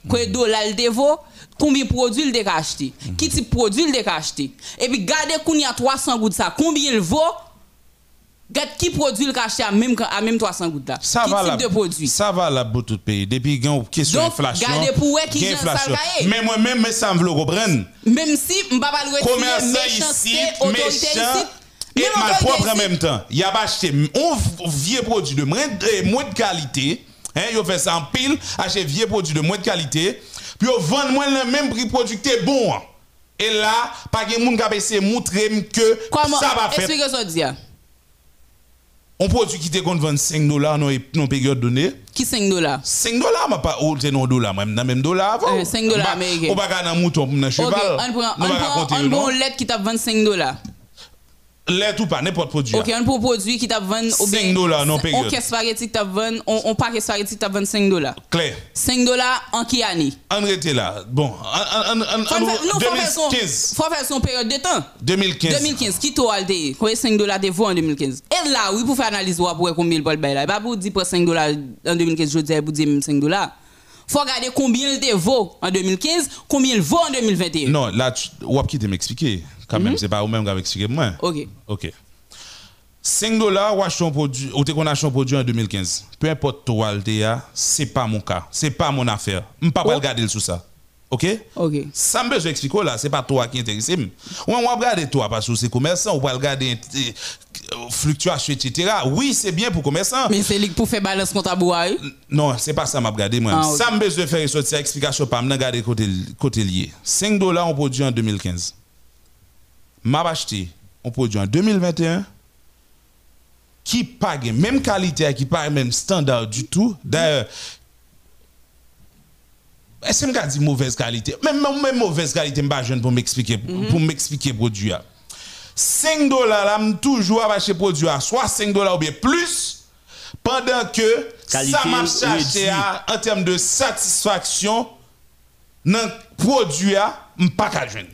[0.09, 1.17] combien de dollars le vaut,
[1.59, 3.17] combien de produits il a acheté, Mhm.
[3.17, 4.51] qui type de produit il a acheté.
[4.79, 7.19] Et puis regardez qu'on y a 300 gouttes ça, combien il vaut,
[8.79, 10.99] qui produit il a acheté à même, à même 300 gouttes là?
[11.01, 11.57] Ça qui va type là.
[11.57, 12.07] de produit?
[12.09, 13.27] Ça va là pour tout pays.
[13.27, 14.69] Depuis qu'il y a une question Donc, d'inflation.
[14.69, 15.95] gardez pour ouais qui il y a gens ça inflation.
[16.19, 16.29] gagne.
[16.29, 17.85] Mais moi-même, mais ça me veut comprendre.
[18.05, 21.35] Même si je ne vais pas le retirer, Commerçant méchanceté, ici, autorité méchant.
[21.35, 21.45] ici,
[21.97, 23.21] Et même mal autorité propre en même temps.
[23.31, 27.07] Il a acheté un vieux produit de moins de, moins de qualité.
[27.35, 30.21] Hein, il fait ça en pile, acheter vieux produit de moins de qualité.
[30.63, 31.89] Puis il vend moins le même prix
[32.31, 32.73] est bon.
[33.37, 36.39] Et là, pas de monde qui de montrer que Comment?
[36.39, 36.85] ça va faire.
[36.89, 37.55] Explique ça dire.
[39.21, 41.93] Un produit qui était qu'on vend 5 dollars dans une période donnée.
[42.15, 42.79] Qui 5 dollars?
[42.85, 45.59] 5 dollars, mais pas c'est non dollars, même dans même dollars avant.
[45.59, 46.49] Euh, 5 dollars On américains.
[46.51, 47.75] On va gagner un mouton pour un cheval.
[47.75, 50.57] On prend, on on une lettre qui t'a 25 dollars.
[51.69, 52.75] Lait ou pas, n'importe produit.
[52.75, 55.31] Ok, on prend un produit qui t'a 20 ou 5 dollars, non, On période.
[55.31, 58.17] caisse spaghetti qui t'a 20, on, on paquet spaghetti qui t'a 25 dollars.
[58.31, 58.57] Claire.
[58.75, 61.05] 5 dollars en qui année On était là.
[61.09, 63.75] Bon, faire- non, faut faire son- 2015.
[63.77, 64.85] faut faire son période de temps.
[65.03, 65.53] 2015.
[65.63, 68.97] 2015, qui t'a alté Combien 5 dollars de vous en 2015 Et là, oui, pour
[68.97, 70.47] faire analyse, ou pour combien il peut le bail là.
[70.49, 71.51] Pas pour dire pour 5 dollars
[71.87, 73.53] en 2015, je dis pour dire 5 dollars.
[74.09, 77.69] Faut regarder combien il te vaut en 2015, combien il vaut en 2021.
[77.71, 79.45] Non, là, tu ou qui te m'expliquer?
[79.73, 81.11] Quand même, c'est pas vous-même qui avez expliqué moi.
[81.11, 81.17] Mhm.
[81.21, 81.49] Ok.
[81.69, 81.93] Ok.
[83.05, 86.05] 5 dollars, ou acheter un produit, ou qu'on achète un produit en 2015.
[86.21, 86.93] Peu importe toi,
[87.53, 88.47] c'est pas mon cas.
[88.53, 89.43] C'est pas mon affaire.
[89.61, 90.65] Je ne peux pas regarder sous ça.
[91.13, 91.27] Ok?
[91.57, 91.75] Ok.
[91.93, 93.91] Ça me besoin d'expliquer là, c'est pas toi qui intéresse.
[94.47, 98.91] On va regarder toi parce que c'est commerçant, on va regarder euh, fluctuation, etc.
[99.09, 100.29] Oui, c'est bien pour commerçant.
[100.31, 101.65] Mais c'est lui pour faire balance comptable.
[101.65, 101.99] ouais.
[102.31, 103.53] Non, c'est pas ça m'a regardé moi.
[103.55, 103.77] Ah, ok.
[103.77, 106.09] Ça me besoin de faire sortir explication pas me regarder côté
[106.39, 106.91] côté lié.
[107.03, 108.75] 5 dollars on produit en 2015.
[110.05, 110.69] M'a acheté
[111.05, 112.25] on produit en 2021
[113.85, 116.97] qui pas même qualité qui pas même standard du tout.
[117.05, 117.47] D'ailleurs
[120.05, 121.37] est-ce que je dit mauvaise qualité?
[121.45, 121.63] Même,
[121.97, 124.89] mauvaise qualité, je pas jeune pour m'expliquer pour m'expliquer produit.
[124.89, 125.05] là.
[125.75, 129.85] 5 dollars là, me toujours acheter produit à soit 5 dollars ou bien plus
[130.43, 132.05] pendant que Qualité ça m'a
[132.71, 134.89] à, en termes de satisfaction
[135.85, 138.09] dans le produit à pas qu'à joindre.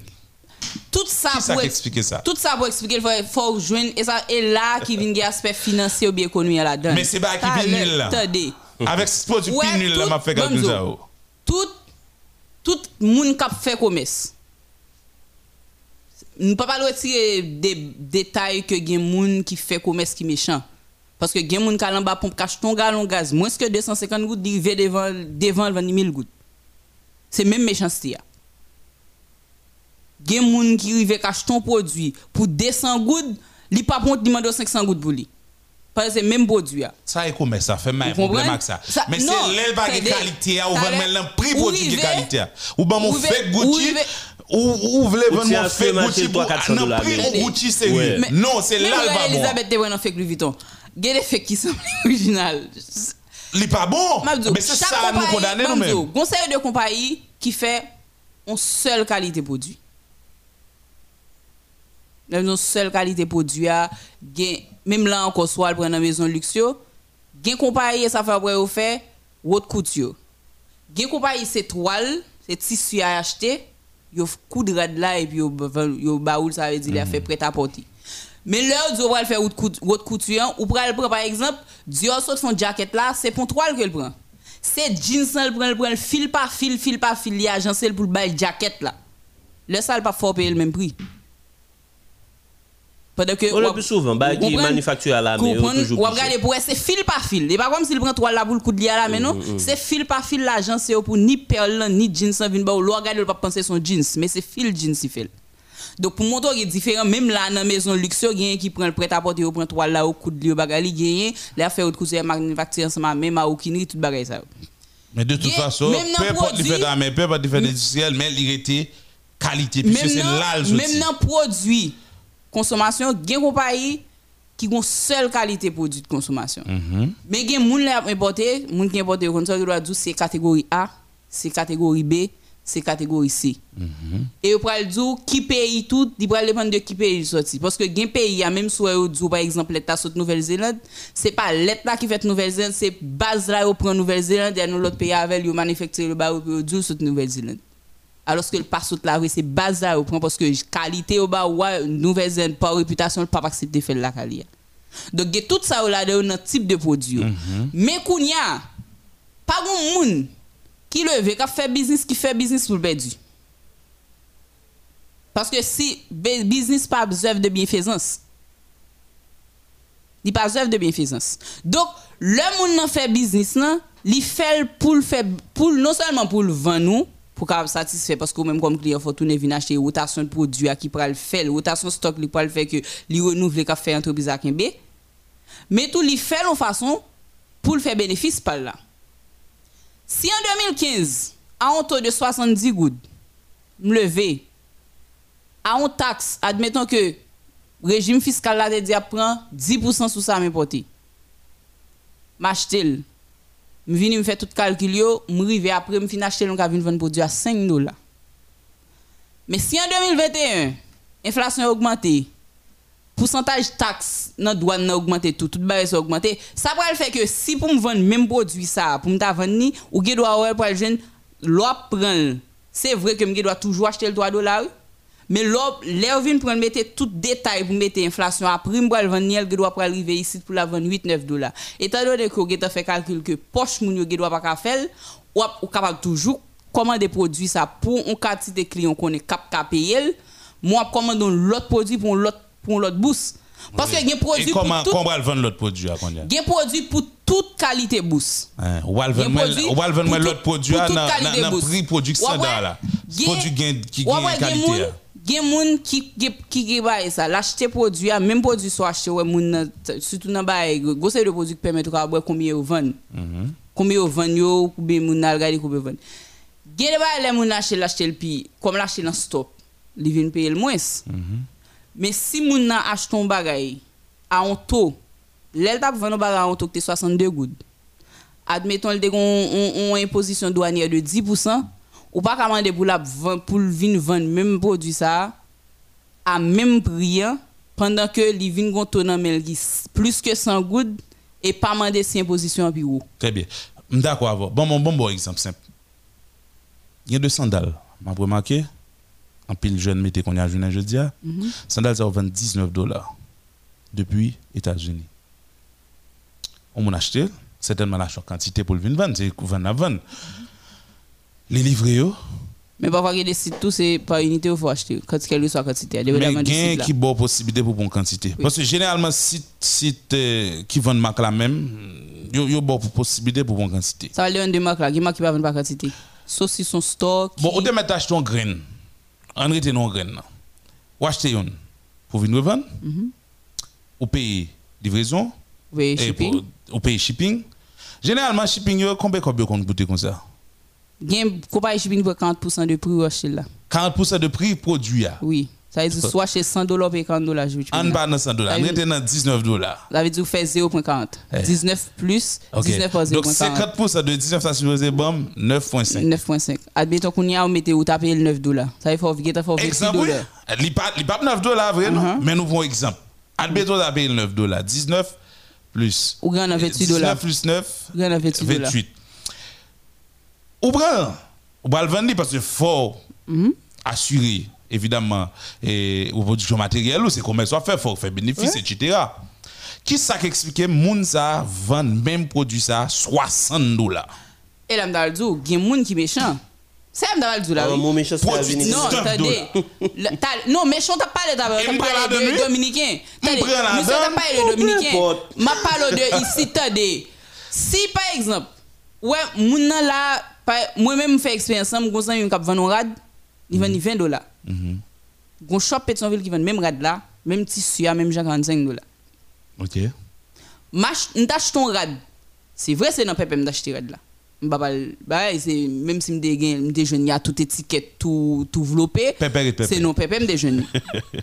[0.98, 2.18] Tout ça Qui pour qui ex- explique ça?
[2.24, 6.08] Tout ça pour expliquer, il faut, joindre, et ça est là qui vient l'aspect financier
[6.08, 6.92] ou bien connu là-dedans.
[6.94, 8.06] Mais c'est pas qui nul, là.
[8.08, 8.52] Attendez.
[8.84, 10.66] Avec ce produit nul là m'a fait Bonzo.
[10.68, 10.82] ça.
[11.44, 11.66] Tout,
[12.62, 14.34] tout monde qui fait commerce.
[16.38, 20.62] Nous ne pouvons pas retirer des détails que des gens qui fait commerce qui méchant.
[21.18, 24.40] Parce que des gens qui ont pompe cache ton gallon gaz, moins que 250 gouttes,
[24.44, 26.28] ils vont devant, devant 20 000 gouttes.
[27.30, 28.16] C'est même méchanceté.
[30.26, 33.36] Gen moun qui rive cache ton produit pour 200 gouttes,
[33.70, 35.28] li pas pour demander 500 gouttes pour lui.
[35.94, 36.84] Parce que c'est même produit.
[36.84, 36.94] a.
[37.04, 38.80] Ça est ça, fait mal problème avec ça.
[38.88, 39.56] Ça- Mais non, c'est
[39.92, 42.44] c'est de qualité, ou va l'est- mettre un prix ou produit de qualité.
[42.76, 43.94] Ou ben mon ou fake ou Gucci,
[44.50, 44.58] ou
[45.00, 48.20] ou voulez vendre mon fake Gucci pour 300 un dollars, prix Gucci sérieux.
[48.20, 48.30] Ouais.
[48.30, 49.34] Non, c'est là le pas bon.
[49.34, 50.54] Elizabeth te vend un fake Louis Vuitton.
[51.02, 51.68] Gen des fake qui sont
[52.04, 52.68] original.
[53.54, 54.22] Il est pas bon.
[54.24, 56.12] Mabdou, Mais c'est ça nous compagnie- condamner nous-mêmes.
[56.12, 57.82] Conseil de compagnie qui fait
[58.46, 59.76] une seule qualité produit.
[62.30, 63.90] Une seule qualité produit, a,
[64.36, 66.76] gen- même là encore, soit prend dans maison luxe, yo,
[67.42, 69.02] gen compagnie, ça fait après au fait,
[69.42, 70.14] haute couture.
[70.94, 73.64] Gen compagnie, c'est toile, c'est tissu à acheter,
[74.14, 75.48] yo coudre là et puis yo,
[76.18, 77.84] baoul, ça veut dire, il a fait prêt à porter.
[78.44, 81.58] Mais là, Dieu va le faire haute cout- haute couture, ou pral prend par exemple,
[81.86, 84.12] Dior saute son jacket là, c'est pour toile que le prend.
[84.60, 87.90] C'est jeans, elle prend, elle prend, fil par fil, fil par fil, il a agencé
[87.92, 88.94] pour le bail jacket là.
[89.66, 90.94] Le il pas fort payer le même prix.
[93.18, 93.52] Pendant que.
[93.52, 96.54] On le plus souvent, bah, qui manufacture à la main, toujours Ou plus regarder pour
[96.64, 97.48] c'est fil par fil.
[97.50, 99.34] C'est pas comme s'il prend toile là pour le coup de lier là, mais non.
[99.34, 102.72] Mm, C'est fil par fil l'agence c'est pour ni perle ni jeans ça vient ba
[102.74, 105.28] ou regarder pas penser son jeans, mais c'est fil jeans il fait.
[105.98, 108.86] Donc pour qu'il est différent même là dans maison luxe il y a qui prend
[108.86, 111.70] le prêt à porter ou prend toile là au coup de lier bagali gagne, là
[111.70, 114.42] fait autre cousin manufacture ensemble même à aucune tout bagay ça.
[115.12, 118.32] Mais de toute façon, peu importe il produit- fait mais peu importe il fait mais
[118.32, 118.88] il était
[119.40, 121.94] qualité, puisque c'est là le même dans produit
[122.58, 124.02] consommation, gen compagnie
[124.56, 126.64] qui ont seule qualité produit de consommation.
[126.66, 127.12] Mhm.
[127.30, 130.90] Mais gen moun la importé, moun qui importé comme ça dire c'est catégorie A,
[131.28, 132.14] c'est catégorie B,
[132.64, 133.56] c'est catégorie C.
[134.42, 137.76] Et vous pral dire qui paye tout, il pral dépendre de qui paye sorti parce
[137.76, 140.76] que gen pays a même soit dit par exemple l'état saute Nouvelle-Zélande,
[141.14, 144.96] c'est pas l'état qui fait Nouvelle-Zélande, c'est base là yo prend Nouvelle-Zélande et nous l'autre
[144.96, 147.58] pays avec yo manufacture le ba yo dit saute Nouvelle-Zélande.
[148.28, 151.26] Alors que le pas saute la c'est base là yo prend parce que qualité au
[151.26, 154.46] bas ouais Nouvelle-Zélande par réputation le pas accepter faire la qualité.
[155.14, 157.20] Donc tout ça là dans type de produit.
[157.20, 157.24] yo.
[157.72, 158.60] Mais kounya
[159.46, 160.26] pas gon moun
[160.90, 163.12] qui leve qui fait business qui fait business pour le perdu.
[165.32, 168.20] Parce que si business pas œuvre de bienfaisance,
[170.22, 171.38] il pas œuvre de bienfaisance.
[171.64, 171.86] Donc,
[172.18, 175.24] le monde fait business nan, li fait pour le faire
[175.54, 177.06] pour non seulement pour le vendre nous
[177.38, 180.68] pour qu'il satisfait parce que même comme client faut tourner venir acheter rotation de produits
[180.68, 184.28] à qui pral faire rotation stock li pral faire que li renouveler qu'a fait entreprise
[184.28, 184.62] à Kembe
[185.70, 187.00] mais tout li fait en façon
[187.62, 188.74] pour le faire bénéfice par là.
[190.06, 192.94] Si en 2015, à un taux de 70 gouttes,
[193.78, 194.44] m'levé,
[195.62, 197.14] à un taxe, admettons que
[197.82, 200.76] régime fiscal là te dit à prendre 10% sur ça m'importe.
[202.38, 203.00] M'acheter,
[203.88, 207.28] m'vini me faire tout calcul yo, m'rive après acheter l'on ka vinn vendre produit à
[207.28, 207.94] 5 dollars.
[209.48, 210.74] Mais si en 2021,
[211.24, 212.26] inflation a augmenté,
[213.16, 217.10] pourcentage taxe dans douane a augmenté tout tout bagay a augmenté ça va le faire
[217.10, 218.68] que si pour me vendre même produit
[219.02, 220.98] pour me vendre ni ou doit pour le jeune
[221.42, 222.36] l'on prend
[222.70, 224.62] c'est vrai que me doit toujours acheter le 3 dollars
[225.28, 225.44] mais
[225.84, 228.46] l'air vient prendre mettre tout détail pour mettre inflation.
[228.46, 231.26] Après me le vendre ni elle doit pour arriver ici pour la vendre 8 9
[231.26, 231.52] dollars.
[231.78, 234.86] Étant donné que vous fait calcul que poche moun yo doit pas faire
[235.34, 236.40] ou capable toujours
[236.72, 240.16] commander produit ça pour une quantité de clients qu'on est cap payer
[240.62, 243.34] moi commande l'autre produit pour l'autre pour l'autre bourse.
[243.76, 245.96] Parce que il y a produit pour comment tout comment elle vend l'autre produit à
[245.98, 248.50] combien il y a produit pour toute qualité bourse.
[248.58, 250.88] Hein, Ou pour l'autre produit pour à
[251.50, 252.62] dans prix produit Ouais, standard ouais.
[252.62, 252.78] là.
[253.10, 254.84] Gen- Produit gain- qui gen qualité.
[255.28, 259.10] Gen moun qui qui qui qui bail ça l'acheter produit a même produit soit acheter
[259.10, 262.94] ouais moun nan- surtout dans bail gros de qui permet de voir combien ils vendent
[263.12, 263.52] Mhm.
[263.74, 265.96] combien ils vendent yo ou bien moun nan combien ils vendent
[266.78, 269.48] gen de bail les moun acheter l'acheter le puis comme l'acheter dans stock
[269.96, 270.76] li vinn payer le moins.
[271.96, 273.78] Mais si moun nan achète ton bagay
[274.30, 274.94] à un taux
[275.52, 277.50] l'elle t'a vendre bagay à un taux qui est 62 gouttes.
[278.46, 281.64] Admettons le on imposition douanière de 10%
[282.12, 285.36] ou pas commander pour la le vin vendre même produit ça
[286.24, 287.38] à même prix hein,
[287.76, 289.58] pendant que les vins gon taux nan men qui
[289.94, 291.00] plus que 100 gouttes
[291.42, 293.02] et pas demander si imposition en plus haut.
[293.18, 293.44] Très bien.
[293.90, 294.28] D'accord.
[294.28, 294.50] avant.
[294.50, 295.58] Bon, bon, bon, bon exemple simple.
[297.06, 297.72] Il y a deux sandales.
[298.02, 298.64] M'a remarqué.
[299.48, 300.70] En pile jeune métier qu'on a à jeudi.
[300.70, 300.96] jeudi.
[301.22, 301.50] Mhm.
[301.68, 303.14] Sandales, ça vend 19 dollars
[303.94, 305.04] depuis États-Unis.
[306.74, 307.26] On m'a acheté,
[307.58, 310.00] certainement la quantité pour le vin vendre, c'est vendre à vendre.
[311.50, 312.14] Les livrés, yo,
[312.78, 315.18] Mais parfois il y a des sites tout c'est par unité il faut acheter quand
[315.26, 316.04] quelle que soit quantité.
[316.04, 318.34] mais gain qui bonne possibilité pour une quantité.
[318.40, 321.70] Parce que généralement, site, site euh, qui vendent marque la même,
[322.32, 324.10] yo bon pour possibilité pour une quantité.
[324.12, 325.90] Ça va aller un de marque là, qui marque qui va vendre par quantité.
[326.26, 327.32] Saucisson stock.
[327.40, 328.60] Bon, on te mettre acheter en graine.
[329.34, 330.20] on rete non graine.
[331.00, 331.50] Ou acheter une
[332.08, 332.64] pour venir revendre,
[333.98, 334.48] ou payer
[334.82, 335.32] livraison,
[335.72, 336.42] Oui, et shipping.
[336.72, 337.42] ou payer shipping.
[338.02, 340.22] Généralement, shipping, yo, combien combien qu'on coûte comme ça?
[341.06, 343.42] Gen compagnie shipping pour 40% de prix acheter là.
[343.70, 345.02] 40% de prix produit.
[345.02, 345.18] ya.
[345.22, 345.48] Oui.
[345.70, 347.46] Ça veut dire soit chez 100 dollars et 40 dollars.
[347.74, 349.86] On pas dans 100 dollars, on était dans 19 dollars.
[349.92, 351.06] Ça veut dire que vous faites 0.40.
[351.34, 351.42] Eh.
[351.42, 352.64] 19 plus, Ok.
[352.64, 353.76] 19 par Donc 0.40.
[353.76, 356.08] 50% de 19 ça supposé bon 9.5.
[356.08, 356.56] 9.5.
[356.74, 358.70] Admettons qu'on y a, on mettait ou tapé le 9 dollars.
[358.82, 360.06] Ça veut dire qu'il faut 26 Exemple, oui.
[360.08, 360.24] dollars.
[360.58, 362.18] Il pas il pas 9 dollars vrai non, Uh-huh.
[362.22, 362.98] mais nous prenons exemple.
[363.36, 365.16] Admettons ça paye 9 dollars, 19
[365.72, 367.16] plus Ou gagne 28 19 dollars.
[367.18, 368.70] plus 9 Gagne 28 dollars.
[368.72, 368.88] 28.
[370.62, 371.14] Ou prend
[371.64, 372.94] ou va le vendre parce que faut
[373.26, 373.52] Mhm.
[373.84, 375.28] assurer évidemment
[375.62, 378.96] et ou production matérielle ou c'est comment ça fait faut faire bénéfice etc.
[379.84, 384.08] Qui ça qui explique moun ça vend même produit ça 60 dollars?
[384.68, 386.36] Et là, m'dal dou, gen moun qui méchant.
[386.92, 387.64] C'est m'dal dou là.
[387.66, 387.78] Ah, oui.
[387.80, 388.36] mon méchant, c'est la.
[388.36, 389.40] Non, 19 attendez.
[389.80, 391.58] Le- t'as- Non, méchant, t'as parlé d'abord.
[391.64, 392.38] T'as parlé de?
[392.44, 392.98] Dominicain.
[393.22, 395.16] T'as parlé de Dominicain.
[395.36, 397.06] Ma parle de ici, attendez.
[397.50, 398.48] Si, par exemple,
[399.00, 402.88] ouais, moun là, par- moi-même, fait expérience, moi, gonsan yon kap vend un rad,
[403.50, 404.24] il vend 20 dollars.
[405.48, 408.84] Gon shop Pétionville qui vend même rad là, même tissu, à même 45 dollars.
[409.60, 409.78] OK.
[410.72, 411.90] Mach, m'tach ton rad.
[412.54, 413.98] C'est vrai, c'est dans pépé m'tach rad là.
[414.40, 419.14] Bah, même si m'de gen, m'de jeune, y a toute étiquette, tout, tout enveloppé.
[419.68, 420.64] C'est non pépé m'de jeune.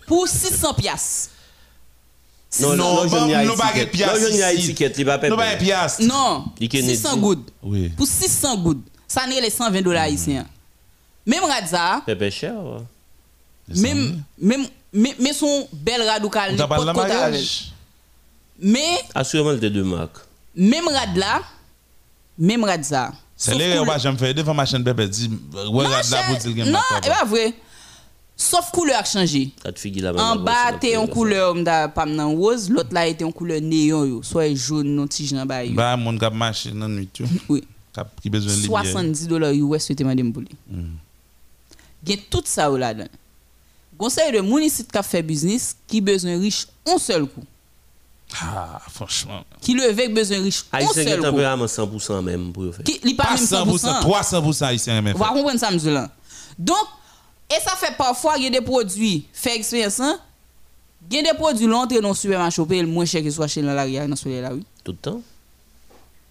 [0.06, 1.30] Pour 600 piastres.
[2.62, 4.08] Non, Non, non, je non, pas étiquette.
[4.08, 4.66] Non, je ici.
[4.70, 5.72] étiquette, il va pas Non pas un payer.
[5.72, 6.04] piastre.
[6.04, 6.96] Non, Il Kennedy.
[6.96, 7.52] 600 gouttes.
[7.64, 7.90] Oui.
[7.98, 8.86] Pour 600 gouttes.
[9.08, 10.36] Ça n'est les 120 dollars ici.
[10.36, 10.46] hein.
[11.26, 12.54] Même rad ça, Pépé cher.
[12.56, 12.80] ouais.
[13.82, 17.72] même, même, mais, mais son bel rad ou kal, On t'a parlé de mariage.
[18.60, 20.18] Mais, Assurément, le deux marques.
[20.56, 21.42] même rad là,
[22.38, 23.12] même rad ça.
[23.36, 26.66] C'est l'erreur couleur- que j'aime faire devant ma chaîne bébé dit regarde là pour dire
[26.68, 27.54] Non, c'est pas vrai.
[28.38, 29.52] Sauf couleur a changé.
[29.64, 33.24] La En bas, c'est t'es la en couleur m'da pas nan rose, l'autre là était
[33.26, 35.74] en couleur néon yo, soit jaune non tige nan ba yo.
[35.74, 37.24] Bah mon cap marché dans nuit tu.
[37.50, 37.64] Oui.
[37.96, 38.86] Cap qui besoin de lumière.
[38.86, 40.50] 70 dollars US souhaité madame Bouli.
[42.06, 43.08] Gen tout ça ou là-dedans.
[43.98, 47.44] Conseil de moun ici qui fait business qui besoin riche un seul coup.
[48.42, 49.46] Ah franchement.
[49.62, 51.26] Qui le veut besoin riche un Haïtien qui est seul coup.
[51.26, 52.84] tempéralement 100% même pour faire.
[52.84, 54.02] Qui li pas Pas même 100%, 100%.
[54.02, 55.16] 300% haïtien même.
[55.16, 56.12] On va comprendre ça, monsieur là.
[56.60, 56.86] Donc,
[57.50, 60.20] et ça fait parfois, il y a des produits, fait expérience, hein?
[61.10, 63.62] Il y a des produits l'entrée dans le supermarché, le moins cher que soit chez
[63.62, 64.66] la rivière, dans là oui.
[64.84, 65.22] Tout le temps.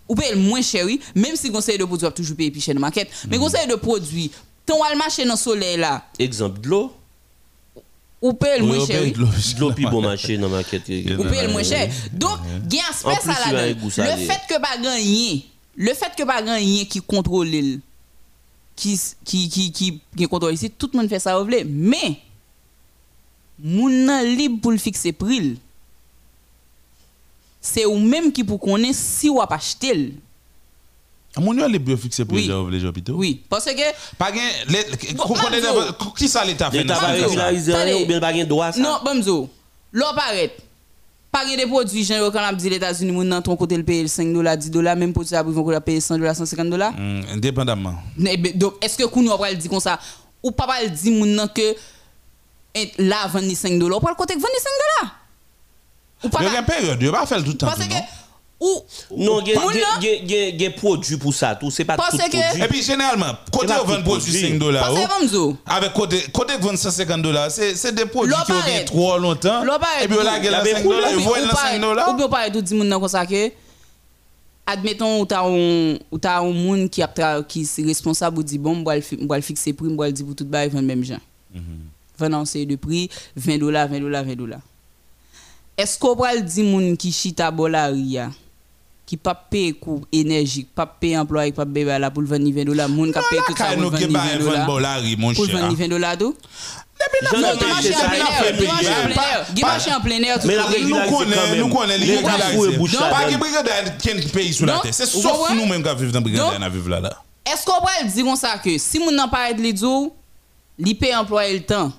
[0.08, 1.00] Ou paye le moins cher, oui.
[1.14, 3.08] Même si conseil de produits, toujours payer plus cher dans la market.
[3.28, 4.30] Mais conseil de produits,
[4.66, 6.92] ton al marché dans le soleil là, Exemple de l'eau?
[8.20, 9.18] ou paye le moins on cher, de
[9.60, 9.72] l'eau.
[9.72, 10.82] Puis bon marché dans la maquette.
[10.88, 11.90] Ou paye le moins cher.
[12.12, 12.38] Donc,
[12.70, 16.22] il y a un aspect plus, ça Le fait que pas gagner, le fait que
[16.24, 17.48] pas gagner qui contrôle
[18.76, 21.38] qui qui qui qui qui contrôle ici, tout le monde fait ça.
[21.66, 22.18] Mais
[23.58, 25.58] moun nan libre pour le fixer prix.
[27.66, 30.12] C'est ou même qui pour connaître si ou pas acheter.
[31.38, 32.50] Mon yo les bio fixé pour Oui.
[32.70, 33.14] les hôpitaux.
[33.14, 38.20] Oui, parce que Pas qu'on qui ça l'état fait L'État dans va régulariser ou bien
[38.20, 38.80] pas gain droit ça?
[38.80, 39.48] non, bamzo.
[39.92, 40.54] L'on paraît.
[41.32, 43.82] Pas de produits, genre quand on a dit les États-Unis, moun nan ton côté le
[43.82, 46.92] paye 5 dollars, 10 dollars, même produit ça ils vont payer 100 dollars, 150 dollars?
[46.96, 47.94] Hum, Indépendamment.
[48.54, 49.98] Donc, est-ce que Kounou va le dire comme ça?
[50.42, 51.74] Ou pas le dire moun que
[52.74, 54.64] eh, là, vendre 5 dollars, ou pas le côté que vendre 5
[55.00, 55.16] dollars
[56.24, 57.66] Ou pas Il y a ka- une période, il va faire tout le temps.
[57.66, 58.00] Parce tout, que, non?
[58.60, 58.82] ou,
[59.16, 60.48] Non, il y a- Moun il y a- nan- il y a- il y a-
[60.48, 61.54] il y a produit pour ça.
[61.54, 62.62] Tout, c'est pas Parce tout que- produit.
[62.62, 64.40] Et puis généralement, côté pas on vend tout produit produit.
[64.50, 68.06] 5 dollars, parce que Bamzo, avec côté côté qui vend 150 dollars, c'est c'est des
[68.06, 68.72] produits L'on qui ont paraît.
[68.72, 69.64] gagné trop longtemps.
[69.64, 70.04] L'on paraît.
[70.04, 71.42] Et puis on la La gueule à ben 5 roule, dollars, oui, ils voient ou
[71.44, 72.08] le pas- 5 dollars.
[72.10, 73.50] ou bien pas tout dit moun nan comme ça que
[74.66, 75.42] admettons ou t'as
[76.38, 80.12] un ou moun qui est responsable ou dit bon moi le fixer prix moi le
[80.12, 81.20] dire pour tout bail vendre même gens
[82.18, 84.60] vendre en série de prix 20 dollars 20 dollars 20 dollars
[85.76, 88.30] est-ce qu'on va le dire moun qui chita bolaria
[89.06, 92.64] qui pas payer coût énergie pas payer employé pas payer là pour le vendre 20
[92.64, 94.44] dollars moun qui paye tout ça Quand pour nous le qui vendre ba 20 vend
[94.50, 95.60] dollars bolari mon pour le cher.
[95.60, 96.36] vendre 20 dollars tout
[97.30, 98.88] J'en ai non, payé, marché c'est en ça, plein il a air, fait il marché
[98.88, 99.14] en payer.
[99.14, 101.58] plein air, il marché en plein air tout Mais la Nous Régulariser quand connaissons, même.
[101.58, 102.56] nous connaissons les Les gars régulariser.
[102.56, 103.40] fouent et bouche Pas la de donne.
[103.40, 104.80] brigade qui a un pays sur la.
[104.90, 105.60] C'est vous sauf comprenez?
[105.60, 106.66] nous-mêmes qui vivons dans la Non.
[106.66, 107.00] qui vivons là.
[107.00, 107.22] là.
[107.52, 110.12] Est-ce qu'on va le dire comme ça que si moun nan paraît li dou,
[110.78, 111.92] li paye employé le temps,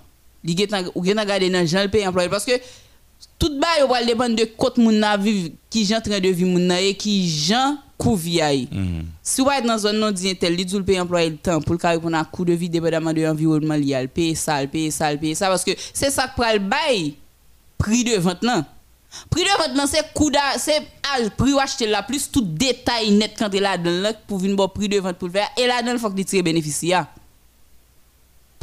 [0.43, 1.85] li getan ou getan garder nan jan
[3.37, 6.45] tout ba yo va dépendre de côté moun nan vive, qui jan train de vie
[6.45, 8.67] moun et qui jan kouvi aïe.
[9.21, 11.77] Si vous êtes dans zone non dit tel, le paye employé le temps pour le
[11.77, 14.91] carré pour un coût de vie dépendamment de l'environnement li al paye ça, le paye
[14.91, 17.15] ça, le paye ça parce que c'est ça que pral bail
[17.77, 18.65] prix de vente nan.
[19.29, 20.81] Prix de vente nan c'est coût c'est
[21.37, 24.67] prix ou acheter là plus tout détail net quand il dedans là pour venir bon
[24.67, 27.07] prix de vente pour le faire et là il faut que tu ya.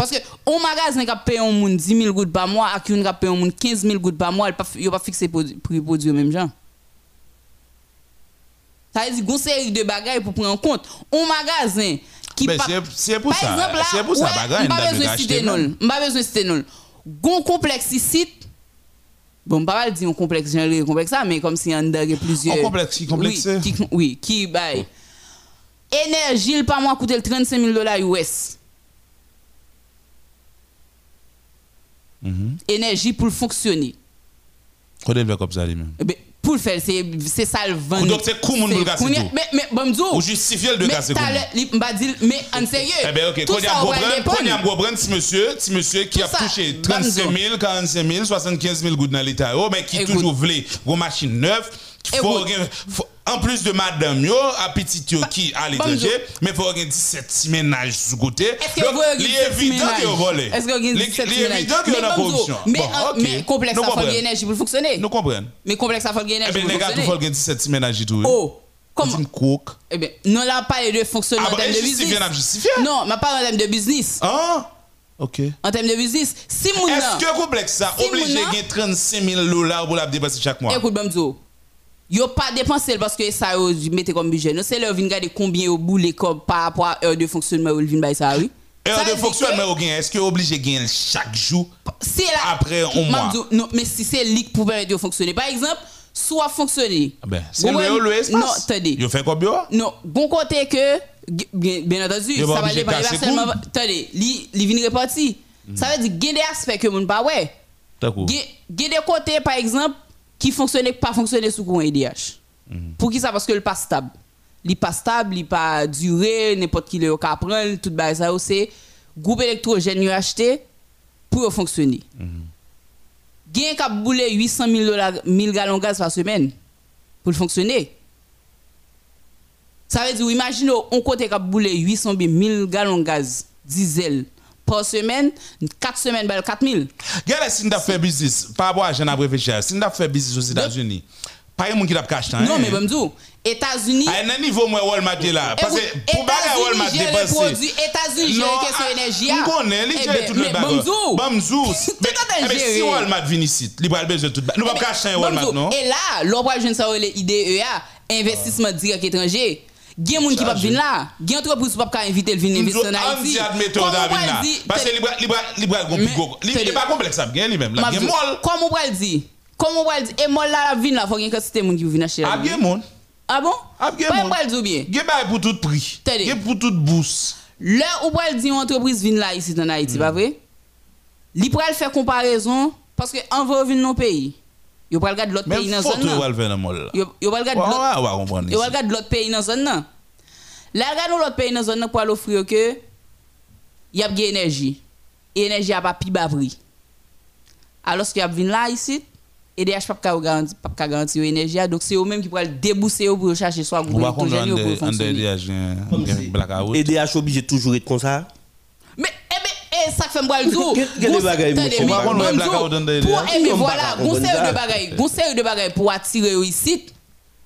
[0.03, 0.17] Parce que
[0.51, 3.31] un magasin qui paye un monde 10 000 gouttes par mois, et un qui paye
[3.31, 6.33] un monde 15 000 gouttes par mois, il ne pas fixé prix produit au même
[6.33, 6.49] genre.
[8.95, 10.87] Ça veut dire qu'on série de bagages pour prendre en compte.
[11.13, 11.97] Un magasin
[12.37, 13.53] qui pa- c'est- c'est pour Par ça.
[13.55, 15.75] exemple, là, C'est pour ça, bagaille, a besoin de citer non?
[15.81, 16.65] M'pas besoin de citer non.
[17.07, 18.29] Gon complexe ici.
[19.47, 22.17] Bon, pas mal dire un complexe, j'ai un complexe ça, mais comme si on a
[22.17, 22.57] plusieurs.
[22.57, 24.87] Un complexe, qui complexe, Oui, qui, oui, qui bail.
[26.07, 28.57] Énergie, le par mois coûte 35 000 dollars US.
[32.23, 32.57] Mhm.
[32.69, 33.95] Énergie pour fonctionner.
[35.05, 35.93] Comme ça lui-même.
[35.99, 38.07] Eh ben, pour le faire, c'est c'est ça le vendre.
[38.07, 39.05] Donc, c'est C'est pour le casser.
[39.33, 40.05] Mais, mais, bon, m'dou.
[40.15, 41.15] Ou justifier le casser
[42.21, 42.93] mais en sérieux.
[43.09, 43.79] Eh bien, ok, tout quand il y a ça,
[44.59, 47.31] un problème, si monsieur, si monsieur qui a touché bam, 35 zo.
[47.33, 51.39] 000, 45 000, 75 000 gouttes dans l'État, oh, mais qui toujours voulait une machine
[51.41, 51.71] neuve,
[52.17, 52.45] faut,
[52.89, 56.63] faut- en plus de madame, yo, à petit yo qui à l'étranger, mais il faut
[56.67, 58.45] avoir 17 petits ménages sous côté.
[58.47, 60.45] Est-ce que Donc, vous avez il 17 est évident a volé.
[60.47, 61.59] Est-ce que vous avez Il 17 il est ménages?
[61.61, 62.57] évident qu'il y a Mais la bon, zo, corruption.
[62.67, 63.17] Mais, Bon, ok.
[63.19, 64.07] mais complexe, comprenons.
[64.07, 64.99] gagner énergie pour fonctionner.
[64.99, 65.47] Nous comprenons.
[65.65, 67.19] Mais complexe, ça faut gagner Eh énergie bien, pour les gars, tout faut fonctionner.
[67.21, 68.23] gagner 17 petits ménages et tout.
[68.27, 68.61] Oh,
[68.95, 69.71] comment Une coke.
[69.91, 72.33] Eh bien, non, là, pas de fonctionnement Ah, en termes de justifier, business.
[72.35, 72.71] justifié.
[72.83, 74.19] Non, mais pas en termes de business.
[74.21, 74.69] Ah,
[75.19, 75.43] ok.
[75.63, 76.35] En termes de business.
[76.49, 80.61] Si Est-ce que complexe ça obligé de gagner 35 000 dollars pour la dépenser chaque
[80.61, 80.77] mois?
[80.77, 81.39] Écoute, Bamzo,
[82.13, 84.53] yo pas dépensé parce que ça yo mettez comme budget.
[84.53, 87.71] Non, c'est leur vin garder combien au bout comme par rapport à heure de fonctionnement
[87.71, 88.51] ou vin bay ça oui?
[88.87, 91.69] Heure de fonctionnement au gain, est-ce que obligé de gagner chaque jour?
[91.87, 93.33] là après un mois?
[93.51, 95.33] Non, mais si c'est lique pour permettre de fonctionner.
[95.33, 95.79] Par exemple,
[96.13, 97.15] soit fonctionner.
[97.23, 98.41] Ah Ben, c'est le le espace.
[98.41, 98.97] Non, attendez.
[98.99, 99.67] Yo fait combien?
[99.71, 100.99] Non, bon côté que
[101.55, 105.39] bien, entendu, ça va de dépendre seulement attendez, li li vinn reparti.
[105.77, 107.53] Ça veut dire a des aspects que moun pas ouais.
[108.03, 108.11] A
[108.69, 109.95] des côtés par exemple
[110.43, 112.41] qui fonctionnent pas fonctionner sous courant EDH.
[112.99, 113.31] Pour qui ça?
[113.31, 114.11] Parce que le pas stable.
[114.65, 118.69] Il pas stable, il pas duré, n'importe qui le prendre, tout ba ça c'est
[119.17, 120.63] groupe électrogène acheté
[121.31, 122.01] pour fonctionner.
[123.55, 126.51] Gen ka boule 800 000 dollars 1000 gallons de gaz par semaine
[127.23, 127.93] pour fonctionner.
[129.87, 134.25] Ça veut dire, imaginez, on côté a boulé 800 bien 1000 gallons de gaz, diesel,
[134.65, 135.31] par semaine,
[135.81, 136.85] 4 semaines, 4 000.
[137.27, 140.09] Regardez si nous avons fait business, par rapport à à réfléchir, si nous avons fait
[140.09, 141.05] business aux États-Unis,
[141.57, 142.33] pas un monde qui a caché.
[142.33, 142.95] Non, mais bon, dis,
[143.45, 144.07] États-Unis.
[144.09, 145.57] À un niveau, moi, Walmart est là.
[145.61, 147.67] Parce que pour bagarre Walmart dépenser.
[147.67, 149.31] États-Unis gère les questions énergie.
[149.33, 150.49] On connaît, il Eh gère tout le.
[150.53, 151.17] Bamzou.
[151.17, 151.67] Bamzou.
[152.01, 152.09] Mais
[152.41, 152.83] eh ben, si.
[152.83, 154.43] Walmart vient ici, il va besoin de tout.
[154.57, 155.71] Nous ne pouvons pas cacher Walmart, non?
[155.71, 159.65] Et là, l'on va jouer IDEA, investissement direct étranger.
[159.99, 161.09] Il y a des gens qui ne peuvent venir là.
[161.21, 163.39] Il y a des entreprises qui ne peuvent pas inviter le venir investir en Haïti.
[164.67, 164.91] Parce que
[167.13, 167.75] ça, bien lui-même.
[167.75, 168.39] Là, Mabzou, bien molle.
[168.43, 169.21] Comment on va le dire
[169.57, 171.33] Comment on va le dire Et moi là, la il faut qu'il y ait une
[171.35, 172.25] quantité de monde qui viennent acheter.
[172.25, 173.53] Ah, bon?
[173.79, 174.27] Ah, bien Pas monde.
[174.27, 174.85] on va le dire bien.
[174.89, 176.01] Il y a pour tout prix.
[176.05, 176.23] Tenez.
[176.23, 177.37] Il y a pour toute bourse.
[177.61, 180.39] Là où va le dire une entreprise vient là ici en Haïti, pas vrai?
[181.35, 181.75] Li pral
[182.95, 184.35] parce que en va venir dans pays.
[184.93, 186.29] Yo pral regarder l'autre pays Même dans photo, zone là.
[186.29, 186.91] le faire dans mall.
[186.93, 188.67] Yo regarder l'autre Yo ici.
[188.67, 189.85] regarde l'autre pays dans zone là.
[190.75, 192.77] Là regarde l'autre pays dans zone pour aller offrir que
[193.95, 194.83] y a de énergie.
[195.35, 196.59] Et énergie a pas pi bas prix.
[197.83, 199.03] Alors que y a vinn là ici
[199.57, 203.07] EDH pas ka garantir pas ka garantir énergie donc c'est eux même qui pral débousser
[203.07, 205.27] pour chercher soit groupe électrogène pour fonctionner.
[206.75, 208.29] EDH obligé de toujours être comme ça.
[208.99, 210.77] Mais eh ben eh, ça fait boire le jour.
[210.77, 211.13] On
[213.01, 216.87] Pour On va voilà, pas série de bagaille, gon série de bagaille pour attirer ici.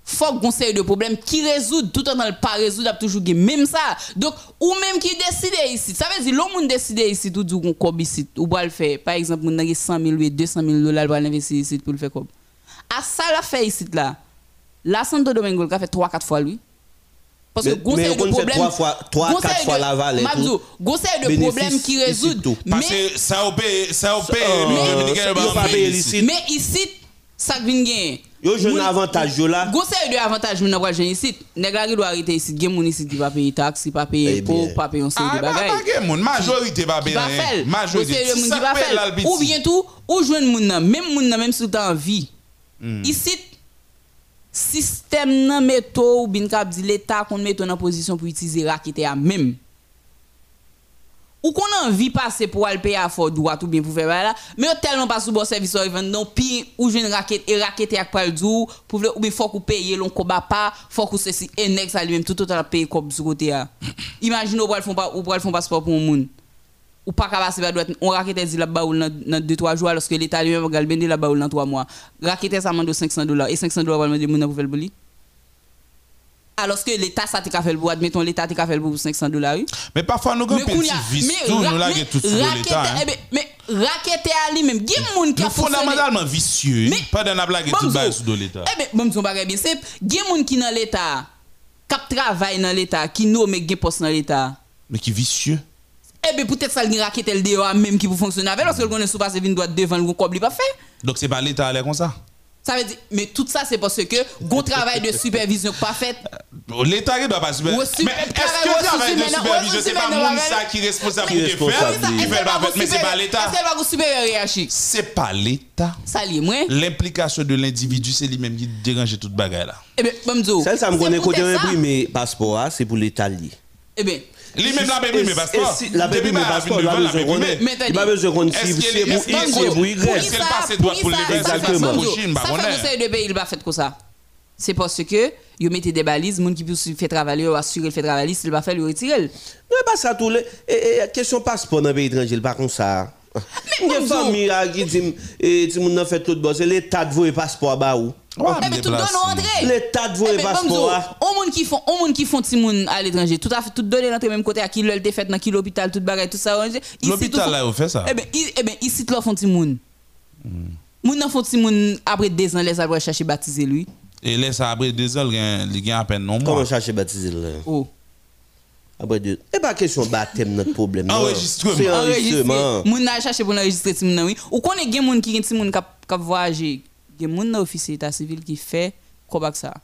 [0.04, 3.66] Faut gon série de problèmes qui résoudent tout en ne pas résoudre a toujours même
[3.66, 3.96] ça.
[4.14, 5.94] Donc ou même qui décide ici.
[5.94, 8.98] Ça veut dire l'homme décide ici tout du comme ici ou va le faire.
[9.04, 11.98] Par exemple, nan gen 100 000 ou 200 000 dollars pour investir ici pour le
[11.98, 12.26] faire comme.
[12.88, 14.14] À ça la fait ici là.
[14.84, 16.60] La Santo Domingo le fait 3 4 fois lui.
[17.56, 18.56] Parce que série de on fait problèmes.
[18.58, 19.78] trois fois- trois, quatre fois
[21.22, 21.96] de Bénéfice problèmes qui
[22.42, 22.56] tout.
[22.68, 23.46] Parce Mais- que ça
[26.02, 26.22] ça.
[26.22, 26.90] Mais ici,
[27.34, 28.22] ça vient gagner.
[28.42, 29.64] Yo jeune avantage yo là.
[29.66, 29.72] De
[30.60, 31.32] moun nan pral jwenn ici.
[31.56, 34.38] Nèg la doit arrêter ici, gen moun ici qui va payer taxe, qui va payer
[34.40, 35.70] impôt, pas payer série Ah, de bagages.
[35.70, 36.20] pas gen moun.
[36.20, 37.16] Majorité va payer
[37.64, 38.14] Majorité.
[39.24, 42.28] Ou bien tout, ou jwenn moun nan, même moun nan même si tu en vie.
[42.78, 43.02] Hmm.
[43.04, 43.32] Ici
[44.56, 49.04] système nan meto ou bin kap di l'état qu'on met en position pour utiliser raquette
[49.04, 49.54] à même.
[51.42, 54.08] Ou qu'on a envie passer pour aller payer à fort droit ou bien pour faire
[54.08, 57.92] là, mais tellement pas sous bon service ou non puis ou jeune raquette et raquette
[57.98, 61.50] ak pral dou pour ou bien faut qu'on paye l'on koba pas, faut qu'on ceci
[61.56, 63.68] et next à lui-même tout total payer comme sur côté là.
[64.22, 66.26] Imagine ou pral font pas ou pral font passeport pour un monde.
[67.06, 69.76] Ou pas capable passer par droite, on raquette dit la baoul dans dans 2 3
[69.76, 71.86] jours alors que l'état lui-même bende la baoul dans 3 mois.
[72.20, 74.88] Raquette ça demande 500 dollars et 500 dollars va demander moun pour faire le.
[76.58, 79.58] Alors que l'État, ça t'a fait pour, admettons, l'État t'a fait pour 500 dollars.
[79.94, 82.82] Mais parfois, nous avons un petit vice, tout, nous l'avons tout sur l'État.
[82.82, 82.98] hein.
[83.02, 87.44] eh ben, Mais raquette à y a des gens qui a fondamentalement vicieux, pas d'un
[87.44, 88.64] blague tout bas sous de l'État.
[88.72, 89.84] Eh bien, bon, son bien simple.
[90.00, 91.26] Il y a des gens qui dans l'État,
[91.88, 94.56] qui travaillent dans l'État, qui nomme des postes dans l'État?
[94.88, 95.58] Mais qui vicieux.
[96.30, 98.82] Eh bien, peut-être ça, a raquette le dehors même qui pour fonctionner avec, parce que
[98.82, 100.62] le connaît sous passe vin droit devant le cob, il pas fait.
[101.04, 102.14] Donc c'est pas l'État à l'air comme ça?
[102.62, 106.16] Ça veut dire, mais tout ça, c'est parce que, bon travail de supervision pas fait.
[106.84, 107.74] L'État ne doit pas super.
[107.74, 110.86] Au Mais est-ce que le travail de super- supervision, c'est pas monde ça qui est
[110.86, 112.16] responsable Qui le responsable.
[112.16, 113.38] qui fait le pas mais c'est pas l'État.
[113.52, 115.94] Va au supérieur hiérarchique C'est pas l'État.
[116.04, 116.56] Ça lié, moi.
[116.68, 119.76] L'implication de l'individu, c'est lui-même qui dérange toute bagaille là.
[119.96, 123.28] Eh bien, bon, Ça, ça me c'est connaît côté imprimer passeport, hein, c'est pour l'État
[123.28, 123.50] lié.
[123.96, 124.18] Eh bien,
[124.56, 125.78] Lui-même la même mais passeport.
[125.92, 127.62] La même pas passeport, il a besoin de connaître.
[127.62, 130.08] Mais Il a besoin de qu'il c'est est- pour X qu'il ou est- pour Y.
[130.16, 131.92] Est-ce qu'elle passe droit pour les exactement.
[132.34, 133.96] ça, fait conseil de pays, il va fait comme ça.
[134.58, 137.90] C'est parce que, ils mettent des balises, les gens qui peuvent faire travailler, assurer le
[137.92, 139.18] fait travailler, s'il va faire, il retire.
[139.18, 140.42] Non, pas ça tout le.
[140.66, 143.12] Et, question passeport dans le pays étranger, pas comme ça.
[143.82, 145.14] Il y a une famille qui dit,
[146.06, 148.14] fait tout bon, c'est l'État de passeport bah où.
[148.38, 149.14] Ouais, Eh bien, tout donne déplace.
[149.14, 149.44] André.
[149.66, 150.68] L'État de vouer Eh ben, passeport.
[150.68, 151.04] Bamzo, hein.
[151.22, 153.70] Au monde qui font, au monde qui font ti moun à l'étranger, tout à fait,
[153.74, 156.28] tout donné dans le même côté à qui le fait dans qui l'hôpital, tout bagay,
[156.28, 156.54] tout ça.
[157.02, 158.04] L'hôpital là, on fait ça.
[158.08, 159.78] Eh ben, eh ben, ici, tout là font ti moun.
[161.02, 163.86] Moun nan font ti moun après deux ans, les après chercher baptiser lui.
[164.22, 166.64] Et ça après deux ans, il gagne- il gagne à peine non Comment moins.
[166.64, 167.86] chercher baptiser là Oh.
[168.98, 169.38] Après deux.
[169.54, 171.10] Et pas question baptême notre problème.
[171.10, 171.72] Enregistrement.
[171.94, 172.82] Enregistrement.
[172.84, 174.36] Moun nan chercher pour enregistrer ti moun nan oui.
[174.50, 176.82] Ou connaît gen moun qui ti moun kap kap voyager.
[177.18, 178.92] Gen moun nan officier état civil qui fait
[179.26, 179.74] quoi ça.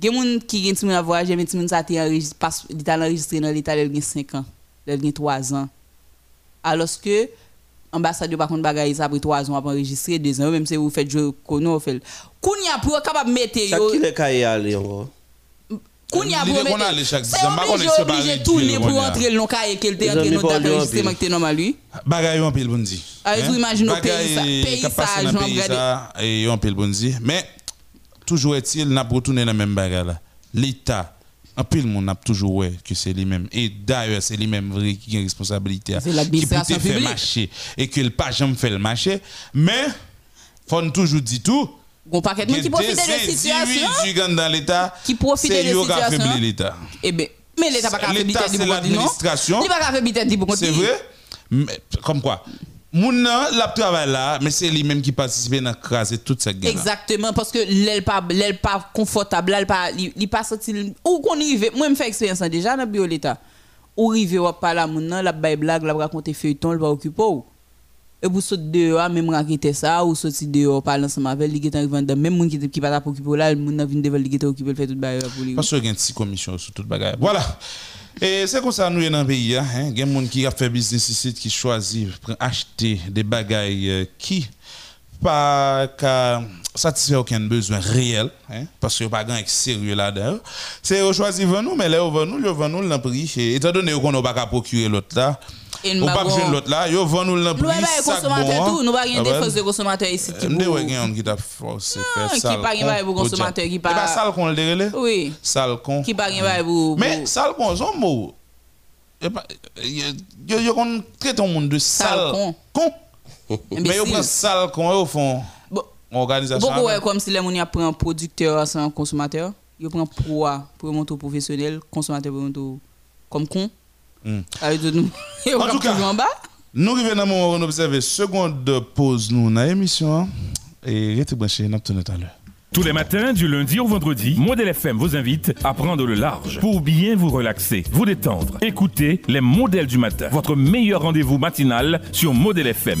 [0.00, 3.40] Gen moun qui gen ti moun a voyager mais ti moun sa te t'a enregistré
[3.40, 4.44] dans l'état il gen 5 ans.
[4.86, 5.68] Il gen 3 ans.
[6.62, 7.28] Alors que
[7.92, 11.10] ambassade par contre bagay après 3 ans après enregistrer 2 ans même si vous faites
[11.10, 12.00] jouer kono fait.
[12.40, 13.90] Kounya pour capable mettre Ça yo
[14.46, 15.08] aller encore.
[15.08, 15.21] Kounya L'idée pour qu'on
[16.20, 18.66] mettre a les chaque c'est dix ans, bah, qu'on obligé est séparé obligé de tourner
[18.66, 19.08] Dieu, pour qu'on a.
[19.08, 21.30] entrer le nom cahier qu'elle te Les entrer amis, dans pas date Dieu en enregistrement
[21.30, 21.76] normal lui.
[22.06, 23.02] Bagay yon pile bon di.
[23.46, 24.12] Vous imaginez au Bagay
[26.42, 27.14] yon pile bon di.
[27.22, 27.44] Mais,
[28.26, 30.20] toujours est-il, n'a pas retourné dans le même bagay là.
[30.54, 31.16] L'État,
[31.56, 33.48] en pile monde n'a toujours ouais que c'est lui-même.
[33.52, 35.96] Et d'ailleurs, c'est lui-même vrai qui a une responsabilité.
[36.02, 37.08] C'est l'administration Qui peut te faire publique.
[37.08, 37.50] marcher.
[37.76, 39.20] Et que le pas jamais fait le marché.
[39.54, 39.86] Mais,
[40.66, 41.70] faut nous toujours dire tout.
[42.12, 44.34] Gon paquet de qui profite de la situation.
[44.36, 44.94] dans l'État.
[45.02, 46.20] Qui profite c'est de la situation.
[46.20, 46.76] affaiblit l'État.
[47.02, 47.26] Eh ben,
[47.58, 49.60] mais l'État pas capable L'État, de c'est l'administration.
[49.62, 51.00] Il pas capable de C'est vrai?
[52.02, 52.44] Comme quoi?
[52.94, 56.70] Moun nan, la travail là, mais c'est lui-même qui participe dans craser toute cette guerre.
[56.70, 61.36] Exactement parce que l'aile pas l'aile pas confortable, l'aile pas il pas sorti ou qu'on
[61.36, 61.70] arrive.
[61.74, 63.38] Moi me fait expérience déjà dans bio l'État.
[63.96, 66.90] Ou arrive ou pas là moun nan, la bay blague, la raconter feuilleton, il va
[66.90, 67.46] occuper ou?
[68.24, 71.76] Et pour sauter dehors, même raconter ça ou sortir dehors parler ensemble avec lui qui
[71.76, 73.02] arrivé dedans, même moun qui qui pas là
[73.36, 75.54] là, moun nan vinn devant lui qui occupé, fait toute bail pour lui.
[75.54, 77.16] Parce qu'il y a commission sur toute bagaille.
[77.18, 77.58] Voilà.
[78.20, 79.56] Et c'est comme ça nous dans le pays.
[79.56, 79.64] hein.
[79.90, 81.52] Il y a gens qui a fait business ici, qui
[82.20, 84.48] pour acheter des bagailles euh, qui
[85.20, 86.42] pas qu'à
[87.16, 90.38] aucun besoin réel, hein, parce qu'il n'y a pas grand sérieux là-dedans.
[90.82, 93.30] C'est eux choisir nous, mais là, ils nous, vendent nous le prix.
[93.54, 95.38] Étant donné qu'on n'a pas procurer l'autre là,
[95.84, 97.84] Et ou nous pas besoin l'autre là, vendent nous le Nous prix.
[98.02, 101.22] sac bon, tout, nous pas Ah défense de consommateurs ici qui pour- ouais yon qui
[101.24, 102.54] t'a forcé faire Ah, qui ça.
[102.56, 104.90] pas bail pour consommateur, qui pas- pas sale con le dérélé.
[104.94, 105.32] Oui.
[105.42, 106.02] Sale con.
[106.02, 108.34] qui pas bail pour Mais sale con son mot.
[109.20, 109.44] Y a pas-
[109.82, 112.54] y a- y a qu'on traite ton monde de Sale con.
[113.70, 115.42] Mais yo prend sale con au fond
[116.12, 116.68] organisation.
[116.68, 120.92] Beaucoup ouais, comme si les gens prennent un producteur sans consommateur, ils prennent proie pour
[120.92, 122.60] monter professionnel, consommateur pour monter
[123.30, 123.68] comme con.
[124.24, 124.40] Hmm.
[124.60, 125.10] Avec de nous.
[125.46, 126.24] Et on En tout cas, en bas.
[126.74, 130.28] nous le moment où on observe seconde pause nous dans l'émission hein.
[130.86, 132.30] et restez branchés, nous tout à l'heure.
[132.72, 136.58] Tous les matins, du lundi au vendredi, Modèle FM vous invite à prendre le large
[136.58, 138.56] pour bien vous relaxer, vous détendre.
[138.62, 143.00] Écoutez les modèles du matin, votre meilleur rendez-vous matinal sur Modèle FM.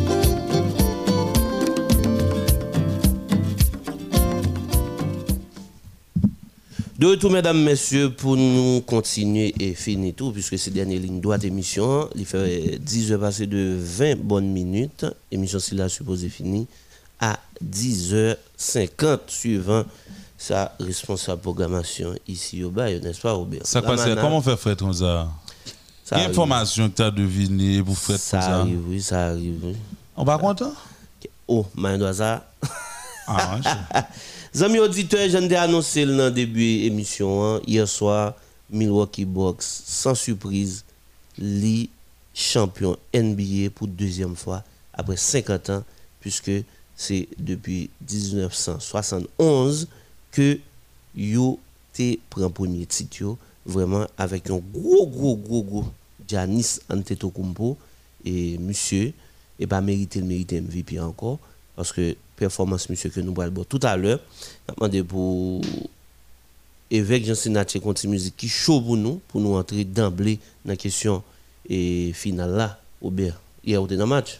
[7.01, 11.43] De retour, mesdames, messieurs, pour nous continuer et finir tout, puisque c'est dernière ligne droite
[11.43, 15.07] émission, il fait 10 heures passées de 20 bonnes minutes.
[15.31, 16.67] Émission, si la supposée finie
[17.19, 19.83] à 10h50, suivant
[20.37, 23.61] sa responsable programmation ici au bail, n'est-ce pas, Robert?
[23.63, 25.27] Ça passe, mana, comment faire frère comme ça
[26.03, 29.59] ça Quelle information que tu as deviné pour frère Ça ça arrive, oui, ça arrive.
[29.63, 29.75] oui.
[30.15, 30.73] On va content?
[31.47, 32.45] Oh, main ça.
[34.53, 38.33] Zami auditeurs, j'en ai annoncé le début émission hein, hier soir
[38.69, 40.83] Milwaukee Bucks sans surprise
[41.37, 41.89] li
[42.33, 44.61] champion NBA pour deuxième fois
[44.93, 45.83] après 50 ans
[46.19, 46.51] puisque
[46.97, 49.87] c'est depuis 1971
[50.31, 50.59] que
[51.15, 51.57] yo
[51.93, 55.85] te prend premier titre vraiment avec un gros gros gros gros
[56.27, 57.77] Giannis Antetokounmpo.
[58.25, 59.13] Et monsieur
[59.59, 61.39] et pas mérité le mérité MVP encore
[61.75, 64.19] parce que performance monsieur que nous allons tout à l'heure
[64.75, 65.61] demandé pour
[66.89, 70.75] évêque Jean Sénatier contre musique qui chaud pour nous pour nous entrer d'emblée dans la
[70.75, 71.21] question
[71.69, 74.39] et finale là au bien hier au dans match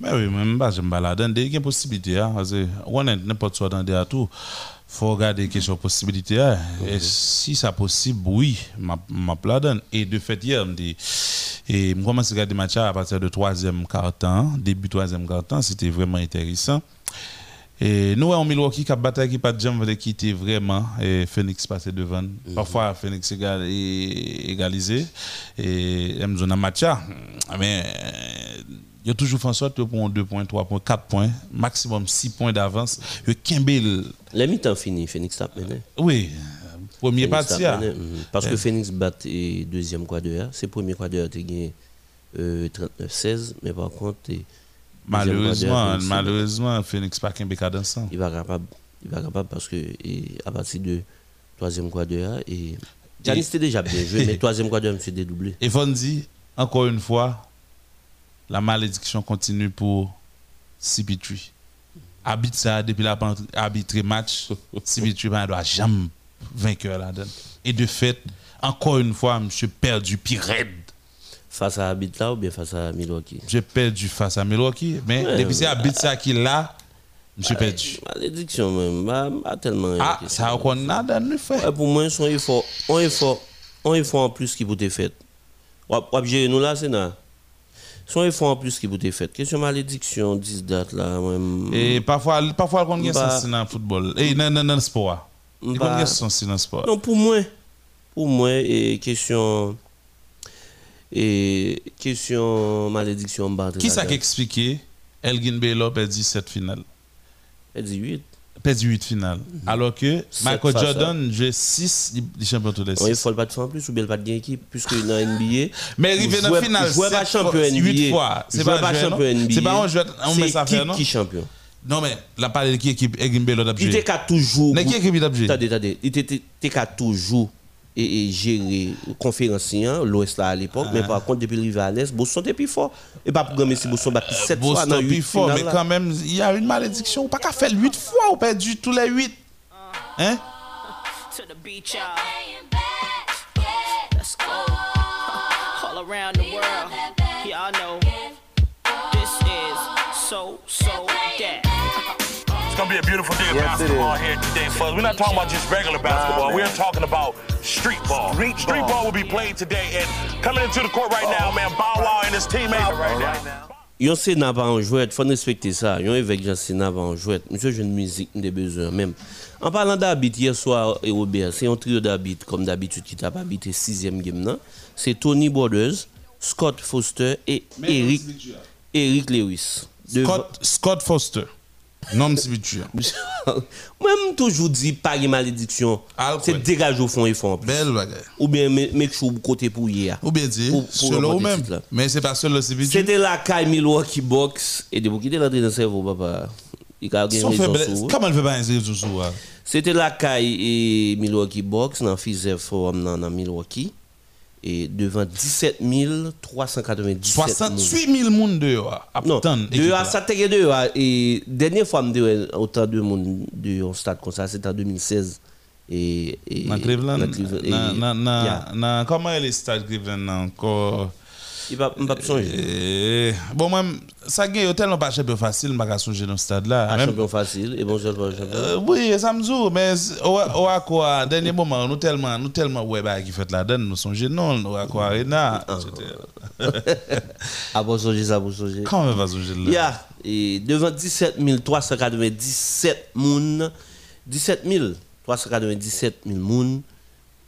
[0.00, 1.20] Mais oui, même pas, je me balade.
[1.36, 4.26] Il y a une possibilité, hein, parce que on n'importe quoi dans des tout.
[4.90, 6.40] Faut regarder question possibilité.
[6.40, 6.58] hein.
[6.86, 9.36] Et si c'est possible, oui, ma, ma.
[9.92, 10.96] Et de fait, hier, me dit,
[11.68, 15.62] et je commence à regarder le match à partir de troisième quart-temps, début troisième quart-temps,
[15.62, 16.82] c'était vraiment intéressant.
[17.80, 21.66] Et nous, en Milwaukee, qui a bataille qui pas de qui était vraiment, et Phoenix
[21.66, 22.24] passait devant.
[22.54, 25.06] Parfois, Phoenix égal, égalisé,
[25.56, 26.84] et M zone match.
[27.58, 27.84] Mais,
[29.00, 31.30] euh, il y a toujours fait en sorte pour 2 points, 3 points, 4 points,
[31.52, 33.00] maximum 6 points d'avance.
[33.26, 36.30] Le Kimball, les mi-temps fini Phoenix tape maintenant oui,
[37.00, 37.64] premier parti.
[37.64, 37.78] ah.
[37.78, 37.94] mhm.
[38.32, 41.72] parce que Phoenix bat et deuxième quart d'heure c'est premier quart d'heure tu gagné
[42.38, 42.68] euh,
[43.00, 44.44] 39-16 mais par contre eh,
[45.08, 48.08] Malheureusement, Phoenix, malheureusement, Phoenix pas qu'un bécade ensemble.
[48.12, 48.66] il va capable
[49.04, 51.00] il va capable parce que et, à partir de
[51.56, 52.76] troisième quart d'heure et
[53.24, 57.00] Giannis était déjà bien joué mais troisième quart d'heure monsieur dédoublé Et Fondi, encore une
[57.00, 57.42] fois,
[58.50, 60.12] la malédiction continue pour
[60.82, 61.50] CP3.
[62.24, 63.18] Habite ça depuis la
[63.54, 64.48] arbitré match,
[64.84, 66.08] CP3 ne doit jamais
[66.54, 67.30] vainqueur là-dedans.
[67.64, 68.18] Et de fait,
[68.60, 70.44] encore une fois, je suis perdu pire
[71.48, 73.40] face à Habit là ou bien face à Milwaukee?
[73.46, 76.32] J'ai perdu face à Milwaukee, mais Ouais, depuis c'est ça qui
[77.38, 77.98] je suis perdu.
[78.14, 81.64] malédiction même pas, pas tellement Ah, ça qu'on a dans le fait.
[81.64, 83.40] Ouais, pour moi, son effort, un effort,
[83.84, 85.12] un effort en plus qui vous été fait.
[86.24, 87.16] Gérer nous là, c'est là.
[88.10, 89.32] Son effort en plus qui vous été fait.
[89.32, 91.20] Question malédiction, 10 dates là.
[91.72, 94.14] Et parfois, parfois, on a Bah- dans le football.
[94.16, 95.28] Et dans le sport.
[95.62, 96.84] Il y Bah- a sens dans le sport.
[96.88, 97.38] Non, pour moi,
[98.14, 99.76] pour moi, et question.
[101.12, 103.48] Et question malédiction.
[103.78, 104.80] Qui ça qui expliqué
[105.22, 106.82] Elgin Baylor perdu 7 finales
[107.74, 108.22] Elle dit 8.
[108.62, 109.38] Perdu 8 finales.
[109.66, 113.22] Alors que Michael à- Jordan joue 6 des champions tous les On il 6.
[113.22, 115.18] faut pas de faire en plus ou bien il pas de gain équipe puisque dans
[115.18, 115.72] NBA.
[115.98, 117.80] Mais arrivé dans la finale, jouer pas 7 champion NBA.
[117.80, 118.44] 8 fois.
[118.48, 119.54] C'est pas champion NBA.
[119.54, 120.94] C'est pas on joue, on met ça faire, équipe non?
[120.94, 121.46] qui champion?
[121.88, 124.74] Non, mais la parole de qui équipe Elgin Baylor a Il était qu'à toujours.
[124.74, 125.98] Mais qui équipe il a Attendez, attendez.
[126.02, 127.50] Il était qu'à toujours
[127.96, 132.14] et, et gérer conférencien, l'Ouest là à l'époque, mais par contre, depuis l'arrivée à l'Est,
[132.14, 132.92] Boston était plus fort.
[133.26, 135.62] Et pas pour gagner si Boston bat 7 fois dans Boston 8 plus fort, mais
[135.62, 135.72] là.
[135.72, 137.28] quand même, il y a une malédiction.
[137.28, 139.32] Pas qu'à faire 8 fois, ou perdu tous les 8.
[140.18, 140.38] Hein?
[141.36, 142.02] To the beach, y'all.
[144.14, 144.44] Let's go.
[145.88, 146.90] All around the world,
[147.46, 147.98] y'all know
[149.12, 151.06] this is so, so
[151.38, 151.69] that.
[152.80, 154.96] It's gonna be a beautiful day of basketball here today, folks.
[154.96, 156.54] We're not talking about just regular basketball.
[156.54, 158.32] We're talking about street ball.
[158.32, 158.56] Street,
[158.88, 159.04] ball.
[159.04, 162.34] will be played today, and coming into the court right now, man, Bow Wow and
[162.34, 163.68] his teammates right now.
[163.98, 166.00] Yon Sénat pas en jouet, faut respecter ça.
[166.00, 167.42] Yon évêque Jean Sénat pas en jouet.
[167.50, 169.12] Monsieur, j'ai une musique, des besoins même.
[169.60, 173.26] En parlant d'habit, hier soir, et Robert, c'est un trio d'habit, comme d'habitude, qui t'a
[173.26, 174.58] habité sixième game, non?
[174.96, 176.06] C'est Tony Borders,
[176.38, 178.22] Scott Foster et Eric,
[178.94, 179.82] Eric Lewis.
[180.08, 181.44] Scott, Scott Foster.
[182.14, 182.86] Non, spirituel.
[183.46, 186.00] Même toujours dit pas de malédiction.
[186.42, 187.56] C'est dégage au fond et fond.
[187.56, 188.18] Belle bagarre.
[188.38, 190.18] Ou bien make sure côté pour hier.
[190.22, 191.56] Ou bien dit, Pour- pour solo remporter même.
[191.58, 191.82] le titre, là.
[191.92, 193.02] Mais c'est pas solo spirituel.
[193.06, 194.86] C'était la caille Milwaukee Box.
[194.90, 196.48] Et de vous quitter l'entrée dans le cerveau, papa.
[197.02, 199.06] Il a gagné raison Comment elle fait pas un sur ça
[199.64, 203.92] C'était la caille Milwaukee Box dans Fizer Forum dans Milwaukee.
[204.62, 205.78] Et devant 17
[206.42, 209.08] 397 68 000 monde dehors.
[209.14, 210.84] à Non, dehors, ça dehors.
[210.94, 215.40] Et dernière fois, je autant de monde dehors au stade comme ça, c'était en 2016.
[215.88, 217.18] Et, et, Dans Cleveland?
[217.18, 219.04] na- na- na- Yeah.
[219.08, 221.10] Comment est le stade Cleveland encore?
[221.70, 222.50] Il va pas songer.
[222.54, 223.82] Eh, Bon, moi,
[224.26, 226.92] ça gagne tellement pas champion facile, je pas songer dans ce stade là.
[226.92, 228.36] Un champion facile et bon le champion.
[228.54, 229.94] Euh, oui, ça me dit, mais
[230.24, 233.88] au à quoi, dernier moment, nous tellement, nous tellement, ouais, bah, qui fait la donne,
[233.88, 235.64] nous sommes non, au à quoi, Arena.
[237.74, 238.82] Ah bon, songer ça pour songer.
[238.84, 239.70] Comment on va songer là?
[239.70, 240.06] Yeah.
[240.24, 243.70] Et devant 17 397 moun,
[244.26, 244.62] 17
[245.24, 246.82] 397 000 moun,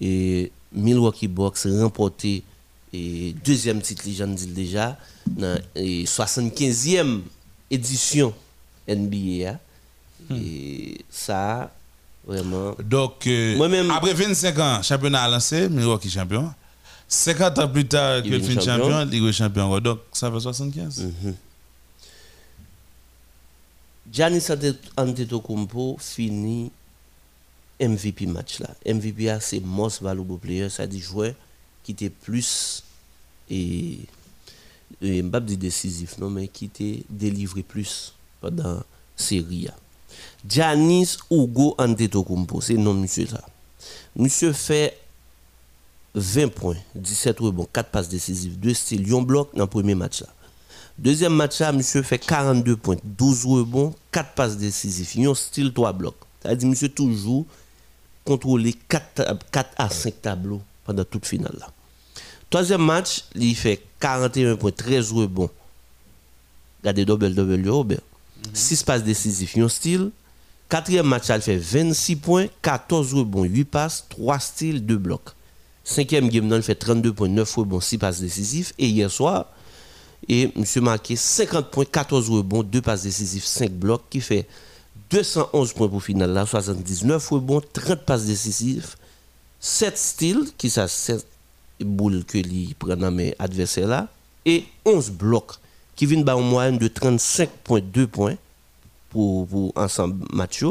[0.00, 2.42] et Milwaukee Bucks remporté
[2.92, 7.22] et deuxième titre, j'en dis déjà, dans la 75e
[7.70, 8.34] édition
[8.88, 9.58] NBA.
[10.34, 11.72] Et ça,
[12.26, 12.74] vraiment.
[12.82, 16.52] Donc, euh, Moi-même- après 25 ans, championnat a lancé, Milwaukee champion.
[17.08, 18.90] 50 ans plus tard que Il est fin champion.
[18.90, 19.80] champion, Ligue encore.
[19.80, 21.00] Donc, ça fait 75.
[21.22, 21.34] Mhm.
[24.10, 26.70] Giannis Ante- Antetokounmpo finit
[27.80, 28.70] MVP match là.
[28.86, 31.34] MVP a c'est most valuable player, ça dit joueur
[31.82, 32.82] qui était plus
[33.50, 33.98] et
[35.00, 35.22] et
[35.56, 38.82] décisif non mais qui était délivré plus pendant
[39.16, 39.68] série.
[39.68, 39.74] a.
[41.30, 43.42] Hugo Antetokounmpo, c'est non monsieur ça.
[44.16, 44.98] Monsieur fait
[46.14, 50.20] 20 points, 17 rebonds, 4 passes décisives, 2 styles, 1 bloc dans le premier match
[50.20, 50.28] là.
[50.98, 56.16] Deuxième match monsieur fait 42 points, 12 rebonds, 4 passes décisives, un style 3 blocs.
[56.42, 57.46] C'est-à-dire monsieur toujours
[58.24, 61.70] contrôler 4, 4 à 5 tableaux pendant toute finale là.
[62.50, 65.50] Troisième match, il fait 41 points, 13 rebonds.
[66.80, 68.00] Regardez double double Robert.
[68.52, 70.10] 6 passes décisives, un style.
[70.68, 75.30] Quatrième match, il fait 26 points, 14 rebonds, 8 passes, 3 styles, 2 blocs.
[75.84, 78.72] Cinquième game, il fait 32 points, 9 rebonds, 6 passes décisives.
[78.78, 79.46] Et hier soir,
[80.28, 84.46] et monsieur marqué 50 points, 14 rebonds, 2 passes décisives, 5 blocs, qui fait
[85.10, 88.96] 211 points pour finale là, 79 rebonds, 30 passes décisives,
[89.62, 91.24] 7 styles, qui ça 7
[91.80, 94.08] boules que lui prend dans mes adversaires là,
[94.44, 95.54] et 11 blocs,
[95.94, 98.36] qui viennent par une moyenne de 35,2 points
[99.08, 100.64] pour, pour ensemble match.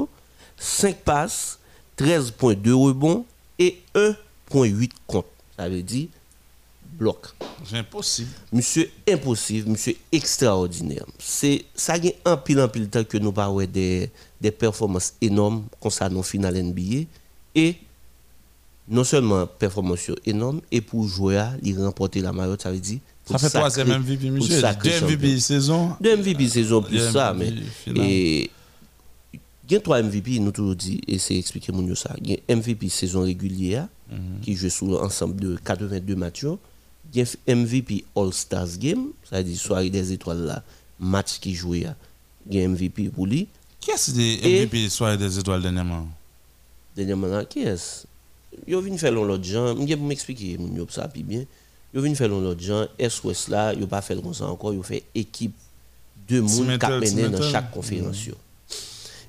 [0.57, 1.57] 5 passes,
[1.97, 3.25] 13,2 rebonds
[3.57, 5.25] et 1,8 compte.
[5.57, 6.09] Ça veut dire
[6.91, 7.27] bloc.
[7.63, 8.29] C'est impossible.
[8.51, 11.05] Monsieur impossible, monsieur extraordinaire.
[11.17, 14.11] C'est ça gagne un pile en pile temps que nous parlons des,
[14.41, 17.05] des performances énormes concernant finale NBA
[17.55, 17.77] et
[18.87, 22.99] non seulement performance énorme et pour jouer à il remporter la maillot ça veut dire
[23.25, 24.61] Ça fait troisième MVP, monsieur.
[24.83, 25.91] Deux MVP saison.
[26.01, 27.53] deux MVP saison plus ça mais
[27.95, 28.49] et
[29.33, 32.13] il y a trois MVP nous toujours dit et c'est expliqué mon ça.
[32.21, 34.41] Il y a MVP saison régulière Mhm.
[34.41, 36.43] qui joue sur l'ensemble de 82 matchs.
[37.13, 40.63] Il y a MVP All Stars Game ça veut dire soirée des étoiles là
[40.99, 41.85] match qui jouait
[42.49, 43.47] il y a MVP pour lui.
[43.79, 46.07] Qui est-ce MVP soirée des étoiles dernièrement?
[46.95, 48.05] Dernièrement qui est-ce?
[48.67, 51.45] Yo vinn faire l'autre gens, m'gè pour m'expliquer moun yo ça puis bien.
[51.93, 55.03] Yo vinn faire l'autre gens, SOS là, yo pas fait comme ça encore, yo fait
[55.15, 55.55] équipe
[56.27, 57.51] de Metal, mené dans Metal.
[57.51, 58.35] chaque conférence yo.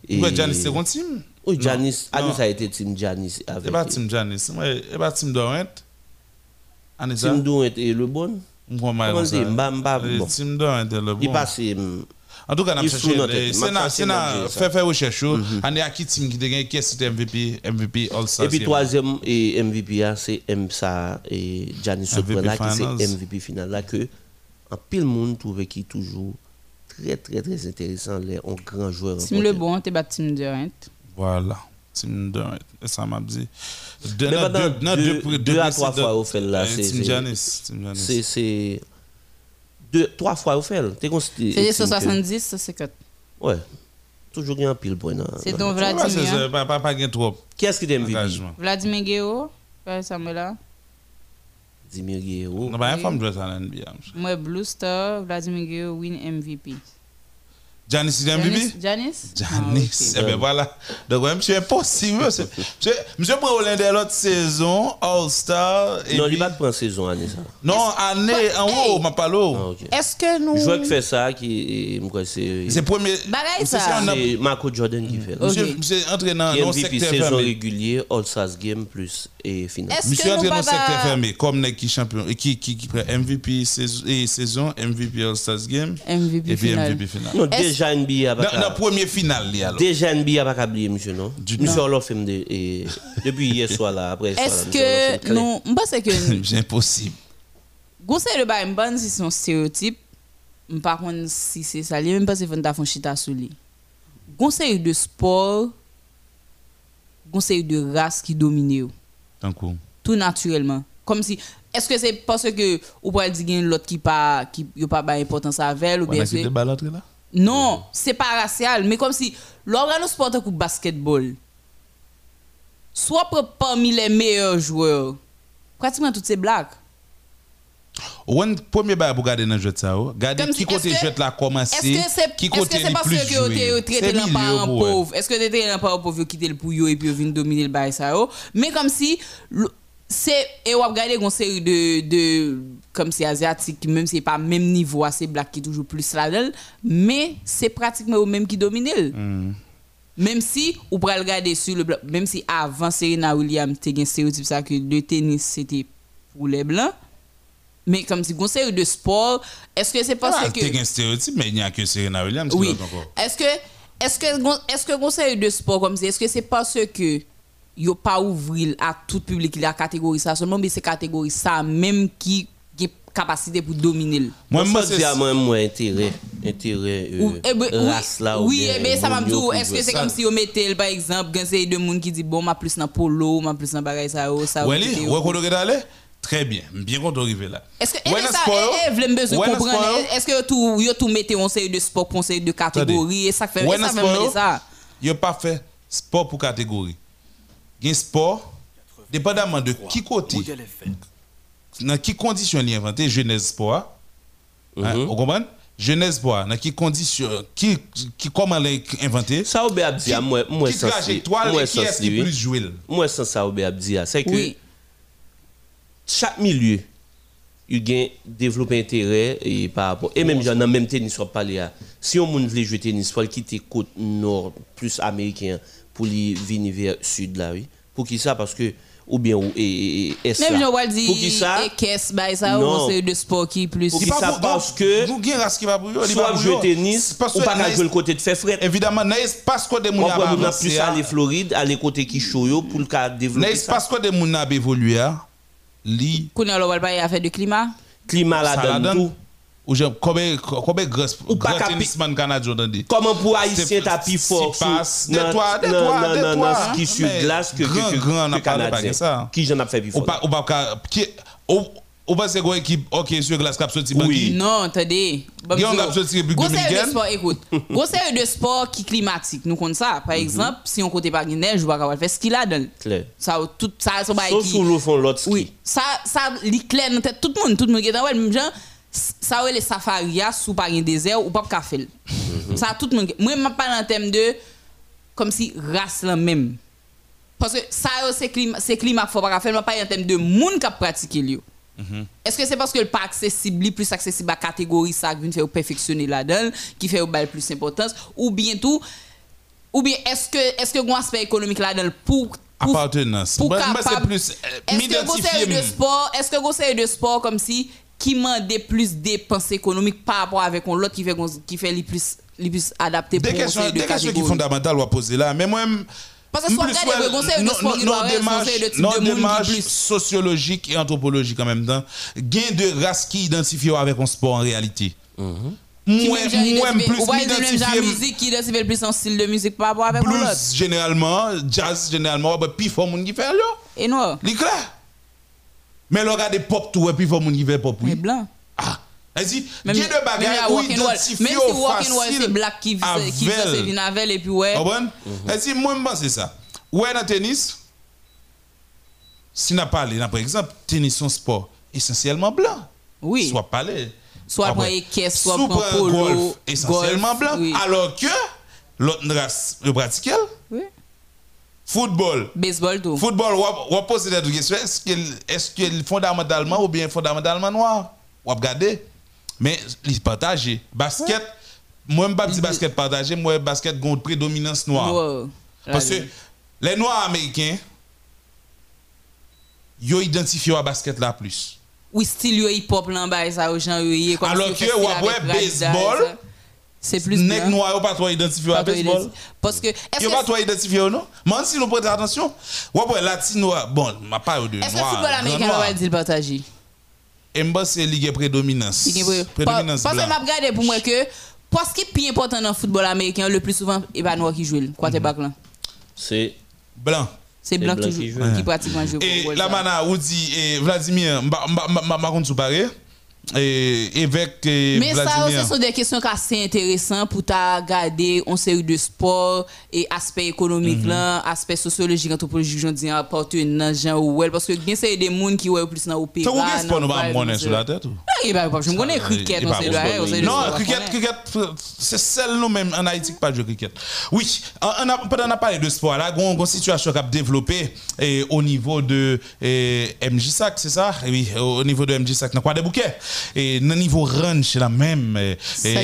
[0.09, 1.23] Giannis, c'est un team?
[1.45, 1.63] Oui, Non.
[1.63, 2.09] Janis.
[2.13, 4.39] Anis a été team Janis avec C'est pas Team Janis.
[4.39, 5.65] C'est pas Team Dorent.
[7.17, 8.39] Team Douin et le bon.
[8.79, 10.27] Comment dire, m'a m'a bon.
[10.27, 11.97] Team Dorent le bon.
[12.49, 13.47] En tout cas, on il a sous notre cherché.
[13.47, 13.55] tête.
[13.55, 14.61] C'est M'a na- cherché c'est na dans le jeu, ça.
[14.61, 15.23] fait faire recherche.
[15.25, 18.47] On est à qui team qui a gagné qui c'était MVP MVP All Star.
[18.47, 22.77] Et puis troisième et MVP a, c'est M ça et Janis MVP Sopra là qui
[22.99, 24.09] c'est MVP final là que
[24.71, 26.35] en pile monde trouvait qui toujours
[26.89, 30.69] très très très intéressant les un grand joueur Tim Le Bon, t'es battu Tim Durant.
[31.17, 31.59] Voilà.
[31.95, 32.55] Team Dorent.
[32.83, 33.47] Et ça m'a dit.
[34.19, 36.67] Mais Non, pendant deux- non, deux, deux- deux deux à trois fois au fait là,
[36.67, 37.63] Team c'est- Janis.
[37.95, 38.81] C'est
[39.93, 40.83] deux trois fois au fait.
[41.01, 42.91] C'est team que- 170, 150.
[43.41, 43.57] Ouais.
[44.33, 45.15] Toujours il y a un pile point.
[45.43, 45.51] C'est
[46.09, 46.41] c'est Vladimir.
[46.43, 47.37] ça, Pas pas- trop.
[47.57, 48.53] Qui est-ce qui MVP engagement.
[48.59, 49.51] Vladimir Guerrero,
[49.85, 50.57] par exemple là.
[51.93, 52.71] Dimir Guerrero.
[52.71, 53.93] Non, pas une femme de ça dans NBA.
[54.15, 56.75] Moi, Blue Star, Vladimir Guerrero win MVP.
[57.93, 58.75] Janis, il est MVP?
[58.81, 59.15] Janis?
[59.37, 60.15] Janis.
[60.19, 60.75] Eh bien voilà.
[61.11, 62.25] Donc, ouais, monsieur impossible.
[62.25, 62.49] Monsieur,
[63.19, 65.99] monsieur, prend l'un de l'autre saison, All-Star.
[66.17, 67.43] Non, il va prendre saison année ça.
[67.63, 69.77] Non, année en haut, ma palo.
[69.93, 69.99] Ah.
[69.99, 70.57] Est-ce que nous.
[70.57, 72.67] Joueur qui fait ça, qui moi, c'est.
[72.71, 73.13] C'est premier.
[73.29, 73.79] Bagaille ça.
[74.07, 75.33] C'est Marco Jordan qui fait.
[75.39, 75.47] là.
[75.47, 75.77] Monsieur, Ok.
[75.79, 77.43] monsieur entré dans MVP secteur saison fermé.
[77.45, 79.99] régulier, All Stars Game plus et finale.
[79.99, 82.89] Est-ce Monsieur que nous dans pas secteur fermé, comme qui champion, et qui, qui, qui
[82.89, 86.75] prend MVP saison, et saison, MVP All-Stars Game, MVP et puis.
[86.75, 87.51] MVP final.
[87.83, 88.61] Non, déjà NBA a Dans, pas.
[88.61, 89.45] dans le premier final.
[89.79, 91.33] Déjà NBA a pas oublié, monsieur, non?
[91.59, 92.15] Monsieur fait
[92.51, 92.87] et
[93.25, 95.61] depuis hier soir là, après Est-ce fait que nous.
[95.65, 96.45] Je pense que.
[96.45, 97.17] C'est impossible.
[98.07, 99.99] Conseil de bail bon si son stéréotype.
[100.83, 103.51] Par contre, si c'est ça, lui même pas si faut ta chita sous lui.
[104.39, 105.69] Conseil de sport,
[107.31, 108.89] conseil de race qui domine
[110.03, 110.83] tout naturellement.
[111.05, 111.39] Comme si
[111.75, 115.15] est-ce que c'est parce que ou pas dire a l'autre qui pas qui pas ba
[115.15, 116.77] importance avec ou bien Voilà
[117.33, 119.35] est-ce qui que- non, c'est pas racial, mais comme si
[119.67, 121.35] l'organe sport comme basketball
[122.95, 123.29] soit
[123.59, 125.15] parmi les meilleurs joueurs.
[125.79, 126.67] Pratiquement toutes ces blagues.
[128.29, 130.15] Un premier bail pour garder dans le jeu de ça, oh.
[130.17, 132.79] Gardez Comme qui côté est-ce que- jeu là commencé, Est-ce que qui est-ce que côté
[132.81, 133.71] c'est le parce plus que vous joué.
[133.71, 134.91] avez traité C'est les milieu, parents pour, ouais.
[134.91, 136.97] pauvres Est-ce que vous avez traité les parents pauvres vous quitter le pour yo et
[136.97, 138.31] puis vous venez dominer le bail ça yo?
[138.55, 139.19] Mais comme si
[140.13, 142.63] c'est et on regarder une série de de
[142.93, 146.31] comme c'est asiatique même si c'est pas même niveau c'est black qui toujours plus là
[146.85, 149.53] mais c'est pratiquement au même qui domine Mm.
[150.19, 154.05] Même si, ou pral regarder sur le blanc, même si avant Serena Williams, te gen
[154.05, 155.87] stéréotype ça que le tennis c'était
[156.37, 156.93] pour les blancs,
[157.87, 159.43] mais comme si conseil de sport,
[159.75, 160.61] est-ce que c'est parce Ah, que.
[160.61, 162.77] T'es un stéréotype, mais il n'y a que Serena Williams Oui.
[163.17, 163.45] Est-ce que
[164.05, 164.27] est-ce que
[164.73, 167.21] est-ce que conseil de sport comme ça, est-ce que c'est parce que
[167.77, 172.09] yo pas ouvrir à tout public la catégorie ça seulement mais c'est catégorie ça même
[172.19, 174.21] qui qui capacité pour dominer.
[174.21, 174.31] le.
[174.51, 176.13] Moi, moi, je c'est- dis à moi, moi, intérêt,
[176.45, 178.41] intérêt, euh, eh oui, race là.
[178.41, 180.75] oui, eh ben, ça m'a dit, yo pour est-ce que c'est comme si on mettait,
[180.75, 183.71] par exemple, quand c'est deux monde qui dit, bon, ma plus dans polo, ma plus
[183.73, 184.67] dans bagaille ça, oh, ça.
[184.67, 185.23] Ouais, oh, ouais, oh.
[185.23, 185.79] qu'on aurait d'aller?
[186.21, 186.63] Très bien.
[186.73, 187.63] Bien qu'on arrivé là.
[187.81, 191.35] Est-ce que, Ouais, que ça, eh, eh, ouais, comprendre, est-ce que tout, yo tout mettez
[191.35, 194.31] en série de sport pour une série de catégories, et ça fait, Ouais, ça fait
[194.33, 194.63] ça.
[195.05, 196.97] A pas fait sport pour catégorie.
[197.83, 198.53] Il y a sport,
[199.11, 200.95] dépendamment de qui côté, Modèle FM.
[201.81, 203.93] dans quelles conditions il a inventé Genèse Sport.
[204.77, 205.05] Hein, Mhm.
[205.07, 205.47] Vous comprenez?
[205.79, 207.77] Genèse Sport, dans quelles conditions, qui,
[208.17, 209.45] qui, comment l'a inventé?
[209.45, 211.85] Ça, ou bien, Abdi, Qui- moi, moi, qui sens li- trajectoire moi, et qui sens
[211.85, 212.23] est-ce qui li, oui.
[212.23, 212.63] plus joué?
[212.89, 214.57] Moi, sans ça, ou bien, Abdi, c'est que Oui.
[216.07, 216.81] chaque milieu,
[217.69, 220.13] il y a développé intérêt et par rapport.
[220.15, 221.19] Et même, j'en ai même tennis.
[222.01, 225.59] Si on veut jouer tennis, il faut quitter côte nord, plus américain,
[226.03, 227.67] pour lui venir vers sud là, oui.
[227.95, 228.35] Pour qui ça?
[228.35, 228.73] Parce que,
[229.07, 230.71] ou bien, ou, et, est Même là.
[230.87, 231.65] je dire, Pour qui ça?
[231.65, 232.87] et qu'est-ce, bah, ça, Non.
[232.87, 233.91] ou série de sport qui plus.
[233.91, 234.39] Pour qui ça?
[234.43, 236.61] Parce que, Vous avez race qui va va soit eux.
[236.61, 238.59] tennis, Parce ou que pas jouer le côté de faire fret.
[238.63, 242.05] Évidemment, dans l'espace quoi des On moun a peut pas plus aller Floride, aller côté
[242.07, 243.53] qui chaud pour le cas développer ça?
[243.53, 245.21] l'espace quoi des moun a évolué, hein,
[245.85, 247.69] li, Qu'on a le pas affaire de climat.
[248.09, 248.97] Climat ça là-dedans donne.
[249.09, 249.13] tout.
[249.65, 252.57] Ou j'ai combien combien gros Ou pas gros capi- tennisman canadien
[252.89, 257.63] Comment pour Haïtien C'est- tapis fort si sur- dans- détoile, dans ski sur glace que
[257.63, 258.29] grand, grand,
[258.71, 259.29] pas ça.
[259.33, 260.05] Qui j'en a fait plus ou fort.
[260.05, 261.07] pas ou pas ka- qui
[261.49, 261.61] ou
[262.09, 264.01] ou pas c'est quoi équipe OK sur glace cap sorti Oui.
[264.01, 265.27] banqui Non, attendez.
[265.95, 266.91] Sorti République dominicaine?
[266.91, 267.41] sport, écoute.
[267.71, 269.43] Gros de sport qui climatique.
[269.45, 269.95] Nous connaissons ça.
[269.95, 270.03] Mhm.
[270.07, 272.67] Par exemple, si on côté pas neige, je vais pas faire ski là-dedans.
[272.81, 273.05] Clair.
[273.17, 275.31] Ça, tout, ça, c'est pas Sauf qui- sous l'eau font l'autre ski.
[275.31, 277.93] Oui, ça, ça, li clair dans tête tout le monde, tout le monde qui est
[277.93, 278.51] dans ouais, même genre,
[278.93, 281.81] ça ouais les safaria sous par un désert ou pas ka faire.
[281.81, 282.57] Mhm.
[282.57, 283.15] Ça tout le monde.
[283.19, 284.37] Moi je parle en termes de
[285.15, 286.57] comme si race la même.
[287.39, 290.17] Parce que ça c'est climat c'est climat faut pas faire, mais pas en termes de
[290.17, 291.33] monde qui pratiquer li.
[291.33, 291.43] yo.
[292.25, 295.49] Est-ce que c'est parce que le pas accessible, plus accessible à catégorie ça qui faire
[295.49, 298.81] perfectionner là-dedans, qui fait au bal plus importance ou bien tout
[299.73, 303.59] ou bien est-ce que est-ce que un aspect économique là-dedans pour pour- appartenance pour moi,
[303.79, 305.17] c'est capable- plus euh, est-ce que vous
[305.57, 307.71] de sport, est-ce que vous savez de sport comme si
[308.03, 311.15] qui demandait plus dépenses économiques par rapport avec l'autre qui fait
[311.47, 315.17] qui fait les plus les plus adapté des pour questions de qui fondamentales à poser
[315.17, 315.33] là.
[315.33, 315.61] Mais moi
[316.33, 319.47] Parce que soit plus, ouais, le conseil de non- sport non- non démarche- non monde
[319.55, 319.65] plus.
[319.65, 321.85] sociologique et anthropologique en même temps.
[322.17, 324.95] Gain de race qui identifie avec un sport en réalité.
[325.87, 330.17] Identifié- plus m'identifier musique qui identifie plus style de musique par rapport avec l'autre.
[330.19, 333.89] blues généralement jazz généralement puis faut moun qui fait là Et
[334.23, 334.73] li clair
[335.93, 338.27] mais le regardez pop tout et puis faut qui fait pop Et oui blanc.
[338.57, 338.81] ah
[339.15, 342.61] vas-y Même, gain de même bagages où identifier Même si walk and roll c'est black
[342.61, 342.81] qui
[343.17, 343.29] qui
[343.63, 344.55] vinavel et puis ouais.
[344.57, 344.91] Comprendre?
[345.27, 346.35] Vas-y, moi, je pense ça.
[346.73, 347.59] Ouais, dans le tennis,
[349.35, 352.67] si on a parlé, par exemple, tennis, son sport, essentiellement blanc.
[353.03, 353.29] Oui.
[353.29, 353.93] Soit parler.
[354.27, 357.37] Soit équestre, soit prend polo, golf, essentiellement blanc.
[357.39, 357.53] oui.
[357.63, 358.07] Alors que
[358.79, 360.11] l'autre race, le pratique,
[360.51, 360.63] Oui.
[361.73, 362.31] Football.
[362.35, 362.97] Baseball tout.
[362.97, 363.35] Football,
[363.71, 364.57] on va poser des questions.
[364.57, 367.93] Est-ce qu'il est fondamentalement ou bien fondamentalement noir?
[368.25, 368.85] On regarder.
[369.41, 370.61] Mais il partagé.
[370.73, 371.23] Basket,
[371.89, 374.93] moi, je ne pas basket partagé, moi, basket a une prédominance noire.
[374.93, 375.27] Noir.
[375.67, 376.05] Parce que
[376.61, 377.57] les Noirs américains,
[379.81, 381.59] ils identifient au basket là plus.
[381.93, 386.17] Oui, style yo hip hop là bas ça aux gens Alors que, ouais, baseball.
[386.85, 387.51] C'est plus Nèg blanc.
[387.51, 389.09] noir, pas toi identifié Pas toi baseball.
[389.41, 391.07] Parce que Yo pas que toi identifié ou non?
[391.25, 392.33] Mais si nous prêtons attention,
[392.75, 395.91] ouais, ouais, latino, bon, ma parle de est-ce que le football américain va dire le
[395.91, 396.43] partager
[397.35, 398.87] Et m'ba, c'est ligue prédominance.
[398.87, 400.09] Il pas- Prédominance Parce que blanc.
[400.09, 401.07] m'a regardé pour moi que
[401.49, 404.33] parce qui est plus important dans le football américain le plus souvent et pas noir
[404.35, 405.31] qui joue le quarterback là.
[405.95, 406.35] C'est
[406.77, 407.07] Blanc.
[407.45, 408.99] C'est blanc blanc qui qui joue qui pratiquement joue.
[409.03, 412.37] Et la mana ou dit et Vladimir, m'a contre sous.
[413.37, 415.43] Et évêque et Mais ça, Vladimir.
[415.43, 420.27] ce sont des questions assez intéressantes pour ta regarder une série de sport et aspect
[420.27, 425.07] économique là, aspect sociologique, anthropologique, j'en dis appartenance, genre ou parce que bien c'est des
[425.07, 426.31] gens qui ouais plus dans l'opéra.
[426.31, 427.85] Ça vous qu'est-ce dans qu'on va vibe, me connaître dans sur la tête
[428.33, 431.15] ben, je connais cricket, on sait pas on sport, le Non, sport, on cricket, cricket,
[431.79, 433.73] c'est celle nous-mêmes en Haïti qui pas jouer cricket.
[434.11, 437.03] Oui, on a, qu'on a parlé de sport, là, y a une situation qui a
[437.03, 437.73] développé
[438.31, 440.93] au niveau de MJ Sac, c'est ça?
[441.07, 442.97] Oui, au niveau de MJ Sac, dans quoi des bouquets.
[443.35, 445.17] Et dans niveau ranch la même.
[445.17, 445.75] Et, C'est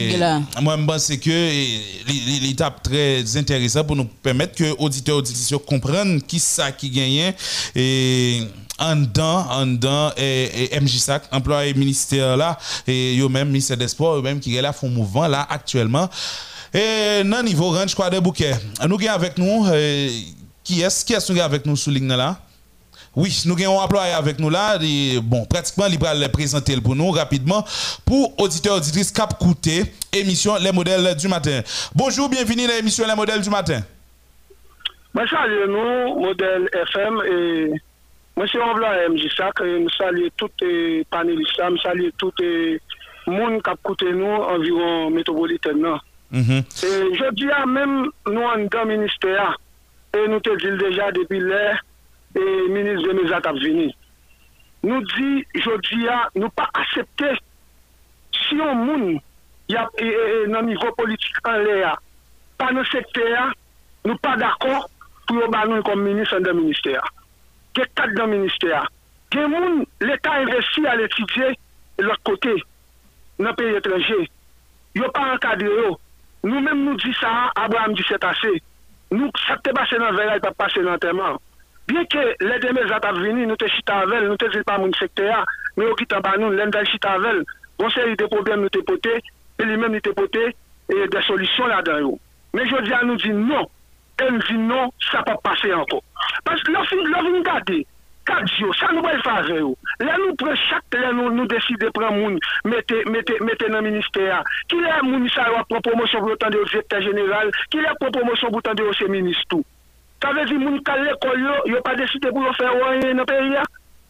[0.61, 6.21] moi, je pense que l'é- l'étape très intéressante pour nous permettre que auditeurs auditeurs comprennent
[6.23, 7.33] qui ça qui gagne
[7.75, 8.43] et
[8.81, 12.57] en dedans, en dedans, et, et MJSAC, employé ministère là,
[12.87, 16.09] et yo même ministère des Sports, eux même qui est là, font mouvement là actuellement.
[16.73, 18.55] Et dans niveau ranch, quoi de bouquet.
[18.87, 20.09] Nous avons avec nous, euh,
[20.63, 22.39] qui est-ce qui avons avec nous sous ligne là?
[23.19, 24.79] Oui, nous avons un employé avec nous là.
[24.81, 27.65] et bon, pratiquement, il va le présenter pour nous rapidement
[28.07, 29.83] pour auditeurs auditrices Cap Couté,
[30.13, 31.63] émission Les modèles du matin.
[31.97, 33.81] Bonjour, bienvenue à l'émission Les modèles du matin.
[35.13, 37.71] Moi, salue nous, modèle FM, et
[38.37, 42.81] moi, c'est Envla MJSAC, et nous saluons tous les panélistes, nous saluons tous les
[43.27, 45.85] monde qui écoutent nous environ métropolitaine.
[46.31, 46.63] Mhm.
[46.85, 49.59] Et je dis à même nous en le ministère,
[50.17, 51.83] et nous te disons déjà depuis l'air,
[52.37, 53.89] e minis de mezat ap vini.
[54.87, 55.31] Nou di,
[55.65, 57.33] jodi ya, nou pa asepte
[58.37, 59.07] si yon moun
[59.73, 61.95] yap e, e, e, nan nivou politik an le ya,
[62.61, 63.49] pa nou sekte ya,
[64.07, 64.87] nou pa d'akor
[65.29, 67.01] pou yo banon kon minis an de minister.
[67.77, 68.87] Ge kat dan minister.
[69.35, 71.53] Ge moun l'Etat investi al etidye
[72.05, 72.55] lor kote
[73.43, 74.23] nan peyi etranje.
[74.97, 75.97] Yo pa an kade yo.
[76.47, 78.55] Nou menm nou di sa, Abraham di se pase.
[79.11, 81.37] Nou sa te pase nan veray pa pase nan teman.
[81.89, 84.93] Bien ke le demel zat avveni, nous te chita avèl, nou te zil pa moun
[84.99, 85.39] sekte ya,
[85.79, 87.41] nou yo ki taba nou, lèm chita avèl,
[87.81, 89.15] gonsè yi de problem nou te pote,
[89.57, 90.51] pe li mèm nou te pote,
[90.93, 92.11] e de solisyon la dan yo.
[92.53, 93.65] Men jodi an nou di non,
[94.21, 95.73] el di non, sa pa pase.
[96.45, 97.81] Pas lò vin gade,
[98.29, 99.73] kad yo, sa nou wèl faze yo.
[100.05, 102.37] Lè nou pre chak, lè nou nou deside pre moun,
[102.69, 104.43] mette, mette, mette nan minister ya.
[104.69, 108.61] Ki lè moun sa yo a propomosyon boutan de yo zekte general, ki lè propomosyon
[108.75, 109.65] de yo se ministou.
[110.23, 113.25] Ça veut dire que les gens qui n'ont pas décidé pour faire rien dans le
[113.25, 113.57] pays.
[113.57, 113.63] Hein.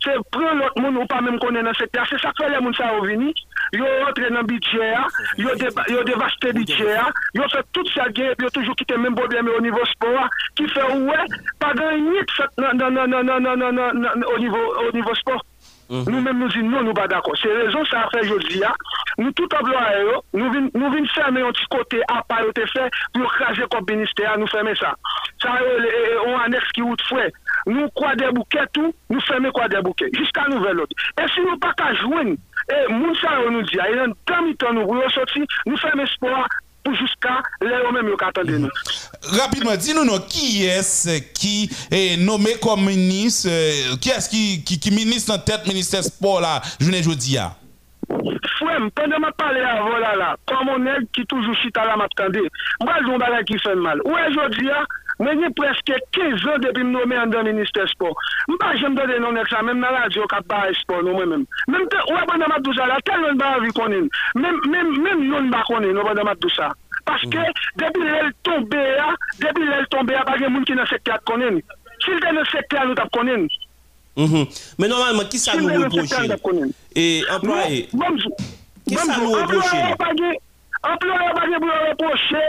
[0.03, 2.07] C'est prendre l'autre monde ou pas même qu'on dans le secteur.
[2.09, 3.35] C'est ça que les gens sont venus.
[3.73, 5.07] Ils rentrent dans le budget, hein.
[5.37, 7.11] ils ont dévasté le budget, hein.
[7.35, 10.27] ils ont fait tout ça, ils ont toujours quitté le même problème au niveau sport,
[10.57, 11.27] qui fait ouais,
[11.59, 12.21] pas gagner
[14.89, 15.45] au niveau sport.
[15.91, 17.35] Nous-mêmes nous disons non, nous pas d'accord.
[17.41, 18.63] C'est raison ça a fait aujourd'hui.
[18.65, 18.73] hein.
[19.17, 22.91] Nous tout employés, yo, nous venons nous fermer un petit côté à part te fait
[23.15, 24.95] pour craser comme ministère, nous fermer ça.
[25.43, 27.33] Ça euh, euh, on annexe qui route fouet.
[27.67, 30.95] Nous quoi des bouquets tout, nous fermer quoi des bouquets jusqu'à nouvel ordre.
[31.21, 32.37] Et si nous pas qu'à joindre
[32.71, 35.45] et moun ça yo nous dit, il y a un temps mi-temps nous pour sortir,
[35.67, 36.47] nous fermer sport
[36.95, 38.59] jusqu'à l'heure même où attendez.
[39.23, 44.91] Rapidement, dis-nous non, qui est-ce qui est nommé comme ministre, euh, qui est-ce qui, qui,
[44.91, 47.39] ministre en tête ministère sport là, je ne dis
[48.09, 52.15] Fwem, pwende mwen pale avon la la, kwa mwen neg ki toujou chita la mat
[52.17, 52.41] kande,
[52.81, 54.01] mwen joun bagay ki mal.
[54.07, 54.65] Ou e jodi
[55.19, 58.15] Mwen gen preske 15 an depi m nomen an dan minister sport.
[58.47, 60.69] M pa jem do den non an ek sa, men m nan radyo kap ba
[60.71, 61.47] esport nou mwen men.
[61.67, 64.07] Men te, wè ban damat dousa la, tel yon ba avi konen.
[64.39, 66.69] Men yon ba konen, wè ban damat dousa.
[67.09, 67.65] Paske, mm.
[67.83, 69.09] depi lèl tombe ya,
[69.43, 71.59] depi lèl tombe ya, pa gen moun ki nan sekte at konen.
[72.05, 73.49] Sil den nan sekte an nou tap konen.
[74.19, 74.61] Mm-hmm.
[74.79, 76.23] Men normalman, ki sa nou reproche?
[76.95, 78.47] E, employe, non, bon, bon,
[78.87, 79.83] ki sa bon, nou reproche?
[79.83, 80.39] Employe,
[80.93, 82.47] employe, employe, eh, employe, employe,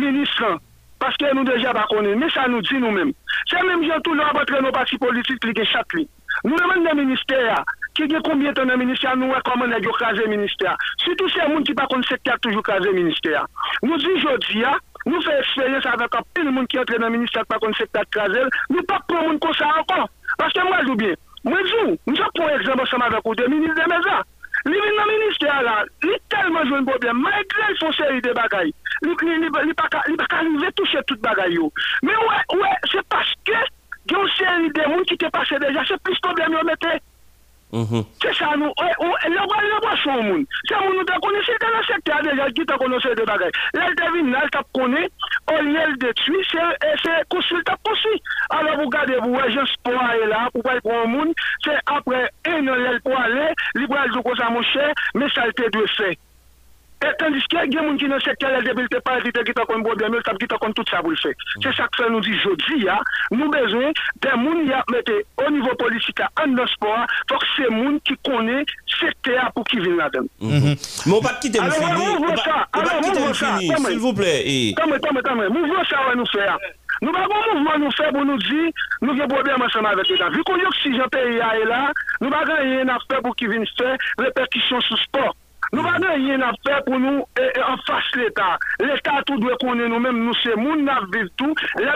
[0.00, 0.56] ministran.
[0.98, 3.12] Paske nou deja bakone, me sa nou di nou men.
[3.50, 6.06] Se men jantou nou abotre nou pati politik li gen chak li.
[6.44, 7.58] Nou deman nan minister ya,
[7.98, 10.74] ki gen konbien ton nan minister nou rekomen nan yo kaze minister.
[11.02, 13.46] Sitou se moun ki bakon sektak toujou kaze minister.
[13.82, 14.74] Nou di jodi ya,
[15.06, 19.06] nou fe eksperyens avek apil moun ki entre nan minister bakon sektak kaze, nou pak
[19.10, 20.06] pou moun konsa ankon.
[20.38, 21.14] Paske mwen jou bien,
[21.46, 24.18] mwen jou, mwen jou pou ekzambo seman avek ou de minister meza.
[24.64, 27.18] Le ministère, il a tellement joué un problème.
[27.18, 28.74] malgré son série de bagailles.
[29.02, 31.58] Il n'a pas qu'à lui retoucher tout le bagaille.
[32.02, 33.52] Mais ouais, c'est parce que
[34.10, 35.82] il y a une série de qui était passé déjà.
[35.86, 37.07] C'est plus le problème que.
[37.72, 38.04] Mhm.
[38.22, 40.44] Se sa nou, lè wè lè wè son moun.
[40.70, 43.12] Se moun nou ta koni, se te la sekte a deja Ki ta konon se
[43.18, 43.50] de bagay.
[43.76, 45.02] Lè te vin nan, ta koni,
[45.52, 48.14] ol yel detui Se eh, kousil ta kousi
[48.56, 51.34] Alè pou gade pou wè jens pou a e la Pou wè pou moun
[51.66, 54.88] Se apre en lè pou a lè Li pou al zoukosa moun chè
[55.18, 56.24] Me salte dwe sek
[57.18, 58.04] tandis qu'il y a des gens qui
[58.64, 61.10] depuis le pas dit qui t'a un problème, il t'a qui t'a tout ça pour
[61.10, 61.32] le faire.
[61.62, 62.86] C'est ça que ça nous dit aujourd'hui.
[63.30, 67.46] Nous besoin des gens qui a mettez au niveau politique, en dans sport, faut que
[67.68, 68.66] des gens qui connaissent
[69.00, 70.26] secteur pour qui viennent là-dedans.
[70.40, 70.76] Mais
[71.06, 71.90] on va pas quitter le Alors, fini.
[72.18, 72.68] on On ça.
[72.72, 73.58] Alors, on ça.
[73.90, 74.42] s'il vous plaît.
[74.44, 76.58] Et- Attends, attends, attends, mouvement ça va nous faire.
[77.00, 78.70] Nous avons un mouvement nous faire pour nous dire,
[79.02, 80.28] nous avons un problème ensemble avec l'État.
[80.30, 83.64] Vu qu'on y a oxygène pays là, nous n'avons rien à faire pour qu'ils viennent
[83.78, 85.36] faire répercussions sur le sport.
[85.72, 88.58] Nous n'avons rien à faire pour nous en face l'État.
[88.80, 90.86] L'État tout doit connaître nous-mêmes, nous c'est nous
[91.36, 91.54] tout.
[91.78, 91.94] La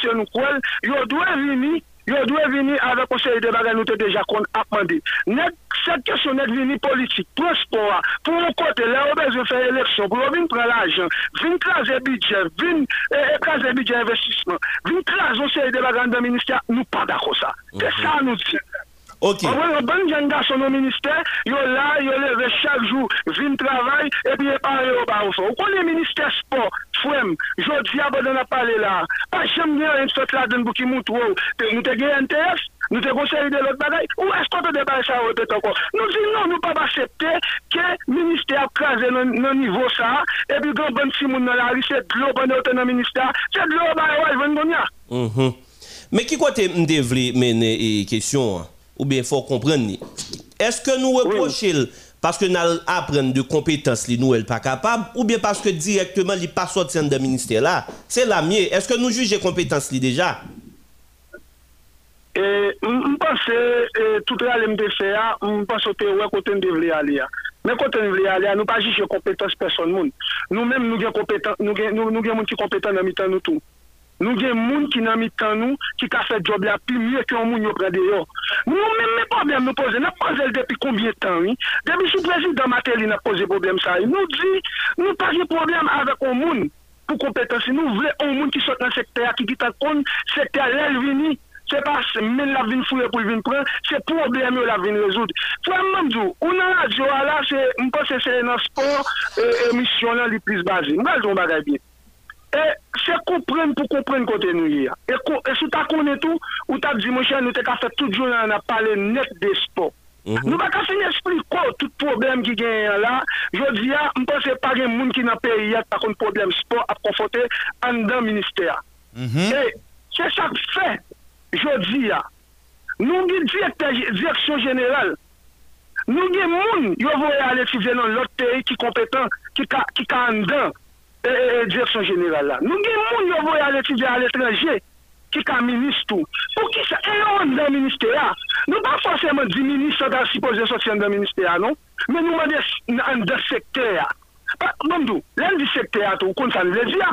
[0.00, 0.48] c'est nous quoi.
[0.82, 4.64] Yo doit venir, yo venir avec conseil de bagarre nous déjà qu'on a
[6.04, 11.06] question n'est venue politique, transport, pour un côté, là, on faire élection, pour prendre l'argent,
[12.00, 12.86] budget, venir
[13.74, 15.02] budget investissement, venir
[15.36, 15.78] conseil de
[16.10, 17.52] dans ministère, nous pas d'accord ça.
[17.78, 18.02] C'est mhm.
[18.02, 18.36] ça nous.
[19.22, 19.44] Ok.
[19.46, 23.06] An wè yon ban jen da son nou minister, yo la, yo leve chak jou,
[23.38, 25.46] vin travay, epi e pare yo ba ou fò.
[25.46, 27.30] Ou kon le minister sport, fwem,
[27.62, 28.96] jodi abode na pale la,
[29.30, 32.26] pa jem gen yon sot la den bou ki mout wou, te, nou te gen
[32.26, 35.70] NTF, nou te konseri de lot bagay, ou eskote de bagay sa ou te toko.
[35.94, 37.38] Nou di non, nou pa ba aksepte
[37.72, 40.16] ke minister ap kraze nan nivou sa,
[40.50, 43.92] epi gen ban si moun la ri, se dlo ban yote nan minister, se dlo
[43.98, 44.82] ba yoy ven don ya.
[45.14, 45.54] Mhm.
[46.12, 48.66] Mais qui quoi te devle mener et question hein?
[49.02, 49.98] Ou bien faut comprendre.
[50.60, 51.88] Est-ce que nous reprochons
[52.20, 56.34] parce que nous apprenons de compétences li nous pas capable ou bien parce que directement
[56.40, 57.84] il pas sorti de ministère là?
[58.06, 60.40] C'est la mienne est-ce que nous jugeons compétences déjà?
[62.34, 63.58] E mpase,
[64.24, 67.26] tout rale mde fe a, mpase ote wè kote mde vle ale a.
[67.68, 70.08] Men kote mde vle ale a, nou pa jije kompetans person moun.
[70.48, 71.92] Nou men nou gen kompetan, nou gen
[72.32, 73.36] moun ki kompetan nan mitan
[74.22, 74.32] nou tou.
[74.32, 77.36] Nou gen moun ki nan mitan nou, ki ka fè job la pi mye ki
[77.38, 78.22] an moun yo prade yo.
[78.66, 81.48] Nou men men problem nou pose, nan pose l depi konbien tan,
[81.88, 83.98] depi sou prezident Mateli nan pose problem sa.
[84.06, 84.52] Nou di,
[85.00, 86.66] nou pa jè problem avèk an moun
[87.10, 87.74] pou kompetansi.
[87.76, 90.04] Nou vle an moun ki sot nan sekte a, ki kita kon
[90.34, 91.38] sekte a lèl vini.
[91.70, 95.30] Se pa men la vin fouye pou vin pran, se probleme yo la vin rezoud.
[95.64, 97.38] Fwa mmanjou, ou nan la diyo ala,
[97.86, 99.08] mpa se se nan sport,
[99.70, 100.98] emisyon nan li plis bazi.
[100.98, 101.78] Mpa zon bagay bi.
[102.52, 104.90] Eh, e se kompren pou kompren kote nou ye.
[105.08, 106.36] E, e sou ta konen tou,
[106.68, 109.94] ou ta di monshe nou te ka fè tout jounan na pale net de sport.
[110.24, 110.48] Mm -hmm.
[110.48, 114.74] Nou baka se nye espliko tout problem ki gen la Jodi ya, ah, mpense pa
[114.74, 117.42] gen moun ki nan peri ya ta kon problem sport ap konfote
[117.80, 118.70] an dan minister
[119.12, 119.52] mm -hmm.
[119.52, 119.72] E, eh,
[120.10, 120.98] se sak fe
[121.52, 122.28] Jodi ya ah,
[122.98, 123.46] Nou gen
[124.14, 125.16] direksyon general
[126.06, 130.06] Nou gen moun yo voye ale si venon lot teri ki kompetan Ki ka, ki
[130.06, 130.72] ka an dan
[131.22, 132.58] direksyon jeneral la.
[132.64, 134.78] Nou gen moun yo voy al etudye al etranje
[135.32, 136.26] ki ka ministou.
[136.56, 138.30] Pou ki sa e yon dan minister ya.
[138.70, 141.78] Nou pa fosèman di minister da sipoze sosyen dan minister ya, non?
[142.08, 144.08] Men nou man de sekter ya.
[144.84, 147.10] Bon dou, len di sekter ya tou, kon sa nou le di ya.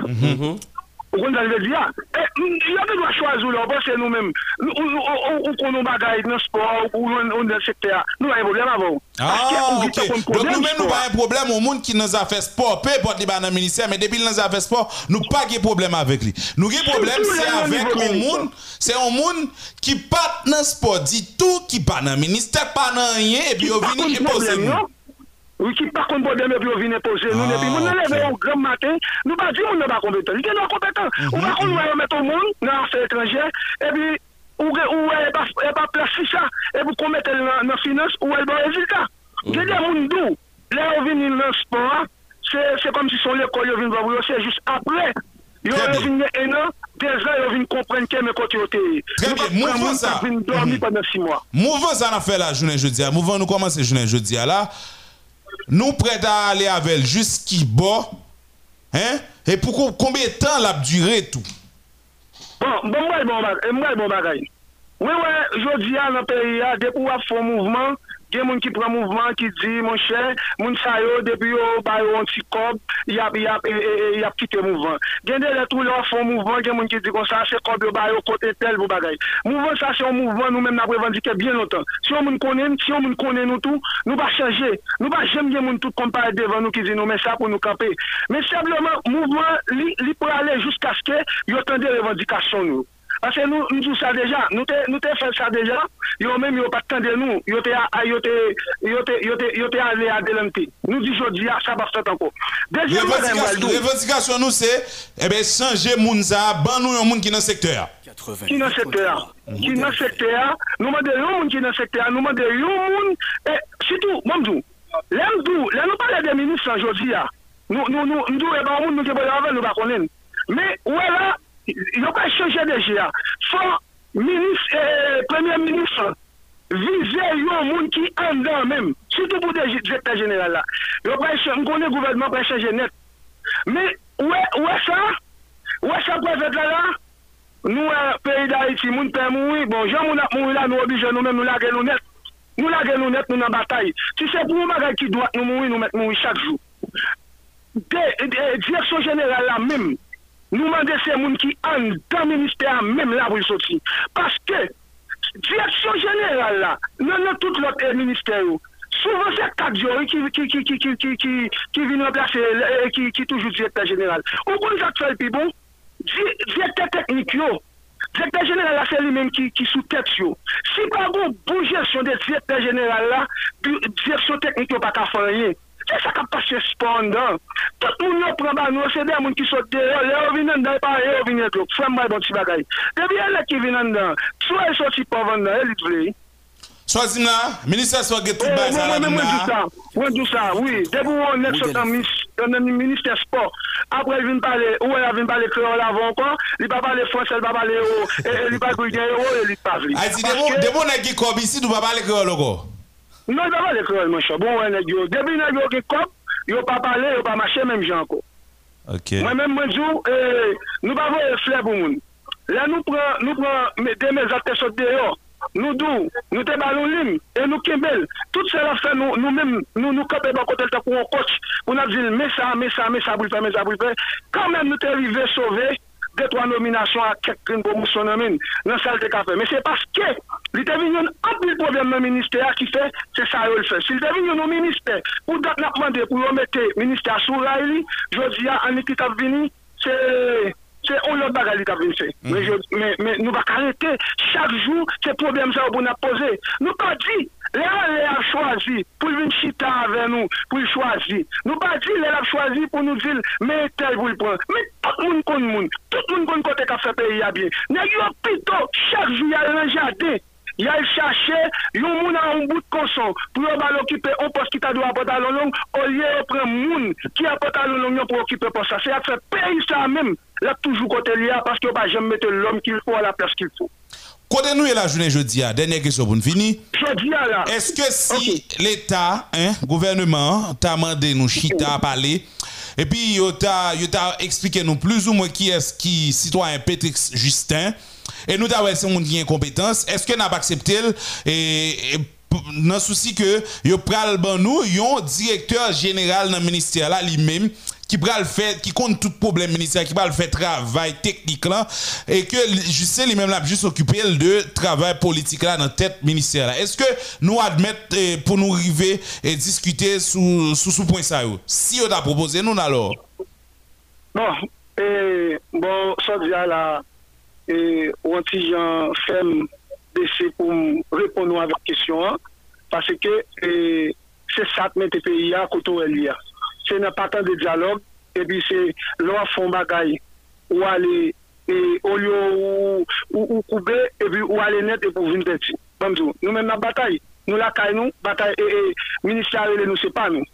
[1.10, 1.88] Ou kon dan ve di ya,
[2.20, 4.32] E, yon de dwa chwazou la, ou pwese nou men,
[4.66, 8.72] ou kon nou bagay nan sport, ou nou nan sekte ya, nou a yon problem
[8.74, 8.98] avon.
[9.22, 10.00] Ah, ok.
[10.26, 13.22] Don nou men nou pa yon problem ou moun ki nan zafè sport, pe pot
[13.22, 16.36] li ba nan minister, men depil nan zafè sport, nou pa ge problem avèk li.
[16.60, 19.46] Nou ge problem se avèk ou moun, se ou moun
[19.86, 23.70] ki pat nan sport, di tou ki pa nan minister, pa nan yon, e pi
[23.70, 24.90] yo vini, e pose moun.
[25.60, 28.36] Ou ki pa kon bodeme pi ou vin epose nou, epi moun nan leve yon
[28.40, 28.96] gram maten,
[29.28, 30.38] nou ba di moun nan ba kompetan.
[30.38, 31.10] Li gen nan kompetan.
[31.34, 33.48] Ou ba kon nou a yon meton moun nan afè etranjè,
[33.90, 34.06] epi
[34.64, 36.46] ou e pa plasi sa,
[36.80, 39.12] epi kon metel nan finance, ou e ba rezultat.
[39.50, 40.38] Gen gen moun dou,
[40.76, 42.08] le ou vin nan sport,
[42.50, 45.10] se kom si son lekol yo vin vavou yo, se jist apre,
[45.68, 45.76] yo
[46.06, 46.72] vin enan,
[47.04, 48.80] dejan yo vin komprenke me kote yo te.
[49.18, 50.22] Très bien, mouvan sa.
[51.52, 54.62] Mouvan sa nan fè la jounen joudia, mouvan nou komanse jounen joudia la,
[55.68, 58.10] nous prêts à aller avec jusqu'y bas.
[58.94, 59.20] Hein?
[59.48, 61.44] Et pour combien de temps l'a duré tout?
[62.60, 63.42] Bon, bon, bon,
[63.74, 64.50] bon, bon, bagay.
[65.00, 67.94] Oui, oui, je dis à notre pays, depuis qu'on fait un mouvement,
[68.34, 70.20] Gen moun ki pran mouvman ki di, moun chè,
[70.60, 72.78] moun sa yo, debi yo bayon ti kob,
[73.10, 75.00] yap, yap, e, e, e, yap kite mouvman.
[75.26, 77.94] Gen de letrou lò fon mouvman, gen moun ki di kon sa, se kob yo
[77.96, 79.18] bayon kote tel pou bagay.
[79.48, 81.88] Mouvman sa se yon mouvman nou men na prevandike bien lontan.
[82.06, 84.76] Si yon moun konen, si yon moun konen nou tou, nou ba chanje.
[85.00, 87.50] Nou ba jem gen moun tout kompare devan nou ki di nou men sa pou
[87.50, 87.90] nou kape.
[88.30, 91.18] Men sebleman, mouvman li, li pou ale jusqu'aske
[91.50, 92.88] yo tende revandikasyon nou.
[93.22, 95.76] Ase nou nou sa deja, nou te fè sa deja,
[96.24, 97.90] yo mèm yo pat tende nou, yo te a
[100.00, 100.64] le a delante.
[100.88, 102.30] Nou di jodi a, sa bak sot anko.
[102.72, 104.70] Revendikasyon nou se,
[105.20, 107.92] ebe sanje moun za, ban nou yon moun ki nan sektor.
[108.48, 109.28] Ki nan sektor.
[109.52, 113.20] Ki nan sektor, nou mande yon moun ki nan sektor, nou mande yon moun,
[113.52, 113.58] e,
[113.90, 114.64] sitou, mamdou,
[115.12, 117.28] lèm dou, lèm nou pale de minis san jodi a,
[117.68, 120.08] nou dou e ban moun nou ke boye avè nou bakonnen.
[120.50, 121.36] Me, wè la,
[121.76, 123.10] yo ka chanje deje ya.
[123.50, 123.78] Fon,
[124.14, 125.96] minis, eh, premier minis,
[126.70, 128.94] vize yo moun ki andan menm.
[129.10, 130.64] Soutou pou direkta jeneral la.
[131.06, 132.92] Yo ka chanje, mkone gouvernement pa chanje net.
[133.66, 133.86] Me,
[134.20, 135.00] wè, wè sa,
[135.84, 136.84] wè sa pou evèd la la,
[137.70, 140.84] nou wè peyi da iti, moun pe moui, bon, jan moun ap moui la, nou
[140.84, 142.06] obije nou menm, nou lage nou net.
[142.60, 143.94] Nou lage nou net, nou nan batay.
[144.20, 146.60] Si se pou mou magay ki doat nou moui, nou met moui chak jou.
[147.80, 149.94] De, de, direksyon jeneral la menm,
[150.52, 153.78] Nou mande se moun ki an dan minister mèm la pou soti.
[154.18, 154.64] Paske,
[155.38, 156.74] direksyon jeneral la,
[157.04, 158.58] nan nan tout lot minister yo,
[159.02, 162.46] souvan se kadyo ki vin remplase,
[162.98, 164.26] ki toujou direkter jeneral.
[164.48, 165.52] Ou kon zak fèl pi bon,
[166.06, 167.58] direkter teknik yo,
[168.16, 170.32] Direkter jeneral la se li men ki, ki sou tet yo.
[170.72, 173.20] Si pa bon boujesyon de direkter jeneral la,
[173.68, 175.54] direksyon teknik yo baka fanyen.
[175.90, 177.40] Kè sa kap pase spondan?
[177.82, 181.06] Tout moun yo pran ban nou, se de moun ki sote, yo vinen dan, e
[181.08, 182.62] yo vinen do, fèm bay bon ti bagay.
[183.00, 186.14] Debi elè ki vinen dan, sou el soti pa vandan, el it vle.
[186.90, 187.34] Swazi mna,
[187.70, 189.10] minister swa getou eh, bay sa la mna.
[189.10, 189.60] Mwen djou sa,
[189.98, 190.86] mwen djou sa, oui.
[190.94, 191.90] Debou wou nek sotan
[192.70, 193.54] minister sport.
[193.90, 197.34] Apre el vin pale, ou el avin pale kreol avon kon, li pa pale franse,
[197.38, 199.98] li pa pale yo, e, e, li pa gouye yo, li pa vle.
[200.02, 200.26] Ati
[200.62, 202.79] debou nek ki kob isi, dou pa pale kreol yo kon?
[203.30, 204.40] Non, va parler créole, mon cher.
[204.40, 205.08] Bon, nèg yo.
[205.08, 206.12] Depuis nèg yo qui cop,
[206.48, 208.26] yo pas parler, yo pas marcher même gens encore.
[208.88, 209.12] OK.
[209.22, 212.00] Moi-même, moi, dis, eh, nous pas voir fleur pour moun.
[212.48, 215.20] Là, nous prenons, nous prenons, mes deux mes acteurs sont dehors.
[215.56, 218.06] Nous dou, nous te ligne, et nous kembel.
[218.32, 221.32] Tout cela fait nous, nous-mêmes, nous, nous camper dans côté pour un coach,
[221.66, 223.94] pour nous dire, mais ça, mais ça, mais le faire, mais ça, pour le faire.
[224.32, 225.80] Quand même, nous t'es arrivé sauver
[226.20, 228.18] deux, trois nominations à quelqu'un promotion dans
[228.66, 229.32] la salle de café.
[229.38, 230.02] Mais c'est parce que,
[230.54, 233.82] il venu un de problème dans le ministère qui fait, c'est ça, il le fait.
[233.82, 238.40] S'il venu au ministère, pour date n'a demandé, pour remettre le ministère sous Raili, je
[238.40, 239.50] dis à Annie qui t'a venu,
[239.82, 242.12] c'est, c'est on l'autre bagarre qui t'a venu faire.
[242.24, 243.96] Mais, mais, nous va arrêter
[244.34, 246.40] chaque jour, ces problèmes ça pour nous poser.
[246.60, 251.24] Nous pas dit, Le an le ap chwazi pou vin chita ave nou pou chwazi.
[251.48, 254.38] Nou ba di le ap chwazi pou nou dil me tel pou l'pren.
[254.54, 255.70] Me tout moun kon moun.
[255.90, 257.50] Tout moun kon kote ka fe peyi ya bien.
[257.74, 258.60] Ne yo pito
[258.90, 260.20] chak jou ya lan jade.
[260.60, 261.40] Ya l chache
[261.80, 263.18] yon moun an un bout konson.
[263.34, 265.62] Pou yo ba l'okipe on pos ki ta do apot alon long.
[265.80, 268.78] O liye repren moun ki apot alon long yon pou okipe pos sa.
[268.84, 270.14] Se ap fe peyi sa mèm.
[270.46, 273.34] La toujou kote liya paske yo ba jem mette l'om ki l'fo a la pers
[273.40, 273.68] ki l'fo.
[274.30, 276.52] Kote nou e la jounen jodi a, denye kesyon pou n'fini.
[276.78, 277.40] Jodi a la.
[277.56, 278.60] Eske si okay.
[278.62, 279.32] l'Etat,
[279.66, 282.20] gouvernement, ta mande nou chita a pale,
[282.80, 287.74] epi yo ta, ta explike nou plus ou mwen ki eski sitwanyen Petrix Justin,
[288.30, 290.94] e nou ta wè se moun diyen kompetans, eske nan pa aksepte l,
[291.26, 291.36] e,
[291.98, 292.04] e,
[292.62, 293.32] nan souci ke
[293.66, 297.50] yo pral ban nou, yon direkteur general nan minister la li menm,
[297.90, 301.68] qui pral fait qui compte tout problème ministère, qui pral fait travail technique là,
[302.08, 306.58] et que Justin lui-même là juste occupé de travail politique là dans tête ministère là.
[306.58, 306.84] Est-ce que
[307.20, 311.40] nous admettre eh, pour nous arriver et discuter sous sous ce point ça yo?
[311.48, 312.94] Si on a proposé nous alors.
[314.14, 314.34] Bon,
[314.80, 316.82] et bon, ça déjà là,
[317.48, 319.48] et on gens ferme
[319.96, 320.52] d'essayer pour
[320.92, 322.18] répondre à votre question, hein,
[322.70, 326.20] parce que c'est ça que met le pays à côté de
[326.70, 327.82] se nan patan de diyalog,
[328.20, 328.60] epi se
[329.04, 329.98] lwa fon bagay,
[330.54, 331.12] ou ale,
[331.50, 332.22] e, ou yo,
[333.14, 335.58] ou koube, epi ou ale net epi ou vin deti.
[335.80, 338.74] Bamzou, nou men nan batay, nou lakay nou, batay, e, e,
[339.08, 340.26] ministyarele nou se pa nou.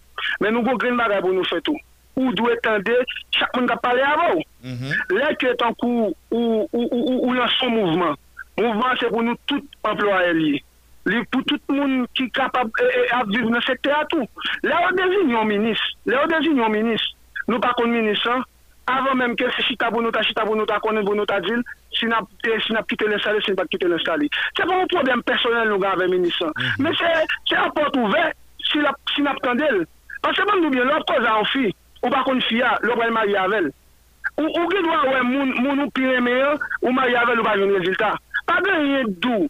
[0.41, 1.78] Men nou go gren bagay pou nou fetou.
[2.16, 2.95] Ou dwe tende,
[3.36, 4.44] chak moun ka pale avou.
[4.64, 5.18] Mm -hmm.
[5.18, 8.16] Lè ke tankou, ou, ou, ou, ou lan son mouvman.
[8.57, 10.64] Mouvman se pou nou tout employe liye.
[11.10, 14.26] li pou tout moun ki kapab e, e, avdiv nan sekte atou.
[14.65, 17.03] Le ou dezin yon minis, le ou dezin yon minis,
[17.48, 18.44] nou pa kon minis an,
[18.91, 21.61] avan menm ke se si ta bonota, si ta bonota konen bonota dil,
[21.95, 24.30] si nap kite l'instali, si nap kite l'instali.
[24.53, 26.53] Se pa moun problem personel nou gave minis an.
[26.57, 26.84] Mhm.
[26.86, 28.23] Men se apot ouve,
[28.69, 29.86] si nap kandel.
[30.26, 31.68] Pase moun nou bien, lop koz an fi,
[32.02, 33.69] ou pa kon fiya, lop el mari avel.
[34.41, 38.18] Ou ki dwa wè moun ou pire meyo, ou mari avel ou pa joun rezultat.
[38.49, 39.49] Pa gen yon dou,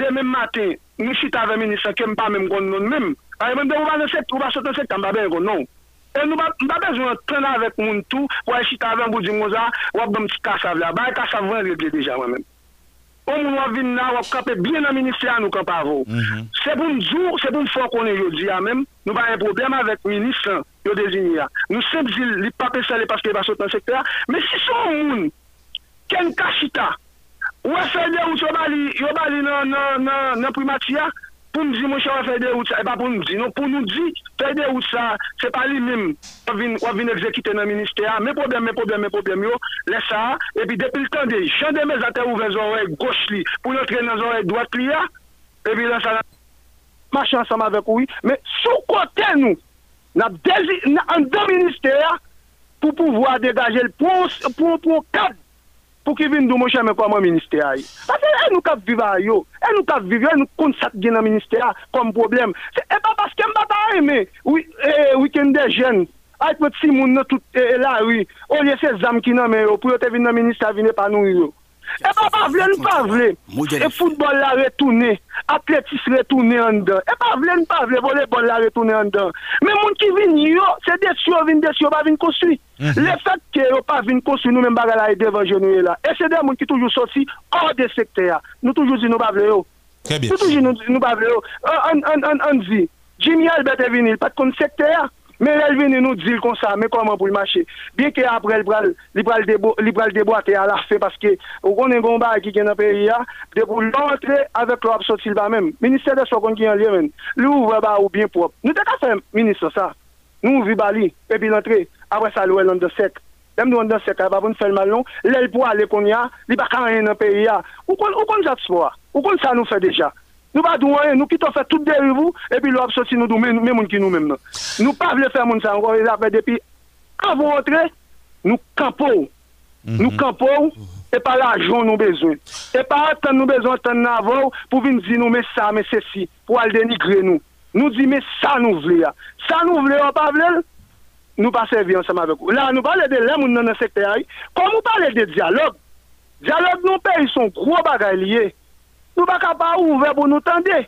[0.00, 3.12] demen maten, mi sit avè minister kem pa mèm kon non mèm.
[3.40, 5.64] A yon mèm de ou ba sot nan sekt an babè yon kon non.
[6.14, 9.66] E nou ba bezwen tren avèk moun tou, wè sit avè an boudi mouza,
[9.96, 10.92] wè bèm ti kasav la.
[10.94, 12.44] Ba yon kasav vè regle deja wè mèm.
[13.24, 16.00] O moun wè vin nan wè kapè bien nan minister an nou kapè avò.
[16.06, 16.46] Mhm.
[16.62, 19.78] Se pou n'djou, se pou n'fò konen yo di ya mèm, nou ba yon problem
[19.80, 21.48] avèk minister yo dezini ya.
[21.70, 24.46] Nou sep zil li pape sa li paske yon ba sot nan sekt la, men
[24.46, 25.32] si son moun,
[26.12, 26.92] ken kachita,
[27.64, 31.06] Ouè fè de wout yo bali, yo bali nan, nan, nan, nan primatiya,
[31.54, 33.70] pou mdi mwen chè wè fè de wout sa, e pa pou mdi, non pou
[33.70, 34.10] nou di,
[34.40, 36.10] fè de wout sa, eh se pa li mim,
[36.50, 39.56] wè vin ekzekite nan minister, mè problem, mè problem, mè problem yo,
[39.88, 40.24] lè sa,
[40.60, 44.02] epi depil tan de, chan de mè zate ouve zorey goch li, pou nou tre
[44.04, 45.00] nan zorey doat li ya,
[45.72, 46.18] epi lè sa,
[47.16, 49.56] machè ansam avèk ouy, mè sou kote nou,
[50.20, 52.20] nan dezi, nan an de minister,
[52.84, 55.40] pou pouvoa degaje l pou, pou, pou, pou, kap,
[56.04, 57.86] pou ki vin dou mwen chèmè kwa mwen minister a yi.
[58.12, 60.96] Ase, e nou kap viva a yo, e nou kap viva, e nou kont sak
[61.00, 62.54] gen nan minister a, kom problem.
[62.76, 64.20] Se, e pa paske m bata wi, e, a yi me,
[65.22, 66.04] wikende jen,
[66.44, 68.22] ait mwen ti moun nou tout e, e la wi.
[68.22, 70.70] yi, ou ye se zam ki nan men yo, pou yo te vin nan minister
[70.70, 71.52] a vin e pa nou yo.
[72.00, 73.28] E pa pa vle, nou pa vle.
[73.78, 75.12] E foutbol la retoune,
[75.52, 77.02] atletis retoune an dan.
[77.06, 79.30] E pa vle, nou pa vle, voleybol la retoune an dan.
[79.62, 82.58] Men moun ki vin yo, se desyo vin desyo, pa vin konswi.
[82.80, 85.94] Le fat ke yo pa vin konsui, nou men baga la e devan jenye la.
[86.02, 88.40] E se de moun ki toujou soti, or de sekte ya.
[88.64, 89.62] Nou toujou zi nou pa vle yo.
[90.10, 91.42] Nou toujou zi nou pa vle yo.
[91.70, 92.88] An zi,
[93.22, 95.06] Jimmy Albert e vinil, pat kon sekte ya.
[95.42, 97.64] Men el vini nou dil kon sa, men koman pou l mache.
[97.98, 102.70] Bien ke apre li pral deboate a la fe, paske ou konen gomba ki gen
[102.70, 103.18] apre ya,
[103.56, 105.72] de pou l'antre avek l wap sot ba men.
[105.82, 108.54] Minister de so kon ki an liye men, li ouve ba ou bien prop.
[108.62, 109.90] Nou te ka fe minister sa,
[110.44, 113.18] nou ouvi ba li, epi l'antre, apre sa lou el an de sek.
[113.58, 116.06] Dem nou an de sek, apre pou n fel mal non, l pou ale kon
[116.06, 117.58] ya, li baka an an apre ya.
[117.88, 120.14] Ou kon, kon jat swa, ou kon sa nou fe deja.
[120.54, 123.26] Nou pa dou wanyen, nou ki to fè tout derivou, epi lò ap soti nou
[123.30, 124.42] dou men moun ki nou men nan.
[124.78, 126.58] Nou pa vle fè moun sa, anko re la fè depi,
[127.26, 127.88] avon rentre,
[128.46, 129.24] nou kampou.
[129.84, 130.02] Mm -hmm.
[130.02, 130.70] Nou kampou,
[131.14, 132.38] e pa la joun nou bezwen.
[132.74, 135.82] E pa atan nou bezwen atan nan avon, pou vin di nou me sa, me
[135.90, 137.40] se si, pou al denigre nou.
[137.72, 139.12] Nou di me sa nou vle ya.
[139.48, 140.62] Sa nou vle ya, pa vle,
[141.36, 142.50] nou pa servi ansama vek ou.
[142.54, 144.22] La nou pale de lè moun nan nan sekte ay,
[144.54, 145.74] kon nou pale de diyalog.
[146.40, 148.52] Diyalog nou pe yon son gro bagay liye.
[149.14, 150.82] Nou baka pa ouve pou nou tende.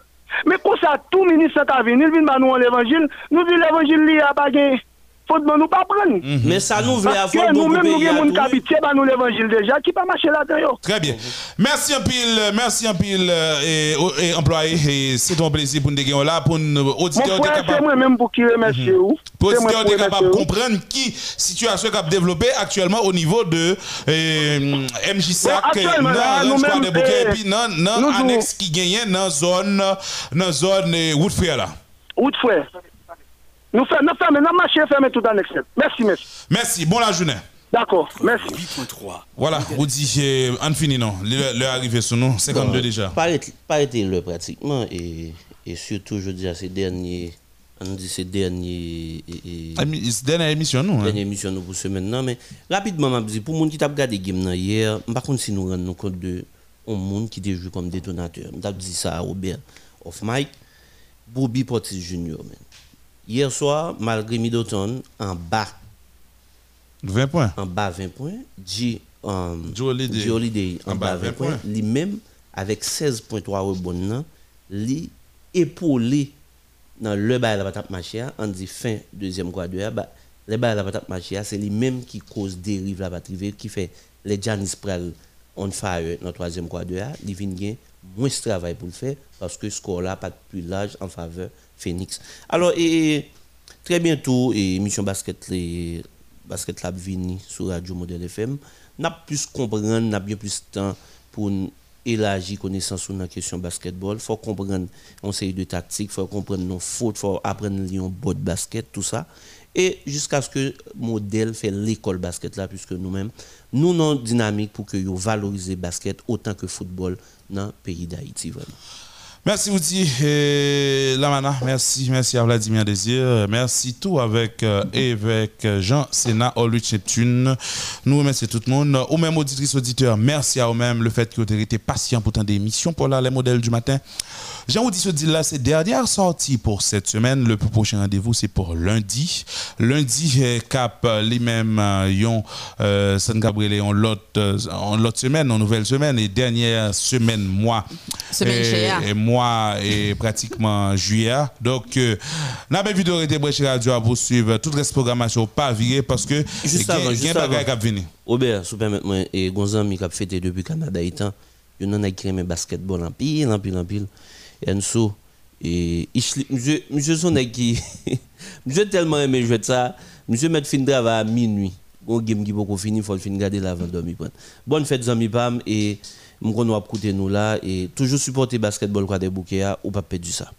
[0.47, 4.19] Me kousa tou minister ta venil vin ba nou an l'Evangil, nou di l'Evangil li
[4.21, 4.81] a bagen.
[5.27, 6.21] Fote ban nou pa pren.
[6.47, 9.49] Men sa nou vle avon Paske nou men nou gen moun kapitye ba nou l'Evangil
[9.51, 10.77] deja, ki pa mache la ten yo.
[10.83, 11.17] Très bien.
[11.59, 13.33] Merci un pile, merci un pile
[13.65, 14.77] et, et employé.
[14.89, 17.97] Et c'est un plaisir pour nous dégager là, pour nous auditeurs Mon frère, c'est moi
[17.97, 19.19] même pour qui remercier vous.
[19.39, 23.77] Pour auditeurs capable de comprendre qui situation qu'a développé actuellement au niveau de
[24.09, 28.71] euh, MJSAC, dans nous l'espoir même, de Bouquet, et puis dans dans nous, annexe qui
[28.71, 29.83] gagne dans zone
[30.33, 31.69] dans zone euh, Woodfair là.
[32.43, 32.67] Frère.
[33.77, 35.61] Nous faisons, nous faisons, nous marchons, fermons tout en excès.
[35.77, 36.25] Merci, merci.
[36.51, 37.35] Merci, bon la journée.
[37.73, 38.47] D'accord, merci.
[39.37, 43.09] Voilà, vous dites, euh, on finit non, l'heure arrivée sur nous, 52 déjà.
[43.69, 45.33] Pas été le pratiquement et,
[45.67, 47.35] et surtout je dis à ces derniers
[47.81, 50.95] on dit ces derniers et, et- Ami- c'est dernière émission nous.
[51.01, 51.03] hein?
[51.05, 52.39] dernière émission nous pour semaine non mais
[52.71, 55.69] rapidement m'a dit pour moun qui t'a regardé game nan hier par contre si nous
[55.69, 56.47] rendons compte de
[56.89, 59.59] un monde qui était joué comme détonateur m'a dit ça à Robert
[60.03, 60.49] off mic
[61.29, 62.55] Bobby Portis Junior man.
[63.27, 65.69] Hier soir malgré Middleton en bas
[67.03, 67.53] 20 points.
[67.57, 68.39] en bas 20 points.
[68.65, 69.95] G, um, Joe
[70.31, 70.79] Holiday.
[70.87, 71.59] En, bas 20 points.
[71.65, 72.19] Lui-même,
[72.53, 74.25] avec 16.3 rebonds,
[74.71, 75.11] li
[75.55, 76.33] épaulé
[77.01, 80.11] dans le bail de la patate machia, on dit fin deuxième quart bah,
[80.47, 83.91] le bail de la patate machia, c'est lui-même qui cause dérive la batterie, qui fait
[84.25, 85.13] les Janis Pral
[85.57, 87.75] on fire dans le troisième quart d'heure, il vient
[88.17, 91.09] moins de travail pour le faire parce que ce score là pas plus large en
[91.09, 92.21] faveur Phoenix.
[92.49, 93.31] Alors, et,
[93.85, 96.03] très bientôt, et émission basket, les,
[96.47, 98.57] basket lab vini sur Radio Modèle FM,
[98.99, 100.97] n'a plus comprendre, n'a bien plus de temps
[101.33, 101.51] pour
[102.07, 104.19] élargir connaissance sur la question basketball.
[104.19, 104.87] faut comprendre
[105.23, 109.27] on série de tactique, faut comprendre nos fautes, faut apprendre un bon basket, tout ça.
[109.75, 113.29] Et jusqu'à ce que modèle fait l'école basket là, puisque nous-mêmes,
[113.73, 117.19] nous non dynamique pour que vous valorisez basket autant que football
[117.51, 118.51] dans le pays d'Haïti.
[118.51, 118.67] Vraiment.
[119.47, 120.11] Merci Outi
[121.21, 127.57] Lamana, merci, merci à Vladimir Désir, merci tout avec euh, Jean Sénat, Olrich Neptune.
[128.05, 129.07] Nous remercions tout le monde.
[129.09, 132.43] Aux mêmes auditrices, auditeurs, merci à eux-mêmes le fait que vous été patient pour tant
[132.43, 134.01] d'émissions pour là, les modèles du matin.
[134.69, 137.47] Jean vous dit là, c'est dernière sortie pour cette semaine.
[137.47, 139.45] Le plus prochain rendez-vous, c'est pour lundi.
[139.79, 142.43] Lundi, euh, cap euh, les mêmes euh, yon
[142.81, 147.45] euh, San Gabriel en l'autre euh, en l'autre semaine, en nouvelle semaine et dernière semaine
[147.45, 147.85] mois.
[148.33, 151.45] Semaine Et- et mois et pratiquement juillet.
[151.61, 152.17] Donc, euh,
[152.69, 154.57] n'a pas vidéo été Breche Radio à vous suivre.
[154.59, 157.65] Toute reste programmation pas virée parce que Juste il y a- avant, a juste avant.
[157.65, 158.03] qui a venir.
[158.27, 161.33] Robert, si vous permettez, et Gonzan, mi kap fêté depuis Canada étant,
[161.79, 164.07] il y en a qui aiment basketball en pile, en pile, en pile.
[164.63, 165.13] Et en dessous,
[165.61, 166.09] et
[166.51, 167.79] monsieur, monsieur son nèg qui,
[168.67, 169.97] monsieur tellement aimé jouer ça,
[170.29, 171.73] monsieur met fin travail à minuit.
[172.03, 174.17] Bon game qui beaucoup fini, faut le fin garder là avant dormir.
[174.67, 175.99] Bonne fête, amis Pam, et
[176.43, 180.51] allons écouter nous là, et toujours supporter basketball quoi des bouquets, ou pas perdre ça.